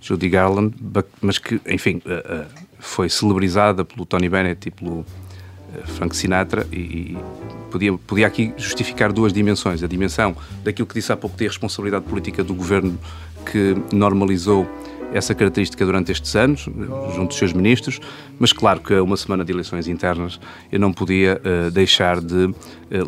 Judy 0.00 0.30
Garland, 0.30 0.74
mas 1.20 1.36
que, 1.36 1.60
enfim, 1.66 2.00
uh, 2.06 2.46
foi 2.78 3.10
celebrizada 3.10 3.84
pelo 3.84 4.06
Tony 4.06 4.26
Bennett 4.26 4.68
e 4.68 4.70
pelo 4.70 5.04
Frank 5.84 6.16
Sinatra 6.16 6.66
e, 6.72 6.76
e, 6.76 7.18
podia, 7.70 7.92
podia 7.92 8.26
aqui 8.26 8.54
justificar 8.56 9.12
duas 9.12 9.34
dimensões. 9.34 9.82
A 9.82 9.86
dimensão 9.86 10.34
daquilo 10.62 10.88
que 10.88 10.94
disse 10.94 11.12
há 11.12 11.16
pouco 11.18 11.36
de 11.36 11.46
responsabilidade 11.46 12.06
política 12.06 12.42
do 12.42 12.54
governo 12.54 12.98
que 13.44 13.76
normalizou 13.92 14.66
essa 15.14 15.32
característica 15.32 15.86
durante 15.86 16.10
estes 16.10 16.34
anos, 16.34 16.68
junto 17.14 17.28
dos 17.28 17.38
seus 17.38 17.52
ministros, 17.52 18.00
mas 18.36 18.52
claro 18.52 18.80
que 18.80 18.92
a 18.92 19.02
uma 19.02 19.16
semana 19.16 19.44
de 19.44 19.52
eleições 19.52 19.86
internas 19.86 20.40
eu 20.72 20.80
não 20.80 20.92
podia 20.92 21.40
uh, 21.40 21.70
deixar 21.70 22.20
de 22.20 22.46
uh, 22.46 22.54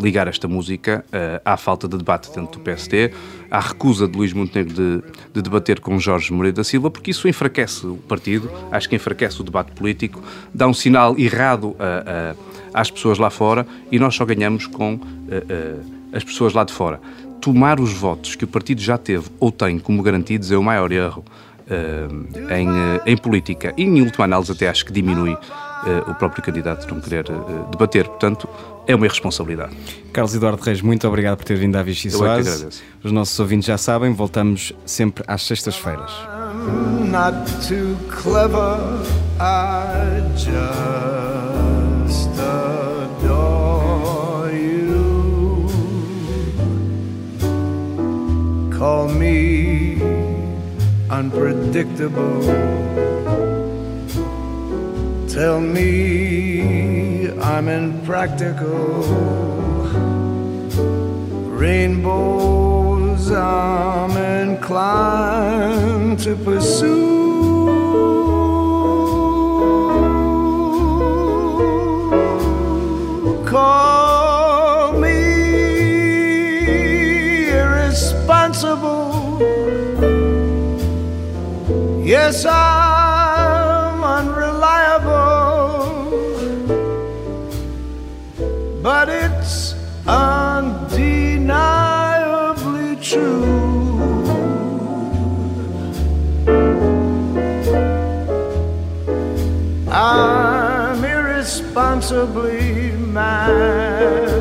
ligar 0.00 0.28
esta 0.28 0.46
música 0.46 1.04
uh, 1.08 1.42
à 1.44 1.56
falta 1.56 1.88
de 1.88 1.98
debate 1.98 2.30
dentro 2.32 2.58
do 2.58 2.60
PSD, 2.60 3.10
à 3.50 3.58
recusa 3.58 4.06
de 4.06 4.16
Luís 4.16 4.32
Montenegro 4.32 4.72
de, 4.72 5.02
de, 5.34 5.42
debater 5.42 5.80
com 5.80 5.98
Jorge 5.98 6.32
Moreira 6.32 6.56
da 6.56 6.64
Silva, 6.64 6.92
porque 6.92 7.10
isso 7.10 7.26
enfraquece 7.26 7.84
o 7.84 7.96
partido, 7.96 8.48
acho 8.70 8.88
que 8.88 8.94
enfraquece 8.94 9.40
o 9.40 9.44
debate 9.44 9.72
político, 9.72 10.22
dá 10.54 10.68
um 10.68 10.74
sinal 10.74 11.18
errado 11.18 11.76
às 12.72 12.90
pessoas 12.90 13.18
lá 13.18 13.30
fora 13.30 13.66
e 13.90 13.98
nós 13.98 14.14
só 14.14 14.24
ganhamos 14.24 14.66
com 14.66 14.98
as 16.12 16.24
pessoas 16.24 16.52
lá 16.52 16.64
de 16.64 16.72
fora. 16.72 17.00
Tomar 17.40 17.78
os 17.78 17.92
votos 17.92 18.34
que 18.34 18.44
o 18.44 18.48
partido 18.48 18.80
já 18.80 18.98
teve 18.98 19.28
ou 19.38 19.52
tem 19.52 19.78
como 19.78 20.02
garantidos 20.02 20.50
é 20.50 20.56
o 20.56 20.62
maior 20.62 20.90
erro 20.90 21.24
em, 21.70 22.68
uh, 22.68 23.02
em 23.04 23.16
política. 23.16 23.72
E, 23.76 23.82
em 23.84 24.02
última 24.02 24.24
análise, 24.24 24.52
até 24.52 24.68
acho 24.68 24.84
que 24.84 24.92
diminui 24.92 25.32
uh, 25.32 26.10
o 26.10 26.14
próprio 26.14 26.42
candidato 26.42 26.92
não 26.92 27.00
querer 27.00 27.24
debater. 27.70 28.06
Portanto, 28.06 28.48
é 28.86 28.94
uma 28.94 29.06
irresponsabilidade. 29.06 29.76
Carlos 30.12 30.34
Eduardo 30.34 30.62
Reis, 30.62 30.80
muito 30.80 31.06
obrigado 31.08 31.38
por 31.38 31.44
ter 31.44 31.56
vindo 31.56 31.76
à 31.76 31.82
Vichy 31.82 32.08
Eu 32.12 32.24
é 32.26 32.34
que 32.42 32.48
agradeço. 32.48 32.82
Os 33.02 33.12
nossos 33.12 33.38
ouvintes 33.38 33.66
já 33.66 33.76
sabem, 33.76 34.12
voltamos 34.12 34.72
sempre 34.84 35.24
às 35.26 35.42
sextas-feiras. 35.42 36.12
Not 37.10 37.36
too 37.66 37.96
clever, 38.08 38.78
I 39.40 40.22
just 40.36 42.30
adore 43.18 44.52
you. 44.52 45.66
Call 48.76 49.08
me 49.08 49.85
unpredictable. 51.10 52.42
Tell 55.28 55.60
me 55.60 57.30
I'm 57.40 57.68
impractical. 57.68 59.02
Rainbows 61.50 63.30
I'm 63.30 64.16
inclined 64.50 66.18
to 66.20 66.34
pursue. 66.36 67.44
Call 73.46 74.92
me 74.98 75.18
irresponsible 77.50 79.06
Yes, 82.06 82.46
I'm 82.46 84.04
unreliable, 84.04 85.10
but 88.80 89.08
it's 89.08 89.74
undeniably 90.06 91.34
true. 93.02 94.22
I'm 99.90 101.04
irresponsibly 101.04 102.92
mad. 102.92 104.35